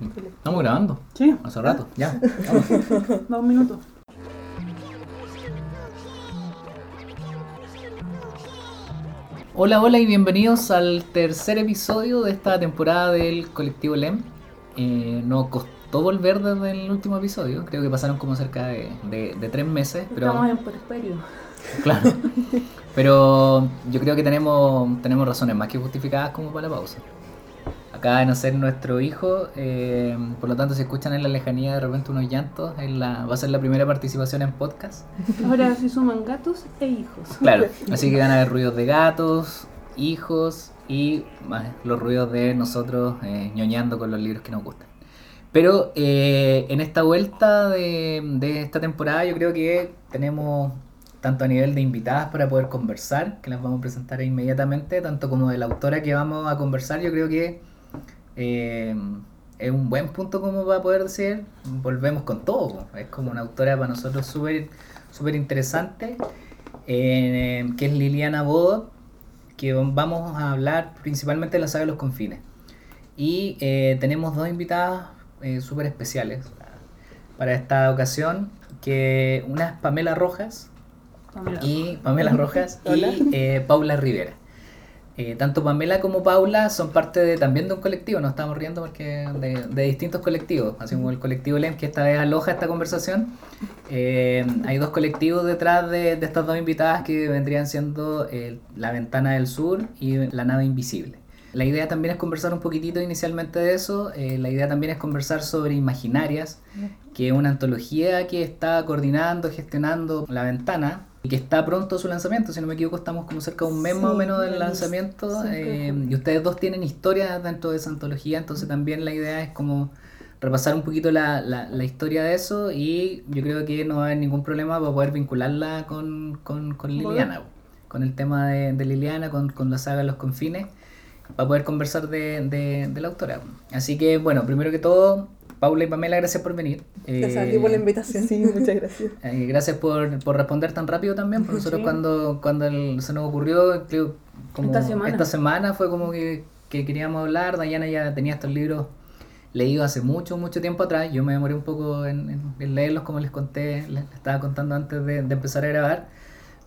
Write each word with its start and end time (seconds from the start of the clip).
Estamos 0.00 0.60
grabando. 0.62 1.00
Sí. 1.14 1.36
Hace 1.42 1.62
rato, 1.62 1.86
ya. 1.96 2.18
Dos 3.28 3.42
minutos. 3.42 3.78
Hola, 9.54 9.80
hola 9.82 9.98
y 9.98 10.06
bienvenidos 10.06 10.70
al 10.70 11.04
tercer 11.12 11.58
episodio 11.58 12.22
de 12.22 12.32
esta 12.32 12.58
temporada 12.60 13.12
del 13.12 13.48
colectivo 13.50 13.96
LEM. 13.96 14.20
Eh, 14.76 15.22
nos 15.24 15.48
costó 15.48 16.02
volver 16.02 16.40
desde 16.42 16.70
el 16.84 16.90
último 16.90 17.16
episodio, 17.16 17.64
creo 17.64 17.80
que 17.82 17.88
pasaron 17.88 18.18
como 18.18 18.36
cerca 18.36 18.66
de, 18.66 18.90
de- 19.10 19.34
de 19.40 19.48
tres 19.48 19.64
meses, 19.66 20.06
pero 20.14 20.26
Estamos 20.28 20.50
en 20.50 20.56
puerperio. 20.58 21.14
claro. 21.82 22.12
Pero 22.96 23.68
yo 23.90 24.00
creo 24.00 24.16
que 24.16 24.22
tenemos, 24.22 25.02
tenemos 25.02 25.28
razones 25.28 25.54
más 25.54 25.68
que 25.68 25.76
justificadas 25.76 26.30
como 26.30 26.50
para 26.50 26.66
la 26.66 26.74
pausa. 26.76 26.96
Acaba 27.96 28.18
de 28.20 28.26
nacer 28.26 28.54
nuestro 28.54 29.00
hijo, 29.00 29.48
eh, 29.56 30.16
por 30.40 30.48
lo 30.48 30.56
tanto 30.56 30.74
si 30.74 30.82
escuchan 30.82 31.12
en 31.14 31.22
la 31.22 31.28
lejanía 31.28 31.74
de 31.74 31.80
repente 31.80 32.10
unos 32.10 32.28
llantos, 32.30 32.72
es 32.80 32.90
la- 32.90 33.26
va 33.26 33.34
a 33.34 33.36
ser 33.36 33.50
la 33.50 33.58
primera 33.58 33.86
participación 33.86 34.42
en 34.42 34.52
podcast. 34.52 35.06
Ahora 35.48 35.74
se 35.74 35.88
suman 35.88 36.24
gatos 36.24 36.66
e 36.80 36.86
hijos. 36.86 37.28
Claro, 37.38 37.66
así 37.92 38.10
que 38.10 38.18
van 38.18 38.30
a 38.30 38.34
haber 38.34 38.48
ruidos 38.50 38.76
de 38.76 38.86
gatos, 38.86 39.66
hijos 39.96 40.72
y 40.88 41.24
más 41.48 41.64
los 41.84 41.98
ruidos 41.98 42.30
de 42.32 42.54
nosotros 42.54 43.16
eh, 43.22 43.50
ñoñando 43.54 43.98
con 43.98 44.10
los 44.10 44.20
libros 44.20 44.42
que 44.42 44.52
nos 44.52 44.62
gustan. 44.62 44.86
Pero 45.52 45.92
eh, 45.94 46.66
en 46.68 46.80
esta 46.82 47.02
vuelta 47.02 47.68
de, 47.70 48.20
de 48.38 48.60
esta 48.60 48.78
temporada 48.78 49.24
yo 49.24 49.34
creo 49.34 49.52
que 49.54 49.94
tenemos 50.10 50.72
tanto 51.22 51.44
a 51.44 51.48
nivel 51.48 51.74
de 51.74 51.80
invitadas 51.80 52.26
para 52.28 52.48
poder 52.48 52.68
conversar, 52.68 53.40
que 53.40 53.48
las 53.50 53.62
vamos 53.62 53.78
a 53.78 53.80
presentar 53.80 54.20
inmediatamente, 54.22 55.00
tanto 55.00 55.30
como 55.30 55.48
de 55.48 55.56
la 55.58 55.64
autora 55.64 56.02
que 56.02 56.14
vamos 56.14 56.46
a 56.46 56.56
conversar, 56.58 57.00
yo 57.00 57.10
creo 57.10 57.28
que 57.28 57.60
eh, 58.36 58.94
es 59.58 59.70
un 59.70 59.88
buen 59.88 60.08
punto 60.08 60.40
como 60.40 60.64
para 60.66 60.82
poder 60.82 61.02
decir, 61.04 61.44
volvemos 61.64 62.22
con 62.22 62.44
todo. 62.44 62.86
Es 62.94 63.06
como 63.06 63.30
una 63.30 63.40
autora 63.40 63.76
para 63.76 63.88
nosotros 63.88 64.26
súper 64.26 64.68
súper 65.16 65.34
interesante, 65.34 66.16
eh, 66.86 67.70
que 67.78 67.86
es 67.86 67.92
Liliana 67.92 68.42
Bodo, 68.42 68.90
que 69.56 69.72
vamos 69.72 70.36
a 70.40 70.52
hablar 70.52 70.92
principalmente 71.02 71.56
de 71.56 71.62
la 71.62 71.68
saga 71.68 71.84
de 71.84 71.86
los 71.86 71.96
confines. 71.96 72.40
Y 73.16 73.56
eh, 73.60 73.96
tenemos 73.98 74.36
dos 74.36 74.46
invitadas 74.48 75.08
eh, 75.40 75.62
súper 75.62 75.86
especiales 75.86 76.46
para 77.38 77.54
esta 77.54 77.90
ocasión, 77.90 78.50
que 78.82 79.44
una 79.48 79.68
es 79.68 79.72
Pamela 79.80 80.14
Rojas, 80.14 80.70
Pamela. 81.32 81.60
y 81.62 81.96
Pamela 82.02 82.30
Rojas 82.36 82.80
y 83.32 83.60
Paula 83.60 83.96
Rivera. 83.96 84.34
Eh, 85.18 85.34
tanto 85.34 85.64
Pamela 85.64 86.00
como 86.00 86.22
Paula 86.22 86.68
son 86.68 86.90
parte 86.90 87.20
de, 87.20 87.38
también 87.38 87.68
de 87.68 87.74
un 87.74 87.80
colectivo, 87.80 88.20
nos 88.20 88.30
estamos 88.30 88.58
riendo 88.58 88.82
porque 88.82 89.26
de, 89.40 89.66
de 89.66 89.82
distintos 89.84 90.20
colectivos, 90.20 90.76
así 90.78 90.94
como 90.94 91.10
el 91.10 91.18
colectivo 91.18 91.58
LEM 91.58 91.78
que 91.78 91.86
esta 91.86 92.02
vez 92.04 92.18
aloja 92.18 92.52
esta 92.52 92.68
conversación. 92.68 93.28
Eh, 93.88 94.46
hay 94.66 94.76
dos 94.76 94.90
colectivos 94.90 95.44
detrás 95.46 95.90
de, 95.90 96.16
de 96.16 96.26
estas 96.26 96.46
dos 96.46 96.58
invitadas 96.58 97.02
que 97.02 97.28
vendrían 97.28 97.66
siendo 97.66 98.28
eh, 98.30 98.58
La 98.76 98.92
Ventana 98.92 99.32
del 99.32 99.46
Sur 99.46 99.88
y 100.00 100.16
La 100.32 100.44
Nave 100.44 100.66
Invisible. 100.66 101.18
La 101.54 101.64
idea 101.64 101.88
también 101.88 102.12
es 102.12 102.18
conversar 102.18 102.52
un 102.52 102.60
poquitito 102.60 103.00
inicialmente 103.00 103.58
de 103.58 103.72
eso, 103.72 104.12
eh, 104.12 104.36
la 104.36 104.50
idea 104.50 104.68
también 104.68 104.92
es 104.92 104.98
conversar 104.98 105.42
sobre 105.42 105.72
Imaginarias, 105.72 106.60
que 107.14 107.28
es 107.28 107.32
una 107.32 107.48
antología 107.48 108.26
que 108.26 108.42
está 108.42 108.84
coordinando, 108.84 109.50
gestionando 109.50 110.26
La 110.28 110.42
Ventana 110.42 111.06
y 111.26 111.28
que 111.28 111.34
está 111.36 111.64
pronto 111.66 111.98
su 111.98 112.06
lanzamiento, 112.06 112.52
si 112.52 112.60
no 112.60 112.68
me 112.68 112.74
equivoco 112.74 112.96
estamos 112.96 113.26
como 113.26 113.40
cerca 113.40 113.64
de 113.64 113.72
un 113.72 113.82
mes 113.82 113.94
Sí, 113.94 114.00
más 114.00 114.12
o 114.12 114.14
menos 114.14 114.40
del 114.40 114.54
el 114.54 114.58
lanzamiento 114.60 115.28
5 115.28 115.42
de 115.42 115.88
eh, 115.88 115.94
y 116.08 116.14
ustedes 116.14 116.42
dos 116.44 116.56
tienen 116.56 116.84
historias 116.84 117.42
dentro 117.42 117.72
de 117.72 117.78
esa 117.78 117.90
antología, 117.90 118.38
entonces 118.38 118.68
también 118.68 119.04
la 119.04 119.12
idea 119.12 119.42
es 119.42 119.50
como 119.50 119.90
repasar 120.40 120.76
un 120.76 120.82
poquito 120.82 121.10
la, 121.10 121.40
la, 121.40 121.68
la 121.68 121.84
historia 121.84 122.22
de 122.22 122.34
eso 122.34 122.70
y 122.70 123.24
yo 123.28 123.42
creo 123.42 123.64
que 123.66 123.84
no 123.84 123.96
va 123.96 124.02
a 124.02 124.04
haber 124.06 124.18
ningún 124.18 124.44
problema 124.44 124.78
para 124.78 124.92
poder 124.92 125.10
vincularla 125.10 125.86
con, 125.88 126.38
con, 126.44 126.74
con 126.74 126.92
Liliana, 126.92 127.42
con 127.88 128.04
el 128.04 128.14
tema 128.14 128.48
de, 128.48 128.72
de 128.72 128.84
Liliana, 128.84 129.30
con, 129.30 129.48
con 129.48 129.68
la 129.70 129.78
saga 129.78 130.04
Los 130.04 130.16
Confines, 130.16 130.68
para 131.34 131.48
poder 131.48 131.64
conversar 131.64 132.08
de, 132.08 132.46
de, 132.48 132.88
de 132.88 133.00
la 133.00 133.08
autora. 133.08 133.40
Así 133.72 133.98
que 133.98 134.18
bueno, 134.18 134.46
primero 134.46 134.70
que 134.70 134.78
todo, 134.78 135.28
Paula 135.60 135.84
y 135.84 135.86
Pamela, 135.86 136.16
gracias 136.18 136.42
por 136.42 136.54
venir. 136.54 136.82
Gracias 137.06 137.36
a 137.36 137.46
Eh, 137.46 137.52
ti 137.52 137.58
por 137.58 137.70
la 137.70 137.76
invitación. 137.76 138.24
Sí, 138.28 138.38
muchas 138.38 138.76
gracias. 138.76 139.10
eh, 139.22 139.46
gracias 139.48 139.76
por, 139.78 140.18
por 140.22 140.36
responder 140.36 140.72
tan 140.72 140.86
rápido 140.86 141.14
también, 141.14 141.42
porque 141.44 141.56
nosotros 141.58 141.78
Sí. 141.80 141.84
cuando, 141.84 142.40
cuando 142.42 142.66
el- 142.66 143.00
se 143.00 143.12
nos 143.12 143.28
ocurrió, 143.28 143.86
creo, 143.88 144.14
como 144.52 144.68
Esta 144.68 144.82
semana. 144.82 145.10
esta 145.10 145.24
semana 145.24 145.72
fue 145.74 145.88
como 145.88 146.10
que, 146.10 146.44
que 146.68 146.84
queríamos 146.84 147.22
hablar, 147.22 147.56
Dayana 147.56 147.86
ya 147.88 148.14
tenía 148.14 148.34
estos 148.34 148.50
libros 148.50 148.86
leídos 149.54 149.86
hace 149.86 150.02
mucho, 150.02 150.36
mucho 150.36 150.60
tiempo 150.60 150.82
atrás, 150.82 151.10
yo 151.12 151.24
me 151.24 151.32
demoré 151.32 151.54
un 151.54 151.62
poco 151.62 152.04
en, 152.04 152.28
en- 152.28 152.54
en 152.60 152.74
leerlos 152.74 153.04
como 153.04 153.20
les 153.20 153.30
conté, 153.30 153.82
les, 153.88 154.04
les 154.04 154.12
estaba 154.14 154.38
contando 154.40 154.74
antes 154.74 155.04
de, 155.06 155.22
de 155.22 155.34
empezar 155.34 155.64
a 155.64 155.68
grabar, 155.68 156.08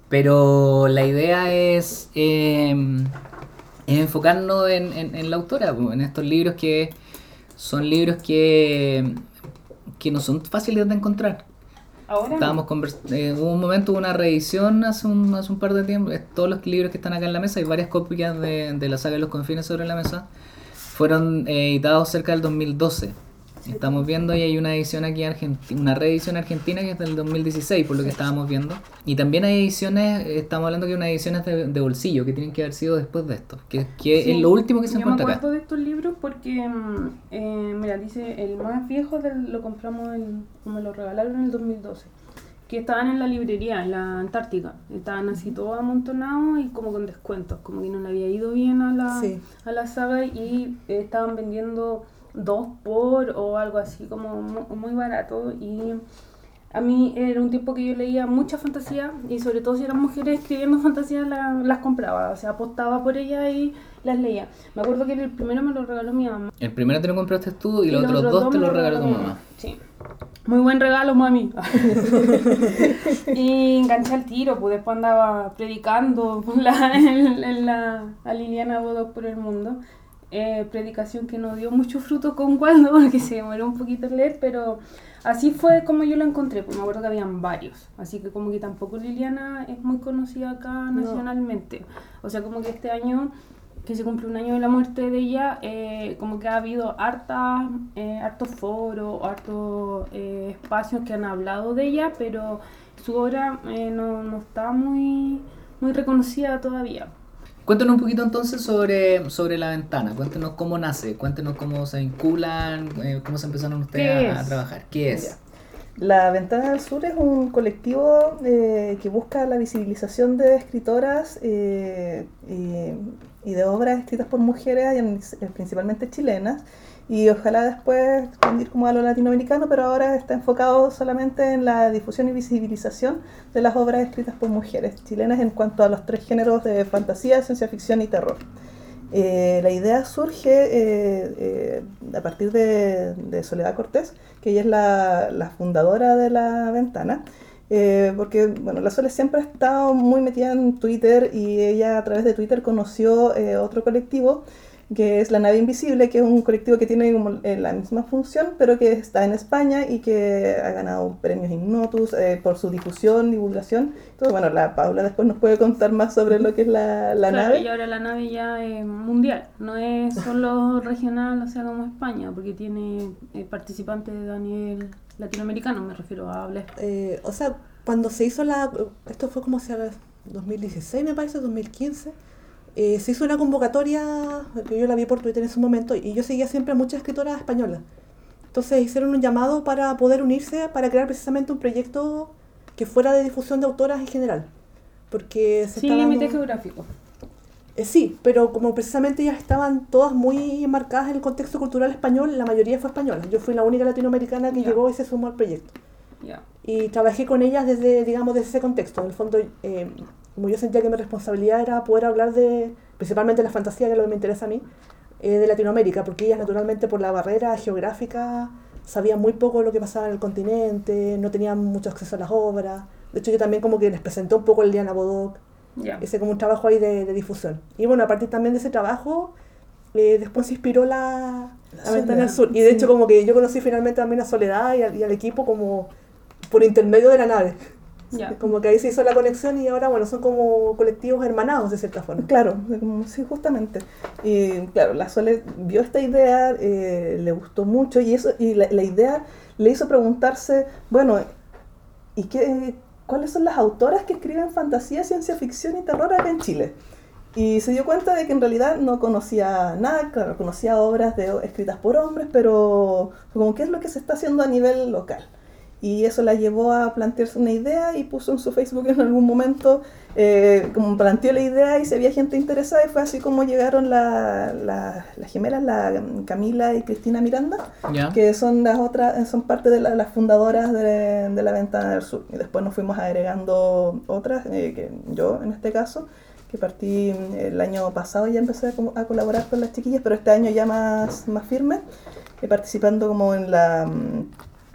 pero 0.09 0.87
la 0.87 1.05
idea 1.05 1.53
es, 1.53 2.09
eh, 2.15 2.75
es 3.85 3.99
enfocarnos 3.99 4.67
en, 4.69 4.91
en- 4.93 5.15
en 5.15 5.29
la 5.29 5.35
autora, 5.35 5.73
pues, 5.75 5.93
en 5.93 6.01
estos 6.01 6.23
libros 6.25 6.55
que 6.55 6.89
son 7.59 7.89
libros 7.89 8.23
que, 8.23 9.15
que 9.99 10.11
no 10.11 10.21
son 10.21 10.43
fáciles 10.45 10.87
de 10.87 10.95
encontrar. 10.95 11.45
Ahora 12.07 12.33
Estábamos 12.35 12.65
eh, 13.11 13.33
hubo 13.37 13.53
un 13.53 13.59
momento, 13.59 13.91
hubo 13.91 13.99
una 13.99 14.13
reedición 14.13 14.83
hace 14.85 15.07
un, 15.07 15.35
hace 15.35 15.51
un 15.51 15.59
par 15.59 15.73
de 15.73 15.83
tiempo. 15.83 16.11
eh, 16.11 16.25
Todos 16.33 16.49
los 16.49 16.65
libros 16.65 16.91
que 16.91 16.97
están 16.97 17.13
acá 17.13 17.25
en 17.25 17.33
la 17.33 17.39
mesa, 17.41 17.59
hay 17.59 17.65
varias 17.65 17.89
copias 17.89 18.39
de, 18.39 18.73
de 18.73 18.89
la 18.89 18.97
saga 18.97 19.13
de 19.15 19.19
los 19.19 19.29
confines 19.29 19.65
sobre 19.65 19.85
la 19.85 19.95
mesa, 19.95 20.27
fueron 20.73 21.47
eh, 21.47 21.71
editados 21.71 22.09
cerca 22.09 22.31
del 22.31 22.41
2012. 22.41 23.13
Estamos 23.67 24.05
viendo 24.05 24.35
y 24.35 24.41
hay 24.41 24.57
una 24.57 24.75
edición 24.75 25.05
aquí 25.05 25.23
argentina, 25.23 25.79
una 25.81 25.95
reedición 25.95 26.37
argentina 26.37 26.81
que 26.81 26.91
es 26.91 26.99
del 26.99 27.15
2016, 27.15 27.85
por 27.85 27.97
lo 27.97 28.03
que 28.03 28.09
estábamos 28.09 28.47
viendo. 28.49 28.75
Y 29.05 29.15
también 29.15 29.43
hay 29.45 29.59
ediciones, 29.59 30.25
estamos 30.27 30.65
hablando 30.67 30.85
que 30.87 30.93
hay 30.93 30.97
unas 30.97 31.09
ediciones 31.09 31.45
de, 31.45 31.67
de 31.67 31.79
bolsillo 31.81 32.25
que 32.25 32.33
tienen 32.33 32.51
que 32.51 32.63
haber 32.63 32.73
sido 32.73 32.95
después 32.95 33.27
de 33.27 33.35
esto, 33.35 33.57
que, 33.69 33.87
que 34.01 34.23
Sí, 34.23 34.31
es 34.31 34.39
lo 34.39 34.49
último 34.49 34.81
que 34.81 34.87
se 34.87 34.93
Yo 34.95 34.99
encuentra 35.01 35.25
me 35.25 35.31
acá. 35.33 35.37
acuerdo 35.39 35.53
de 35.55 35.61
estos 35.61 35.79
libros 35.79 36.15
porque, 36.19 36.67
mm, 36.67 37.09
eh, 37.31 37.75
mira, 37.79 37.97
dice, 37.97 38.43
el 38.43 38.57
más 38.57 38.87
viejo 38.87 39.19
del- 39.19 39.51
lo 39.51 39.61
compramos, 39.61 40.07
en, 40.15 40.45
me 40.65 40.81
lo 40.81 40.93
regalaron 40.93 41.35
en 41.35 41.43
el 41.45 41.51
2012. 41.51 42.05
Que 42.67 42.77
estaban 42.77 43.07
en 43.09 43.17
la 43.19 43.25
librería, 43.25 43.83
en 43.83 43.89
la 43.91 44.19
Antártica. 44.19 44.75
Estaban 44.93 45.27
así 45.29 45.49
todos 45.49 45.79
amontonados 45.79 46.59
y 46.59 46.67
como 46.67 46.91
con 46.91 47.07
descuentos. 47.07 47.57
Como 47.63 47.81
que 47.81 47.89
no 47.89 47.99
le 47.99 48.09
había 48.09 48.27
ido 48.29 48.51
bien 48.51 48.83
a 48.83 48.93
la, 48.93 49.19
Sí. 49.19 49.39
a 49.65 49.71
la 49.71 49.87
saga 49.87 50.23
y 50.23 50.77
eh, 50.87 50.99
estaban 50.99 51.35
vendiendo 51.35 52.05
dos 52.43 52.67
por 52.83 53.31
o 53.31 53.57
algo 53.57 53.77
así 53.77 54.05
como 54.05 54.41
mu- 54.41 54.75
muy 54.75 54.93
barato. 54.93 55.53
Y 55.59 55.93
a 56.71 56.81
mí 56.81 57.13
era 57.17 57.41
un 57.41 57.49
tiempo 57.49 57.73
que 57.73 57.85
yo 57.85 57.95
leía 57.95 58.25
mucha 58.27 58.57
fantasía 58.57 59.11
y 59.29 59.39
sobre 59.39 59.61
todo 59.61 59.75
si 59.75 59.83
eran 59.85 59.99
mujeres 59.99 60.39
escribiendo 60.39 60.79
fantasía 60.79 61.21
la- 61.21 61.53
las 61.63 61.79
compraba. 61.79 62.29
O 62.31 62.35
sea, 62.35 62.51
apostaba 62.51 63.03
por 63.03 63.17
ellas 63.17 63.49
y 63.51 63.73
las 64.03 64.19
leía. 64.19 64.47
Me 64.75 64.81
acuerdo 64.81 65.05
que 65.05 65.13
el 65.13 65.29
primero 65.31 65.61
me 65.63 65.73
lo 65.73 65.85
regaló 65.85 66.13
mi 66.13 66.27
mamá. 66.29 66.51
El 66.59 66.71
primero 66.73 67.01
te 67.01 67.07
lo 67.07 67.15
compraste 67.15 67.51
tú 67.51 67.83
y 67.83 67.91
los 67.91 68.03
otros 68.03 68.23
dos 68.31 68.49
te 68.49 68.57
lo 68.57 68.69
regaló 68.69 68.99
tu 69.01 69.07
mamá. 69.07 69.37
Sí. 69.57 69.77
Muy 70.47 70.59
buen 70.59 70.79
regalo, 70.79 71.13
mami. 71.13 71.51
y 73.35 73.77
enganché 73.77 74.13
al 74.15 74.25
tiro, 74.25 74.59
pues 74.59 74.75
después 74.75 74.95
andaba 74.95 75.53
predicando 75.55 76.41
por 76.41 76.57
la, 76.57 76.91
en, 76.97 77.43
en 77.43 77.65
la, 77.65 78.03
a 78.23 78.33
Liliana 78.33 78.79
Bodoc 78.79 79.11
por 79.13 79.25
el 79.25 79.37
mundo. 79.37 79.77
Eh, 80.31 80.67
predicación 80.71 81.25
que 81.25 81.39
no 81.39 81.55
dio 81.55 81.71
mucho 81.71 81.99
fruto 81.99 82.35
con 82.35 82.61
Waldo 82.61 82.91
porque 83.01 83.19
se 83.19 83.35
demoró 83.35 83.65
un 83.65 83.77
poquito 83.79 84.05
en 84.05 84.17
leer, 84.17 84.37
pero 84.39 84.77
así 85.23 85.49
fue 85.49 85.83
como 85.83 86.03
yo 86.03 86.15
lo 86.17 86.23
encontré, 86.23 86.61
pues 86.61 86.77
me 86.77 86.83
acuerdo 86.83 87.01
que 87.01 87.07
habían 87.07 87.41
varios, 87.41 87.89
así 87.97 88.19
que 88.19 88.29
como 88.29 88.51
que 88.51 88.59
tampoco 88.59 88.97
Liliana 88.97 89.65
es 89.67 89.83
muy 89.83 89.97
conocida 89.97 90.51
acá 90.51 90.71
No. 90.71 91.01
nacionalmente, 91.01 91.83
o 92.21 92.29
sea 92.29 92.43
como 92.43 92.61
que 92.61 92.69
este 92.69 92.91
año 92.91 93.31
que 93.85 93.95
se 93.95 94.03
cumple 94.03 94.27
un 94.27 94.37
año 94.37 94.53
de 94.53 94.59
la 94.59 94.69
muerte 94.69 95.09
de 95.09 95.17
ella, 95.17 95.57
eh, 95.63 96.15
como 96.19 96.39
que 96.39 96.47
ha 96.47 96.57
habido 96.57 96.93
harta, 96.99 97.67
eh, 97.95 98.19
hartos 98.19 98.49
foros, 98.49 99.23
hartos 99.23 100.07
eh, 100.11 100.49
espacios 100.61 101.01
que 101.05 101.13
han 101.15 101.23
hablado 101.23 101.73
de 101.73 101.87
ella, 101.87 102.11
pero 102.19 102.59
su 103.03 103.15
obra 103.15 103.61
eh, 103.65 103.89
no, 103.89 104.21
no 104.21 104.37
está 104.37 104.71
muy, 104.73 105.41
muy 105.81 105.91
reconocida 105.91 106.61
todavía. 106.61 107.07
Cuéntanos 107.65 107.95
un 107.95 108.01
poquito 108.01 108.23
entonces 108.23 108.63
sobre, 108.63 109.29
sobre 109.29 109.57
la 109.59 109.69
ventana, 109.69 110.15
cuéntenos 110.15 110.53
cómo 110.55 110.77
nace, 110.79 111.15
cuéntenos 111.17 111.55
cómo 111.55 111.85
se 111.85 111.99
vinculan, 111.99 112.89
eh, 113.03 113.21
cómo 113.23 113.37
se 113.37 113.45
empezaron 113.45 113.81
ustedes 113.83 114.25
¿Qué 114.25 114.27
a, 114.27 114.43
trabajar, 114.43 114.87
qué 114.89 115.11
es. 115.13 115.37
La 115.97 116.31
Ventana 116.31 116.71
del 116.71 116.79
Sur 116.79 117.03
es 117.05 117.13
un 117.17 117.51
colectivo 117.51 118.39
eh, 118.45 118.97
que 119.01 119.09
busca 119.09 119.45
la 119.45 119.57
visibilización 119.57 120.37
de 120.37 120.55
escritoras 120.55 121.39
eh, 121.43 122.25
y, 122.47 122.93
y 123.49 123.53
de 123.53 123.65
obras 123.65 123.99
escritas 123.99 124.27
por 124.27 124.39
mujeres, 124.39 124.95
en- 124.97 125.19
eh, 125.41 125.49
principalmente 125.53 126.09
chilenas, 126.09 126.63
y 127.09 127.27
ojalá 127.29 127.63
después 127.63 128.25
expandir 128.25 128.69
como 128.69 128.85
a 128.85 128.93
lo 128.93 129.01
latinoamericano, 129.01 129.67
pero 129.67 129.83
ahora 129.83 130.15
está 130.15 130.35
enfocado 130.35 130.91
solamente 130.91 131.53
en 131.53 131.65
la 131.65 131.89
difusión 131.89 132.29
y 132.29 132.31
visibilización 132.31 133.21
de 133.53 133.61
las 133.61 133.75
obras 133.75 134.01
escritas 134.07 134.35
por 134.35 134.49
mujeres 134.49 135.03
chilenas 135.03 135.39
en 135.39 135.49
cuanto 135.49 135.83
a 135.83 135.89
los 135.89 136.05
tres 136.05 136.25
géneros 136.25 136.63
de 136.63 136.85
fantasía, 136.85 137.41
ciencia 137.41 137.67
ficción 137.67 138.01
y 138.03 138.07
terror. 138.07 138.37
Eh, 139.11 139.59
la 139.63 139.71
idea 139.71 140.05
surge 140.05 140.51
eh, 140.51 141.35
eh, 141.39 141.83
a 142.15 142.21
partir 142.21 142.51
de, 142.51 143.15
de 143.15 143.43
Soledad 143.43 143.73
Cortés, 143.75 144.13
que 144.39 144.51
ella 144.51 144.61
es 144.61 144.67
la, 144.67 145.31
la 145.31 145.49
fundadora 145.49 146.15
de 146.15 146.29
la 146.29 146.69
ventana. 146.71 147.25
Eh, 147.71 148.13
porque 148.17 148.47
bueno, 148.47 148.81
la 148.81 148.89
Sole 148.89 149.11
siempre 149.11 149.41
ha 149.41 149.43
estado 149.43 149.93
muy 149.93 150.21
metida 150.21 150.51
en 150.51 150.79
Twitter 150.79 151.29
y 151.33 151.61
ella 151.61 151.99
a 151.99 152.03
través 152.03 152.23
de 152.23 152.33
Twitter 152.33 152.63
conoció 152.63 153.35
eh, 153.35 153.57
otro 153.57 153.83
colectivo 153.83 154.43
que 154.93 155.21
es 155.21 155.29
La 155.29 155.37
Nave 155.37 155.57
Invisible, 155.57 156.09
que 156.09 156.17
es 156.17 156.23
un 156.23 156.41
colectivo 156.41 156.79
que 156.79 156.87
tiene 156.87 157.13
como, 157.13 157.39
eh, 157.43 157.57
la 157.57 157.73
misma 157.73 158.03
función, 158.03 158.55
pero 158.57 158.79
que 158.79 158.91
está 158.91 159.23
en 159.23 159.33
España 159.33 159.85
y 159.87 159.99
que 159.99 160.55
ha 160.63 160.71
ganado 160.71 161.17
premios 161.21 161.51
Ignotus 161.51 162.13
eh, 162.13 162.39
por 162.41 162.57
su 162.57 162.71
difusión, 162.71 163.29
divulgación. 163.29 163.93
Entonces, 164.11 164.31
bueno, 164.31 164.49
la 164.49 164.75
Paula 164.75 165.03
después 165.03 165.27
nos 165.27 165.37
puede 165.37 165.57
contar 165.57 165.91
más 165.91 166.15
sobre 166.15 166.39
lo 166.39 166.55
que 166.55 166.63
es 166.63 166.67
la, 166.67 167.13
la 167.13 167.29
Claro, 167.29 167.49
nave. 167.49 167.61
Y 167.61 167.67
ahora 167.67 167.85
la 167.85 167.99
nave 167.99 168.29
ya 168.29 168.63
es 168.63 168.83
mundial, 168.83 169.47
no 169.59 169.77
es 169.77 170.15
solo 170.15 170.81
regional, 170.81 171.41
o 171.43 171.47
sea, 171.47 171.63
como 171.63 171.85
España, 171.85 172.31
porque 172.33 172.53
tiene 172.53 173.11
eh, 173.35 173.45
participantes 173.47 174.13
a 174.27 174.39
nivel 174.39 174.89
latinoamericano, 175.19 175.81
me 175.81 175.93
refiero 175.93 176.29
a 176.29 176.45
habla 176.45 176.63
Eh, 176.77 177.19
o 177.23 177.31
sea, 177.31 177.57
cuando 177.85 178.09
se 178.09 178.25
hizo 178.25 178.43
la... 178.43 178.71
Esto 179.07 179.27
fue 179.27 179.43
como 179.43 179.57
hacia 179.57 179.77
2016, 180.25 181.03
me 181.03 181.13
parece, 181.13 181.39
2015. 181.39 182.11
Eh, 182.81 182.97
se 182.99 183.11
hizo 183.11 183.25
una 183.25 183.37
convocatoria, 183.37 184.01
que 184.67 184.79
yo 184.79 184.87
la 184.87 184.95
vi 184.95 185.05
por 185.05 185.19
Twitter 185.21 185.43
en 185.43 185.49
su 185.49 185.59
momento, 185.59 185.95
y 185.95 186.13
yo 186.13 186.23
seguía 186.23 186.47
siempre 186.47 186.71
a 186.71 186.75
muchas 186.75 186.99
escritoras 186.99 187.37
españolas. 187.37 187.81
Entonces 188.47 188.81
hicieron 188.81 189.09
un 189.09 189.21
llamado 189.21 189.63
para 189.65 189.97
poder 189.97 190.23
unirse, 190.23 190.69
para 190.69 190.89
crear 190.89 191.05
precisamente 191.05 191.51
un 191.51 191.57
proyecto 191.59 192.31
que 192.77 192.85
fuera 192.85 193.11
de 193.11 193.23
difusión 193.23 193.59
de 193.59 193.65
autoras 193.65 193.99
en 193.99 194.07
general. 194.07 194.45
Porque 195.09 195.65
se 195.67 195.81
Sin 195.81 195.91
está 195.91 195.97
dando- 196.01 196.13
límite 196.13 196.31
geográfico. 196.31 196.85
Eh, 197.75 197.83
sí, 197.85 198.17
pero 198.23 198.51
como 198.53 198.73
precisamente 198.73 199.23
ya 199.25 199.33
estaban 199.33 199.85
todas 199.87 200.13
muy 200.13 200.65
marcadas 200.67 201.09
en 201.09 201.15
el 201.17 201.21
contexto 201.21 201.59
cultural 201.59 201.91
español, 201.91 202.37
la 202.37 202.45
mayoría 202.45 202.79
fue 202.79 202.89
española. 202.89 203.21
Yo 203.29 203.39
fui 203.39 203.53
la 203.53 203.63
única 203.63 203.83
latinoamericana 203.85 204.51
que 204.51 204.61
Ya. 204.61 204.69
llegó 204.69 204.89
y 204.89 204.93
se 204.93 205.03
sumó 205.05 205.27
al 205.27 205.35
proyecto. 205.35 205.71
Ya. 206.25 206.41
Y 206.63 206.87
trabajé 206.89 207.25
con 207.25 207.41
ellas 207.41 207.65
desde, 207.65 208.03
digamos, 208.05 208.33
desde 208.35 208.49
ese 208.49 208.59
contexto. 208.61 209.01
En 209.01 209.07
el 209.07 209.13
fondo, 209.13 209.37
eh, 209.63 209.89
como 210.39 210.49
yo 210.49 210.57
sentía 210.57 210.81
que 210.81 210.89
mi 210.89 210.95
responsabilidad 210.95 211.59
era 211.61 211.83
poder 211.83 212.05
hablar 212.05 212.33
de, 212.33 212.73
principalmente 212.97 213.43
la 213.43 213.49
fantasía, 213.49 213.87
que 213.87 213.93
es 213.93 213.97
lo 213.97 214.03
que 214.05 214.09
me 214.09 214.15
interesa 214.15 214.45
a 214.45 214.47
mí, 214.47 214.61
eh, 215.21 215.31
de 215.37 215.47
Latinoamérica, 215.47 216.03
porque 216.05 216.25
ellas 216.27 216.39
naturalmente 216.39 216.87
por 216.87 217.01
la 217.01 217.11
barrera 217.11 217.57
geográfica 217.57 218.49
sabían 218.85 219.19
muy 219.19 219.33
poco 219.33 219.59
de 219.59 219.65
lo 219.65 219.71
que 219.73 219.79
pasaba 219.81 220.07
en 220.07 220.13
el 220.13 220.19
continente, 220.19 221.17
no 221.19 221.29
tenían 221.29 221.57
mucho 221.63 221.89
acceso 221.89 222.15
a 222.15 222.19
las 222.19 222.31
obras. 222.31 222.83
De 223.11 223.19
hecho, 223.19 223.31
yo 223.31 223.37
también 223.37 223.61
como 223.61 223.79
que 223.79 223.89
les 223.89 223.99
presenté 223.99 224.35
un 224.35 224.45
poco 224.45 224.63
el 224.63 224.71
Diana 224.71 224.93
Bodoc, 224.93 225.37
ese 226.01 226.19
como 226.19 226.31
un 226.31 226.37
trabajo 226.37 226.67
ahí 226.67 226.79
de, 226.79 227.05
de 227.05 227.13
difusión. 227.13 227.59
Y 227.77 227.85
bueno, 227.85 228.03
a 228.03 228.07
partir 228.07 228.29
también 228.29 228.53
de 228.53 228.59
ese 228.59 228.69
trabajo, 228.69 229.33
eh, 229.93 230.17
después 230.19 230.47
se 230.47 230.53
inspiró 230.53 230.85
la, 230.85 231.51
La 231.77 231.83
la 231.85 231.91
Ventana 231.91 232.21
del 232.21 232.29
Sur. 232.29 232.49
Y 232.53 232.61
de 232.61 232.69
sí. 232.69 232.75
hecho 232.75 232.87
como 232.87 233.07
que 233.07 233.25
yo 233.25 233.33
conocí 233.33 233.61
finalmente 233.61 234.01
también 234.01 234.21
a 234.21 234.25
Soledad 234.25 234.75
y, 234.75 234.83
al- 234.83 234.95
y 234.95 235.03
al 235.03 235.11
equipo 235.11 235.45
como 235.45 235.89
por 236.51 236.63
intermedio 236.63 237.09
de 237.09 237.17
la 237.17 237.25
nave. 237.27 237.55
Ya. 238.11 238.35
Como 238.39 238.61
que 238.61 238.69
ahí 238.69 238.79
se 238.79 238.89
hizo 238.89 239.03
la 239.03 239.13
conexión 239.13 239.59
y 239.59 239.67
ahora, 239.67 239.87
bueno, 239.87 240.05
son 240.05 240.21
como 240.21 240.75
colectivos 240.77 241.25
hermanados 241.25 241.71
de 241.71 241.77
cierta 241.77 242.03
forma. 242.03 242.25
Claro, 242.27 242.55
como- 242.79 243.07
sí, 243.07 243.25
justamente. 243.27 243.79
Y 244.23 244.67
claro, 244.67 244.93
la 244.93 245.09
Sole 245.09 245.43
vio 245.57 245.81
esta 245.81 245.99
idea, 245.99 246.51
eh, 246.59 247.17
le 247.21 247.31
gustó 247.31 247.65
mucho 247.65 247.99
y, 247.99 248.13
eso, 248.13 248.31
y 248.39 248.55
la, 248.55 248.67
la 248.71 248.83
idea 248.83 249.25
le 249.57 249.69
hizo 249.69 249.87
preguntarse, 249.87 250.67
bueno, 250.89 251.19
¿y 252.15 252.23
qué, 252.25 252.75
cuáles 253.05 253.31
son 253.31 253.43
las 253.43 253.57
autoras 253.57 254.03
que 254.03 254.13
escriben 254.13 254.51
fantasía, 254.51 255.03
ciencia 255.03 255.35
ficción 255.35 255.77
y 255.77 255.83
terror 255.83 256.13
acá 256.13 256.29
en 256.29 256.39
Chile? 256.39 256.73
Y 257.35 257.61
se 257.61 257.71
dio 257.71 257.85
cuenta 257.85 258.15
de 258.15 258.25
que 258.25 258.33
en 258.33 258.41
realidad 258.41 258.77
no 258.77 258.99
conocía 258.99 259.75
nada, 259.79 260.11
claro, 260.11 260.35
conocía 260.35 260.77
obras 260.81 261.15
de, 261.15 261.31
escritas 261.43 261.77
por 261.77 261.95
hombres, 261.95 262.27
pero 262.31 263.11
como 263.33 263.53
qué 263.53 263.63
es 263.63 263.69
lo 263.69 263.79
que 263.79 263.87
se 263.87 263.99
está 263.99 264.13
haciendo 264.13 264.41
a 264.43 264.47
nivel 264.47 264.91
local. 264.91 265.29
Y 265.81 266.03
eso 266.03 266.23
la 266.23 266.33
llevó 266.33 266.73
a 266.73 266.93
plantearse 266.93 267.39
una 267.39 267.51
idea 267.51 267.95
y 267.97 268.03
puso 268.03 268.33
en 268.33 268.39
su 268.39 268.51
Facebook 268.51 268.87
en 268.89 268.99
algún 268.99 269.25
momento, 269.25 269.81
eh, 270.15 270.71
como 270.73 270.97
planteó 270.97 271.31
la 271.31 271.39
idea 271.39 271.79
y 271.79 271.85
si 271.85 271.95
había 271.95 272.11
gente 272.11 272.35
interesada 272.35 272.81
y 272.85 272.89
fue 272.89 273.01
así 273.01 273.19
como 273.19 273.43
llegaron 273.43 273.89
la- 273.89 274.51
la- 274.53 275.05
las 275.15 275.31
gemelas, 275.31 275.63
la 275.63 276.01
Camila 276.25 276.73
y 276.73 276.81
Cristina 276.81 277.21
Miranda, 277.21 277.57
que 278.13 278.33
son 278.33 278.63
las 278.63 278.77
otras, 278.77 279.29
son 279.29 279.43
parte 279.43 279.69
de 279.69 279.79
la- 279.79 279.95
las 279.95 280.09
fundadoras 280.09 280.73
de, 280.73 281.29
de 281.29 281.43
la 281.43 281.51
Ventana 281.53 281.91
del 281.91 282.01
Sur. 282.01 282.25
Y 282.33 282.35
después 282.37 282.63
nos 282.65 282.73
fuimos 282.73 282.97
agregando 282.99 284.01
otras, 284.07 284.45
eh, 284.47 284.73
que 284.75 284.91
yo 285.13 285.39
en 285.41 285.53
este 285.53 285.71
caso, 285.71 286.07
que 286.51 286.57
partí 286.57 287.13
el 287.37 287.61
año 287.61 287.89
pasado 287.91 288.27
ya 288.27 288.39
empecé 288.39 288.67
a, 288.67 288.99
a 288.99 289.05
colaborar 289.05 289.45
con 289.49 289.61
las 289.61 289.71
chiquillas, 289.71 290.01
pero 290.03 290.15
este 290.15 290.31
año 290.31 290.49
ya 290.49 290.65
más, 290.65 291.27
más 291.27 291.45
firme, 291.45 291.79
eh, 292.41 292.47
participando 292.47 293.07
como 293.07 293.33
en 293.35 293.51
la 293.51 293.85
mm, 293.85 294.31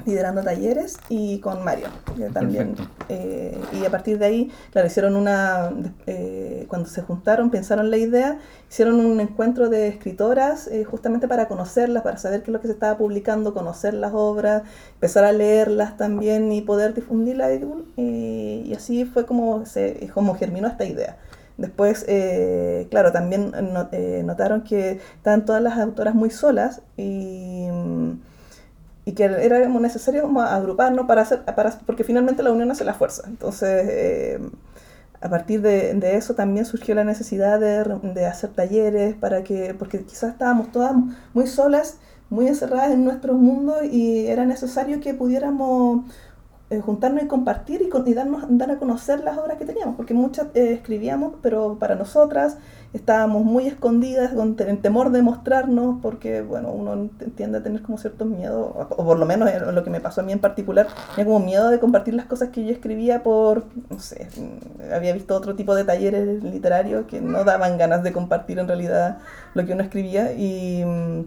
liderando 0.06 0.42
talleres 0.42 0.98
y 1.08 1.38
con 1.38 1.64
Mario 1.64 1.86
que 2.16 2.24
también 2.30 2.74
eh, 3.08 3.58
y 3.72 3.84
a 3.84 3.90
partir 3.90 4.18
de 4.18 4.26
ahí 4.26 4.50
claro 4.72 4.86
hicieron 4.86 5.16
una 5.16 5.70
eh, 6.06 6.66
cuando 6.68 6.88
se 6.88 7.02
juntaron 7.02 7.50
pensaron 7.50 7.90
la 7.90 7.96
idea 7.96 8.38
hicieron 8.70 8.96
un 9.00 9.20
encuentro 9.20 9.68
de 9.68 9.88
escritoras 9.88 10.66
eh, 10.68 10.84
justamente 10.84 11.26
para 11.28 11.48
conocerlas 11.48 12.02
para 12.02 12.18
saber 12.18 12.42
qué 12.42 12.50
es 12.50 12.52
lo 12.52 12.60
que 12.60 12.66
se 12.68 12.74
estaba 12.74 12.96
publicando 12.98 13.54
conocer 13.54 13.94
las 13.94 14.12
obras 14.14 14.62
empezar 14.94 15.24
a 15.24 15.32
leerlas 15.32 15.96
también 15.96 16.52
y 16.52 16.60
poder 16.60 16.94
difundirlas 16.94 17.50
y, 17.96 18.02
y- 18.02 18.74
así 18.74 19.04
fue 19.04 19.24
como 19.26 19.64
se 19.66 20.10
como 20.12 20.34
germinó 20.34 20.68
esta 20.68 20.84
idea. 20.84 21.16
Después, 21.56 22.04
eh, 22.08 22.88
claro, 22.90 23.12
también 23.12 23.52
no- 23.72 23.88
eh, 23.92 24.22
notaron 24.24 24.62
que 24.64 24.98
estaban 25.16 25.44
todas 25.44 25.62
las 25.62 25.78
autoras 25.78 26.14
muy 26.14 26.30
solas 26.30 26.82
y, 26.96 27.68
mm, 27.70 28.10
y 29.04 29.12
que 29.12 29.24
era 29.24 29.68
necesario 29.68 30.22
como 30.22 30.40
agruparnos 30.42 31.06
para 31.06 31.22
hacer, 31.22 31.44
para, 31.44 31.70
porque 31.86 32.04
finalmente 32.04 32.42
la 32.42 32.52
unión 32.52 32.70
hace 32.70 32.84
la 32.84 32.94
fuerza. 32.94 33.24
Entonces, 33.28 33.86
eh, 33.90 34.40
a 35.20 35.28
partir 35.30 35.62
de, 35.62 35.92
eso 36.16 36.34
también 36.34 36.66
surgió 36.66 36.94
la 36.94 37.04
necesidad 37.04 37.58
de, 37.60 37.84
de 38.14 38.26
hacer 38.26 38.50
talleres 38.50 39.14
para 39.14 39.42
que, 39.42 39.74
porque 39.74 40.04
quizás 40.04 40.32
estábamos 40.32 40.70
todas 40.72 40.92
muy 41.32 41.46
solas, 41.46 41.98
muy 42.30 42.46
encerradas 42.48 42.92
en 42.92 43.04
nuestros 43.04 43.36
mundos 43.38 43.84
y 43.90 44.26
era 44.26 44.44
necesario 44.44 45.00
que 45.00 45.14
pudiéramos 45.14 46.04
eh, 46.70 46.80
juntarnos 46.80 47.22
y 47.24 47.26
compartir 47.28 47.82
y, 47.82 47.88
con- 47.88 48.06
y 48.08 48.14
dar 48.14 48.70
a 48.70 48.78
conocer 48.78 49.20
las 49.24 49.38
obras 49.38 49.58
que 49.58 49.64
teníamos, 49.66 49.96
porque 49.96 50.14
muchas 50.14 50.48
eh, 50.54 50.72
escribíamos, 50.74 51.34
pero 51.42 51.78
para 51.78 51.94
nosotras 51.94 52.58
estábamos 52.94 53.44
muy 53.44 53.66
escondidas, 53.66 54.32
con 54.32 54.56
te- 54.56 54.64
temor 54.76 55.10
de 55.10 55.20
mostrarnos, 55.22 55.98
porque 56.00 56.40
bueno, 56.42 56.70
uno 56.72 57.10
tiende 57.36 57.58
a 57.58 57.62
tener 57.62 57.82
como 57.82 57.98
ciertos 57.98 58.26
miedos, 58.28 58.70
o 58.74 59.04
por 59.04 59.18
lo 59.18 59.26
menos 59.26 59.50
era 59.50 59.70
lo 59.72 59.84
que 59.84 59.90
me 59.90 60.00
pasó 60.00 60.22
a 60.22 60.24
mí 60.24 60.32
en 60.32 60.38
particular, 60.40 60.86
tenía 61.14 61.30
como 61.30 61.44
miedo 61.44 61.68
de 61.70 61.80
compartir 61.80 62.14
las 62.14 62.26
cosas 62.26 62.50
que 62.50 62.64
yo 62.64 62.72
escribía 62.72 63.22
por, 63.22 63.64
no 63.90 63.98
sé, 63.98 64.28
mm, 64.38 64.92
había 64.94 65.12
visto 65.12 65.34
otro 65.36 65.54
tipo 65.56 65.74
de 65.74 65.84
talleres 65.84 66.42
literarios 66.42 67.06
que 67.06 67.20
no 67.20 67.44
daban 67.44 67.78
ganas 67.78 68.02
de 68.02 68.12
compartir 68.12 68.58
en 68.58 68.68
realidad 68.68 69.18
lo 69.54 69.66
que 69.66 69.72
uno 69.74 69.82
escribía 69.82 70.32
y... 70.32 70.84
mm, 70.84 71.24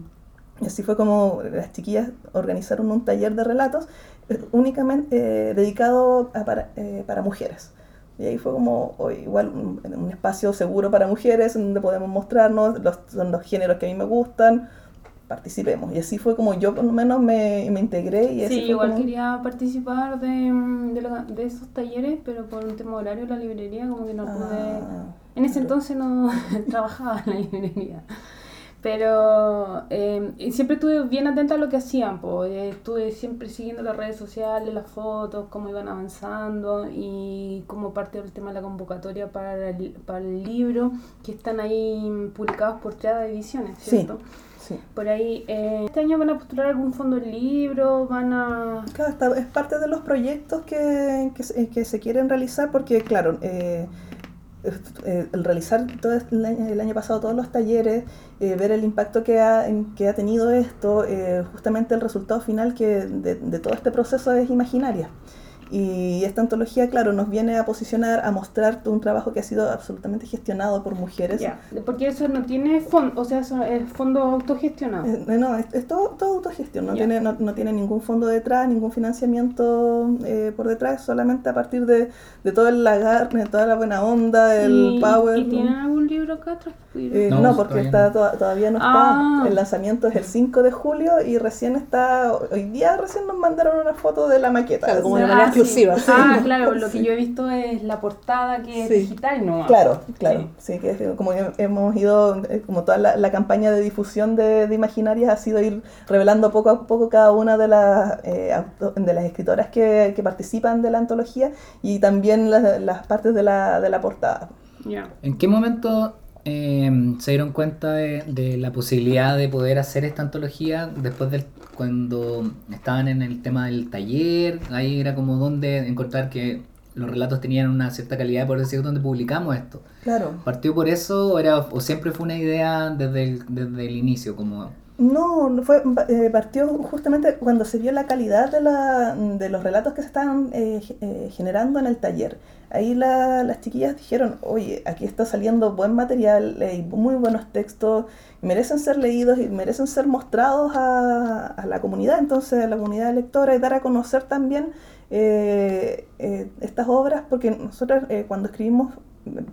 así 0.66 0.82
fue 0.82 0.96
como 0.96 1.42
las 1.52 1.72
chiquillas 1.72 2.10
organizaron 2.32 2.90
un 2.90 3.04
taller 3.04 3.34
de 3.34 3.44
relatos 3.44 3.86
eh, 4.28 4.40
únicamente 4.52 5.50
eh, 5.50 5.54
dedicado 5.54 6.30
a 6.34 6.44
eh, 6.76 7.04
para 7.06 7.22
mujeres. 7.22 7.72
Y 8.18 8.26
ahí 8.26 8.38
fue 8.38 8.52
como 8.52 8.94
o 8.98 9.10
igual 9.10 9.48
un, 9.48 9.80
un 9.96 10.10
espacio 10.10 10.52
seguro 10.52 10.90
para 10.90 11.06
mujeres 11.06 11.54
donde 11.54 11.80
podemos 11.80 12.08
mostrarnos, 12.08 12.80
los, 12.82 12.98
son 13.08 13.30
los 13.30 13.42
géneros 13.42 13.76
que 13.78 13.86
a 13.86 13.88
mí 13.88 13.94
me 13.94 14.04
gustan, 14.04 14.68
participemos. 15.28 15.94
Y 15.94 15.98
así 15.98 16.18
fue 16.18 16.34
como 16.34 16.54
yo 16.54 16.74
por 16.74 16.84
lo 16.84 16.92
menos 16.92 17.20
me, 17.20 17.68
me 17.70 17.80
integré. 17.80 18.24
Y 18.32 18.46
Sí, 18.48 18.60
igual 18.62 18.90
como- 18.90 19.00
quería 19.00 19.40
participar 19.42 20.18
de, 20.20 20.28
de, 20.28 21.00
lo- 21.02 21.22
de 21.24 21.44
esos 21.44 21.68
talleres, 21.68 22.18
pero 22.24 22.46
por 22.46 22.64
un 22.64 22.76
tema 22.76 22.96
horario 22.96 23.26
la 23.26 23.36
librería 23.36 23.86
como 23.88 24.06
que 24.06 24.14
no 24.14 24.24
pude... 24.24 24.58
Ah, 24.58 25.04
En 25.36 25.44
ese 25.44 25.60
entonces 25.60 25.96
no 25.96 26.30
trabajaba 26.68 27.22
en 27.26 27.30
la 27.34 27.40
librería. 27.40 28.02
Pero 28.80 29.82
eh, 29.90 30.32
y 30.38 30.52
siempre 30.52 30.74
estuve 30.74 31.02
bien 31.02 31.26
atenta 31.26 31.54
a 31.54 31.58
lo 31.58 31.68
que 31.68 31.76
hacían, 31.76 32.20
pues. 32.20 32.52
estuve 32.52 33.10
siempre 33.10 33.48
siguiendo 33.48 33.82
las 33.82 33.96
redes 33.96 34.16
sociales, 34.16 34.72
las 34.72 34.86
fotos, 34.86 35.46
cómo 35.50 35.68
iban 35.68 35.88
avanzando 35.88 36.86
y 36.88 37.64
como 37.66 37.92
parte 37.92 38.22
del 38.22 38.30
tema 38.30 38.48
de 38.50 38.54
la 38.54 38.62
convocatoria 38.62 39.32
para 39.32 39.70
el, 39.70 39.90
para 40.06 40.20
el 40.20 40.44
libro, 40.44 40.92
que 41.24 41.32
están 41.32 41.58
ahí 41.58 42.30
publicados 42.36 42.80
por 42.80 42.94
Triada 42.94 43.26
Ediciones. 43.26 43.78
¿cierto? 43.78 44.18
Sí. 44.60 44.78
Por 44.94 45.08
ahí, 45.08 45.44
eh, 45.48 45.82
este 45.86 46.00
año 46.00 46.18
van 46.18 46.30
a 46.30 46.38
postular 46.38 46.66
algún 46.66 46.92
fondo 46.92 47.16
del 47.16 47.30
libro, 47.32 48.06
van 48.06 48.32
a... 48.32 48.84
Claro, 48.92 49.10
está- 49.10 49.38
es 49.38 49.46
parte 49.46 49.78
de 49.78 49.88
los 49.88 50.00
proyectos 50.02 50.62
que, 50.62 51.32
que, 51.34 51.42
se- 51.42 51.68
que 51.68 51.84
se 51.84 51.98
quieren 52.00 52.28
realizar 52.28 52.70
porque, 52.70 53.00
claro, 53.00 53.38
eh, 53.40 53.88
eh, 55.04 55.28
el 55.32 55.44
realizar 55.44 55.86
todo 56.00 56.12
este- 56.14 56.34
el 56.34 56.80
año, 56.80 56.94
pasado 56.94 57.20
todos 57.20 57.34
los 57.34 57.50
talleres, 57.52 58.04
eh, 58.40 58.56
ver 58.56 58.72
el 58.72 58.84
impacto 58.84 59.22
que 59.22 59.40
ha, 59.40 59.66
que 59.96 60.08
ha 60.08 60.14
tenido 60.14 60.50
esto, 60.50 61.04
eh, 61.04 61.44
justamente 61.52 61.94
el 61.94 62.00
resultado 62.00 62.40
final 62.40 62.74
que 62.74 63.06
de 63.06 63.58
todo 63.60 63.74
este 63.74 63.90
proceso 63.90 64.32
es 64.32 64.50
imaginaria. 64.50 65.10
Y 65.70 66.24
esta 66.24 66.40
antología, 66.40 66.88
claro, 66.88 67.12
nos 67.12 67.28
viene 67.28 67.58
a 67.58 67.64
posicionar, 67.64 68.24
a 68.24 68.30
mostrar 68.30 68.80
un 68.86 69.00
trabajo 69.00 69.32
que 69.32 69.40
ha 69.40 69.42
sido 69.42 69.70
absolutamente 69.70 70.26
gestionado 70.26 70.82
por 70.82 70.94
mujeres. 70.94 71.42
Porque 71.84 72.08
eso 72.08 72.26
no 72.28 72.42
tiene 72.44 72.80
fondo, 72.80 73.20
o 73.20 73.24
sea, 73.24 73.40
eso 73.40 73.62
es 73.62 73.88
fondo 73.92 74.20
autogestionado. 74.22 75.06
Eh, 75.06 75.38
no, 75.38 75.56
es, 75.56 75.66
es 75.72 75.86
todo, 75.86 76.10
todo 76.18 76.36
autogestión, 76.36 76.86
no 76.86 76.94
tiene, 76.94 77.20
no, 77.20 77.36
no 77.38 77.54
tiene 77.54 77.72
ningún 77.72 78.00
fondo 78.00 78.26
detrás, 78.26 78.68
ningún 78.68 78.92
financiamiento 78.92 80.10
eh, 80.24 80.52
por 80.56 80.68
detrás, 80.68 81.04
solamente 81.04 81.48
a 81.48 81.54
partir 81.54 81.86
de, 81.86 82.10
de 82.44 82.52
todo 82.52 82.68
el 82.68 82.82
lagar, 82.84 83.28
de 83.28 83.44
toda 83.46 83.66
la 83.66 83.74
buena 83.74 84.02
onda, 84.02 84.56
el 84.56 84.94
¿Y, 84.96 85.00
power. 85.00 85.38
¿Y 85.38 85.44
tienen 85.44 85.74
algún 85.74 86.06
libro 86.06 86.34
acá 86.34 86.52
atrás? 86.52 86.74
Eh, 86.94 87.28
No, 87.30 87.40
no, 87.40 87.56
porque 87.56 87.84
todavía 87.84 88.06
está, 88.08 88.32
todavía 88.38 88.70
no 88.70 88.78
está. 88.78 88.92
Ah. 88.94 89.44
El 89.46 89.54
lanzamiento 89.54 90.08
es 90.08 90.16
el 90.16 90.24
5 90.24 90.62
de 90.62 90.72
julio 90.72 91.12
y 91.24 91.38
recién 91.38 91.76
está. 91.76 92.32
Hoy 92.50 92.64
día 92.64 92.96
recién 92.96 93.26
nos 93.26 93.36
mandaron 93.38 93.78
una 93.80 93.94
foto 93.94 94.28
de 94.28 94.38
la 94.38 94.50
maqueta. 94.50 94.86
Claro, 94.86 95.02
como 95.02 95.16
de 95.18 95.24
Ah, 95.24 95.28
manera 95.28 95.52
sí. 95.64 95.86
Ah, 96.08 96.40
claro, 96.42 96.72
lo 96.74 96.86
que 96.86 96.98
Sí. 96.98 97.04
yo 97.04 97.12
he 97.12 97.16
visto 97.16 97.48
es 97.50 97.82
la 97.82 98.00
portada 98.00 98.62
que 98.62 98.82
es 98.82 98.88
Sí. 98.88 98.94
digital, 98.94 99.44
¿no? 99.46 99.66
Claro, 99.66 100.00
claro. 100.18 100.48
Sí, 100.58 100.78
que 100.78 100.90
es 100.90 100.98
como 101.16 101.30
que 101.32 101.52
hemos 101.58 101.94
ido, 101.96 102.42
eh, 102.48 102.62
como 102.66 102.84
toda 102.84 102.98
la, 102.98 103.16
la 103.16 103.30
campaña 103.30 103.70
de 103.70 103.80
difusión 103.80 104.36
de, 104.36 104.66
de 104.66 104.74
Imaginarias 104.74 105.30
ha 105.32 105.36
sido 105.36 105.60
ir 105.60 105.82
revelando 106.08 106.50
poco 106.50 106.70
a 106.70 106.86
poco 106.86 107.08
cada 107.08 107.32
una 107.32 107.56
de 107.56 107.68
las, 107.68 108.18
eh, 108.24 108.54
de 108.96 109.14
las 109.14 109.24
escritoras 109.24 109.68
que, 109.68 110.12
que 110.14 110.22
participan 110.22 110.82
de 110.82 110.90
la 110.90 110.98
antología 110.98 111.52
y 111.82 111.98
también 111.98 112.50
las, 112.50 112.80
las 112.80 113.06
partes 113.06 113.34
de 113.34 113.42
la, 113.42 113.80
de 113.80 113.88
la 113.90 114.00
portada. 114.00 114.48
Ya. 114.84 115.08
¿En 115.22 115.36
qué 115.38 115.48
momento 115.48 116.14
eh, 116.48 117.16
se 117.20 117.30
dieron 117.32 117.52
cuenta 117.52 117.92
de, 117.92 118.24
de 118.26 118.56
la 118.56 118.72
posibilidad 118.72 119.36
de 119.36 119.48
poder 119.48 119.78
hacer 119.78 120.04
esta 120.04 120.22
antología 120.22 120.86
después 120.86 121.30
del 121.30 121.44
cuando 121.78 122.50
estaban 122.72 123.06
en 123.06 123.22
el 123.22 123.40
tema 123.40 123.66
del 123.66 123.88
taller? 123.88 124.58
Ahí 124.70 125.00
era 125.00 125.14
como 125.14 125.36
donde 125.36 125.86
encontrar 125.86 126.28
que 126.28 126.62
los 126.94 127.08
relatos 127.08 127.40
tenían 127.40 127.70
una 127.70 127.90
cierta 127.90 128.18
calidad, 128.18 128.46
por 128.46 128.58
decir, 128.58 128.82
donde 128.82 129.00
publicamos 129.00 129.56
esto. 129.56 129.80
Claro. 130.02 130.34
¿Partió 130.44 130.74
por 130.74 130.88
eso 130.88 131.34
o, 131.34 131.38
era, 131.38 131.58
o 131.58 131.80
siempre 131.80 132.10
fue 132.10 132.24
una 132.24 132.36
idea 132.36 132.90
desde 132.90 133.22
el, 133.22 133.42
desde 133.48 133.86
el 133.86 133.96
inicio? 133.96 134.34
Como, 134.34 134.72
No, 134.98 135.62
fue, 135.62 135.80
eh, 136.08 136.28
partió 136.30 136.66
justamente 136.82 137.36
cuando 137.36 137.64
se 137.64 137.78
vio 137.78 137.92
la 137.92 138.06
calidad 138.08 138.50
de, 138.50 138.60
la, 138.60 139.14
de 139.14 139.48
los 139.48 139.62
relatos 139.62 139.92
que 139.94 140.00
se 140.02 140.08
estaban 140.08 140.50
eh, 140.52 140.80
eh, 141.00 141.30
generando 141.32 141.78
en 141.78 141.86
el 141.86 141.98
taller. 141.98 142.36
Ahí 142.68 142.96
la- 142.96 143.44
las 143.44 143.60
chiquillas 143.60 143.96
dijeron, 143.96 144.38
oye, 144.42 144.82
aquí 144.86 145.04
está 145.04 145.24
saliendo 145.24 145.72
buen 145.76 145.94
material, 145.94 146.60
eh, 146.60 146.74
y 146.78 146.82
muy 146.82 147.14
buenos 147.14 147.46
textos, 147.52 148.06
merecen 148.42 148.80
ser 148.80 148.96
leídos 148.98 149.38
y 149.38 149.48
merecen 149.48 149.86
ser 149.86 150.08
mostrados 150.08 150.72
a, 150.74 151.46
a 151.46 151.66
la 151.66 151.80
comunidad, 151.80 152.18
entonces 152.18 152.64
a 152.64 152.66
la 152.66 152.76
comunidad 152.76 153.14
lectora 153.14 153.54
y 153.54 153.60
dar 153.60 153.74
a 153.74 153.80
conocer 153.80 154.24
también 154.24 154.72
eh, 155.10 156.08
eh, 156.18 156.50
estas 156.60 156.88
obras, 156.88 157.22
porque 157.30 157.52
nosotros 157.52 158.02
cuando 158.26 158.48
escribimos, 158.48 158.94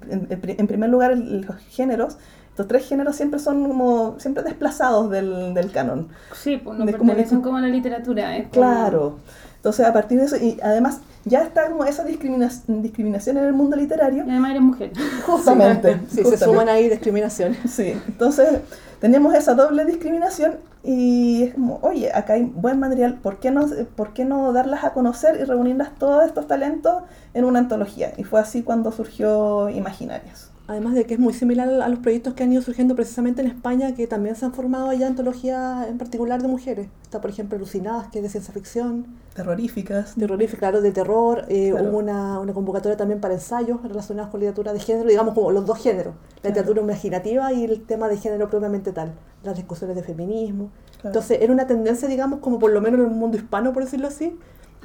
en, 0.09 0.27
en 0.29 0.41
pri- 0.41 0.55
en 0.57 0.67
primer 0.67 0.89
lugar, 0.89 1.15
los 1.17 1.57
géneros, 1.69 2.17
estos 2.55 2.69
tres 2.69 2.87
géneros 2.87 3.17
siempre 3.17 3.37
son 3.37 3.67
como 3.67 4.15
siempre 4.17 4.41
desplazados 4.41 5.09
del, 5.11 5.53
del 5.53 5.71
canon. 5.73 6.07
Sí, 6.33 6.55
pues 6.55 6.79
no 6.79 6.85
De 6.85 6.93
pertenecen 6.93 7.41
como 7.41 7.57
a 7.57 7.61
la 7.61 7.67
literatura. 7.67 8.37
Es 8.37 8.43
como- 8.47 8.53
Claro. 8.53 9.15
Entonces, 9.57 9.85
a 9.85 9.91
partir 9.91 10.19
de 10.19 10.25
eso, 10.25 10.37
y 10.37 10.57
además 10.63 11.01
ya 11.25 11.41
está 11.41 11.69
como 11.69 11.83
esa 11.83 12.05
discrimina- 12.05 12.51
discriminación 12.67 13.37
en 13.37 13.43
el 13.45 13.51
mundo 13.53 13.75
literario, 13.75 14.23
Y 14.25 14.29
además 14.29 14.51
eres 14.51 14.61
mujer. 14.61 14.91
justamente. 15.25 15.99
Sí, 16.07 16.15
se 16.17 16.23
justamente. 16.23 16.45
suman 16.45 16.69
ahí 16.69 16.87
discriminaciones. 16.87 17.57
Sí, 17.69 17.99
entonces 18.07 18.59
tenemos 19.01 19.33
esa 19.33 19.53
doble 19.53 19.83
discriminación 19.83 20.57
y 20.81 21.43
es 21.43 21.55
como, 21.55 21.79
oye, 21.81 22.11
acá 22.13 22.33
hay 22.33 22.43
buen 22.43 22.79
material, 22.79 23.15
¿por 23.15 23.39
qué 23.39 23.51
no, 23.51 23.65
por 23.97 24.13
qué 24.13 24.23
no 24.23 24.53
darlas 24.53 24.83
a 24.85 24.93
conocer 24.93 25.39
y 25.41 25.43
reunirlas 25.43 25.89
todos 25.97 26.23
estos 26.25 26.47
talentos 26.47 27.03
en 27.33 27.43
una 27.43 27.59
antología? 27.59 28.13
Y 28.17 28.23
fue 28.23 28.39
así 28.39 28.61
cuando 28.61 28.91
surgió 28.93 29.67
Imaginarias. 29.69 30.51
Además 30.67 30.95
de 30.95 31.05
que 31.05 31.13
es 31.13 31.19
muy 31.19 31.33
similar 31.33 31.69
a 31.69 31.89
los 31.89 31.99
proyectos 31.99 32.33
que 32.33 32.43
han 32.43 32.51
ido 32.51 32.61
surgiendo 32.61 32.95
precisamente 32.95 33.41
en 33.41 33.47
España, 33.47 33.93
que 33.93 34.07
también 34.07 34.35
se 34.35 34.45
han 34.45 34.53
formado 34.53 34.89
allá 34.89 35.05
antologías 35.05 35.87
en 35.87 35.97
particular 35.99 36.41
de 36.41 36.47
mujeres. 36.47 36.87
Está, 37.03 37.21
por 37.21 37.29
ejemplo, 37.29 37.55
Alucinadas, 37.55 38.07
que 38.07 38.17
es 38.19 38.23
de 38.23 38.29
ciencia 38.29 38.51
ficción, 38.53 39.05
Terroríficas. 39.35 40.15
terrorífica, 40.15 40.59
claro, 40.59 40.81
de 40.81 40.91
terror. 40.91 41.45
Eh, 41.49 41.69
Claro. 41.71 41.89
Hubo 41.89 41.97
una, 41.99 42.39
una 42.39 42.53
convocatoria 42.53 42.97
también 42.97 43.19
para 43.21 43.35
ensayos 43.35 43.81
relacionados 43.83 44.31
con 44.31 44.39
literatura 44.39 44.73
de 44.73 44.79
género, 44.79 45.07
digamos 45.07 45.33
como 45.35 45.51
los 45.51 45.65
dos 45.65 45.77
géneros, 45.77 46.15
la 46.41 46.49
literatura 46.49 46.81
imaginativa 46.81 47.53
y 47.53 47.63
el 47.65 47.81
tema 47.85 48.07
de 48.07 48.17
género 48.17 48.49
propiamente 48.49 48.91
tal, 48.91 49.13
las 49.43 49.55
discusiones 49.55 49.95
de 49.95 50.03
feminismo. 50.03 50.71
Claro. 50.93 51.09
Entonces 51.09 51.39
era 51.41 51.53
una 51.53 51.67
tendencia, 51.67 52.07
digamos, 52.07 52.39
como 52.39 52.57
por 52.57 52.71
lo 52.71 52.81
menos 52.81 52.99
en 53.01 53.05
el 53.07 53.11
mundo 53.11 53.37
hispano, 53.37 53.71
por 53.71 53.83
decirlo 53.83 54.07
así, 54.07 54.35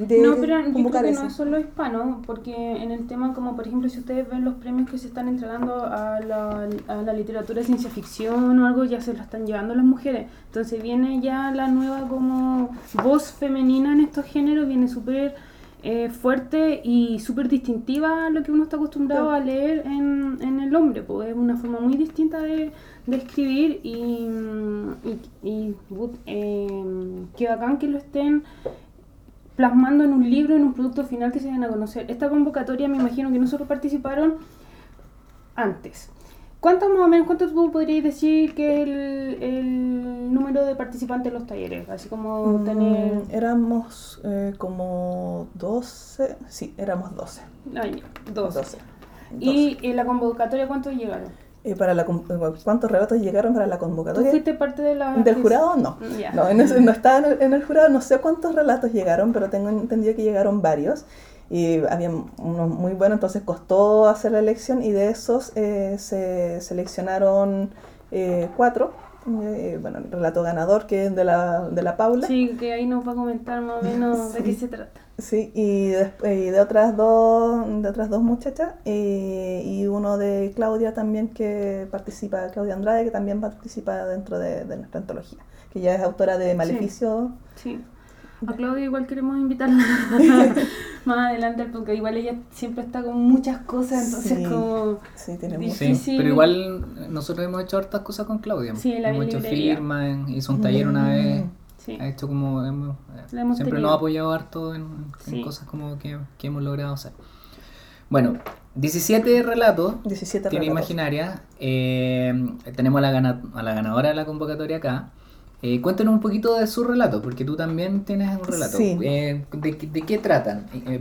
de 0.06 0.20
No, 0.20 0.36
pero 0.36 0.60
yo 0.60 0.72
creo 0.72 1.02
que 1.02 1.10
eso. 1.10 1.22
no 1.22 1.28
es 1.28 1.34
solo 1.34 1.58
hispano, 1.58 2.22
porque 2.26 2.54
en 2.82 2.90
el 2.90 3.06
tema, 3.06 3.32
como 3.34 3.56
por 3.56 3.66
ejemplo, 3.66 3.88
si 3.88 3.98
ustedes 3.98 4.28
ven 4.28 4.44
los 4.44 4.54
premios 4.54 4.90
que 4.90 4.98
se 4.98 5.08
están 5.08 5.28
entregando 5.28 5.84
a 5.84 6.20
la, 6.20 6.68
a 6.88 7.02
la 7.02 7.12
literatura 7.12 7.60
de 7.60 7.66
ciencia 7.66 7.90
ficción 7.90 8.58
o 8.58 8.66
algo, 8.66 8.84
ya 8.84 9.00
se 9.00 9.14
lo 9.14 9.22
están 9.22 9.46
llevando 9.46 9.74
las 9.74 9.84
mujeres. 9.84 10.26
Entonces 10.46 10.82
viene 10.82 11.20
ya 11.20 11.50
la 11.52 11.68
nueva 11.68 12.08
como 12.08 12.70
voz 13.02 13.32
femenina 13.32 13.92
en 13.92 14.00
estos 14.00 14.24
géneros, 14.24 14.66
viene 14.66 14.88
súper 14.88 15.34
eh, 15.82 16.10
fuerte 16.10 16.82
y 16.84 17.20
súper 17.20 17.48
distintiva 17.48 18.26
a 18.26 18.30
lo 18.30 18.42
que 18.42 18.52
uno 18.52 18.64
está 18.64 18.76
acostumbrado 18.76 19.30
a 19.30 19.40
leer 19.40 19.86
en, 19.86 20.36
en 20.42 20.60
el 20.60 20.76
hombre, 20.76 21.02
pues 21.02 21.30
es 21.30 21.34
una 21.34 21.56
forma 21.56 21.80
muy 21.80 21.96
distinta 21.96 22.38
de, 22.38 22.72
de 23.06 23.16
escribir 23.16 23.80
y, 23.82 24.26
y, 25.42 25.74
eh, 26.26 27.24
qué 27.34 27.48
bacán 27.48 27.78
que 27.78 27.88
lo 27.88 27.96
estén 27.96 28.42
plasmando 29.60 30.04
en 30.04 30.14
un 30.14 30.30
libro, 30.30 30.56
en 30.56 30.62
un 30.62 30.72
producto 30.72 31.04
final 31.04 31.32
que 31.32 31.38
se 31.38 31.48
den 31.48 31.62
a 31.62 31.68
conocer. 31.68 32.10
Esta 32.10 32.30
convocatoria 32.30 32.88
me 32.88 32.96
imagino 32.96 33.30
que 33.30 33.38
no 33.38 33.46
solo 33.46 33.66
participaron 33.66 34.36
antes. 35.54 36.08
¿Cuántos 36.60 36.88
más 36.88 37.00
o 37.00 37.08
menos, 37.08 37.26
cuántos 37.26 37.52
tú 37.52 37.70
podrías 37.70 38.02
decir 38.02 38.54
que 38.54 38.82
el, 38.82 39.42
el 39.42 40.32
número 40.32 40.64
de 40.64 40.74
participantes 40.76 41.30
en 41.30 41.38
los 41.38 41.46
talleres? 41.46 41.90
Así 41.90 42.08
como 42.08 42.46
Mm, 42.46 42.64
tener... 42.64 43.22
éramos 43.30 44.18
eh, 44.24 44.54
como 44.56 45.48
12, 45.56 46.38
sí, 46.48 46.72
éramos 46.78 47.14
12. 47.14 47.42
Ay, 47.76 48.02
dos. 48.32 48.54
12. 48.54 48.78
¿Y 49.38 49.76
en 49.82 49.94
la 49.96 50.06
convocatoria 50.06 50.68
cuántos 50.68 50.94
llegaron? 50.94 51.28
Eh, 51.62 51.76
para 51.76 51.92
la, 51.92 52.06
con- 52.06 52.20
¿Cuántos 52.64 52.90
relatos 52.90 53.20
llegaron 53.20 53.52
para 53.52 53.66
la 53.66 53.76
¿Tú 53.76 53.84
convocatoria? 53.84 54.30
fuiste 54.30 54.54
parte 54.54 54.80
de 54.80 54.94
la... 54.94 55.14
¿Del 55.14 55.42
jurado? 55.42 55.76
No. 55.76 55.98
Ya. 56.18 56.32
No, 56.32 56.48
en 56.48 56.60
ese- 56.60 56.80
no 56.80 56.90
estaba 56.90 57.18
en 57.18 57.24
el, 57.26 57.42
en 57.42 57.52
el 57.52 57.62
jurado, 57.64 57.88
no 57.90 58.00
sé 58.00 58.16
cuántos 58.18 58.54
relatos 58.54 58.92
llegaron, 58.92 59.32
pero 59.34 59.50
tengo 59.50 59.68
entendido 59.68 60.14
que 60.16 60.22
llegaron 60.22 60.62
varios. 60.62 61.04
Y 61.50 61.84
había 61.84 62.10
unos 62.10 62.68
muy 62.70 62.92
buenos, 62.94 63.16
entonces 63.16 63.42
costó 63.42 64.08
hacer 64.08 64.32
la 64.32 64.38
elección 64.38 64.82
y 64.82 64.92
de 64.92 65.10
esos 65.10 65.52
eh, 65.56 65.96
se 65.98 66.60
seleccionaron 66.60 67.70
eh, 68.10 68.48
cuatro. 68.56 68.92
Eh, 69.42 69.78
bueno, 69.82 69.98
el 69.98 70.10
relato 70.10 70.42
ganador 70.42 70.86
que 70.86 71.06
es 71.06 71.14
de 71.14 71.24
la, 71.24 71.68
de 71.68 71.82
la 71.82 71.96
Paula. 71.98 72.26
Sí, 72.26 72.56
que 72.58 72.72
ahí 72.72 72.86
nos 72.86 73.06
va 73.06 73.12
a 73.12 73.14
comentar 73.16 73.60
más 73.60 73.82
o 73.82 73.84
menos 73.84 74.32
de 74.32 74.42
qué 74.42 74.54
se 74.54 74.66
trata. 74.68 75.00
Sí, 75.20 75.52
y, 75.54 75.88
después, 75.88 76.36
y 76.38 76.50
de 76.50 76.60
otras 76.60 76.96
dos, 76.96 77.66
de 77.82 77.88
otras 77.88 78.08
dos 78.10 78.22
muchachas, 78.22 78.74
eh, 78.84 79.62
y 79.64 79.86
uno 79.86 80.18
de 80.18 80.52
Claudia 80.54 80.94
también 80.94 81.28
que 81.28 81.86
participa, 81.90 82.48
Claudia 82.48 82.74
Andrade, 82.74 83.04
que 83.04 83.10
también 83.10 83.40
participa 83.40 84.04
dentro 84.06 84.38
de, 84.38 84.64
de 84.64 84.76
nuestra 84.76 85.00
antología, 85.00 85.38
que 85.72 85.80
ya 85.80 85.94
es 85.94 86.02
autora 86.02 86.38
de 86.38 86.54
Maleficio. 86.54 87.32
Sí. 87.56 87.80
A 88.46 88.54
Claudia 88.54 88.84
igual 88.84 89.06
queremos 89.06 89.36
invitarla 89.36 89.84
más 91.04 91.18
adelante 91.30 91.66
porque 91.70 91.94
igual 91.94 92.16
ella 92.16 92.36
siempre 92.50 92.84
está 92.84 93.02
con 93.02 93.18
muchas 93.18 93.58
cosas, 93.58 94.06
entonces 94.06 94.38
Sí. 94.38 94.44
como... 94.44 94.98
Sí, 95.14 95.36
tiene 95.36 95.70
Sí. 95.70 96.14
pero 96.16 96.30
igual 96.30 97.12
nosotros 97.12 97.44
hemos 97.46 97.62
hecho 97.62 97.76
hartas 97.76 98.00
cosas 98.00 98.26
con 98.26 98.38
Claudia. 98.38 98.74
Sí, 98.76 98.98
la 98.98 99.10
hemos 99.10 99.26
hecho 99.26 99.40
firmas, 99.40 100.26
hizo 100.30 100.54
un 100.54 100.62
taller 100.62 100.88
una 100.88 101.08
vez. 101.10 101.44
Sí. 101.84 101.96
Ha 102.00 102.08
hecho 102.08 102.28
como 102.28 102.64
hemos- 102.64 102.96
hemos 103.32 103.56
siempre 103.56 103.56
tenido. 103.64 103.80
nos 103.80 103.92
ha 103.92 103.94
apoyado 103.94 104.32
harto 104.32 104.74
en, 104.74 104.82
en 104.82 105.32
Sí. 105.32 105.42
cosas 105.42 105.66
como 105.66 105.98
que, 105.98 106.18
que 106.38 106.46
hemos 106.48 106.62
logrado 106.62 106.92
hacer. 106.94 107.12
Bueno, 108.10 108.38
17 108.74 109.42
relatos 109.42 109.94
17 110.04 110.48
tiene 110.50 110.66
relatos. 110.66 110.80
Imaginaria. 110.90 111.42
eh, 111.58 112.34
tenemos 112.76 112.98
a 112.98 113.02
la, 113.02 113.10
gana- 113.12 113.42
a 113.54 113.62
la 113.62 113.74
ganadora 113.74 114.08
de 114.10 114.14
la 114.14 114.24
convocatoria 114.24 114.76
acá. 114.78 115.10
Eh, 115.62 115.80
cuéntanos 115.80 116.14
un 116.14 116.20
poquito 116.20 116.58
de 116.58 116.66
su 116.66 116.84
relato, 116.84 117.20
porque 117.22 117.44
tú 117.44 117.54
también 117.56 118.04
tienes 118.04 118.34
un 118.36 118.44
relato. 118.44 118.76
Sí. 118.78 118.98
Eh, 119.02 119.44
de, 119.52 119.76
qué- 119.76 119.86
de 119.86 120.02
qué 120.02 120.18
tratan? 120.18 120.66
Eh, 120.72 120.82
eh, 120.86 121.00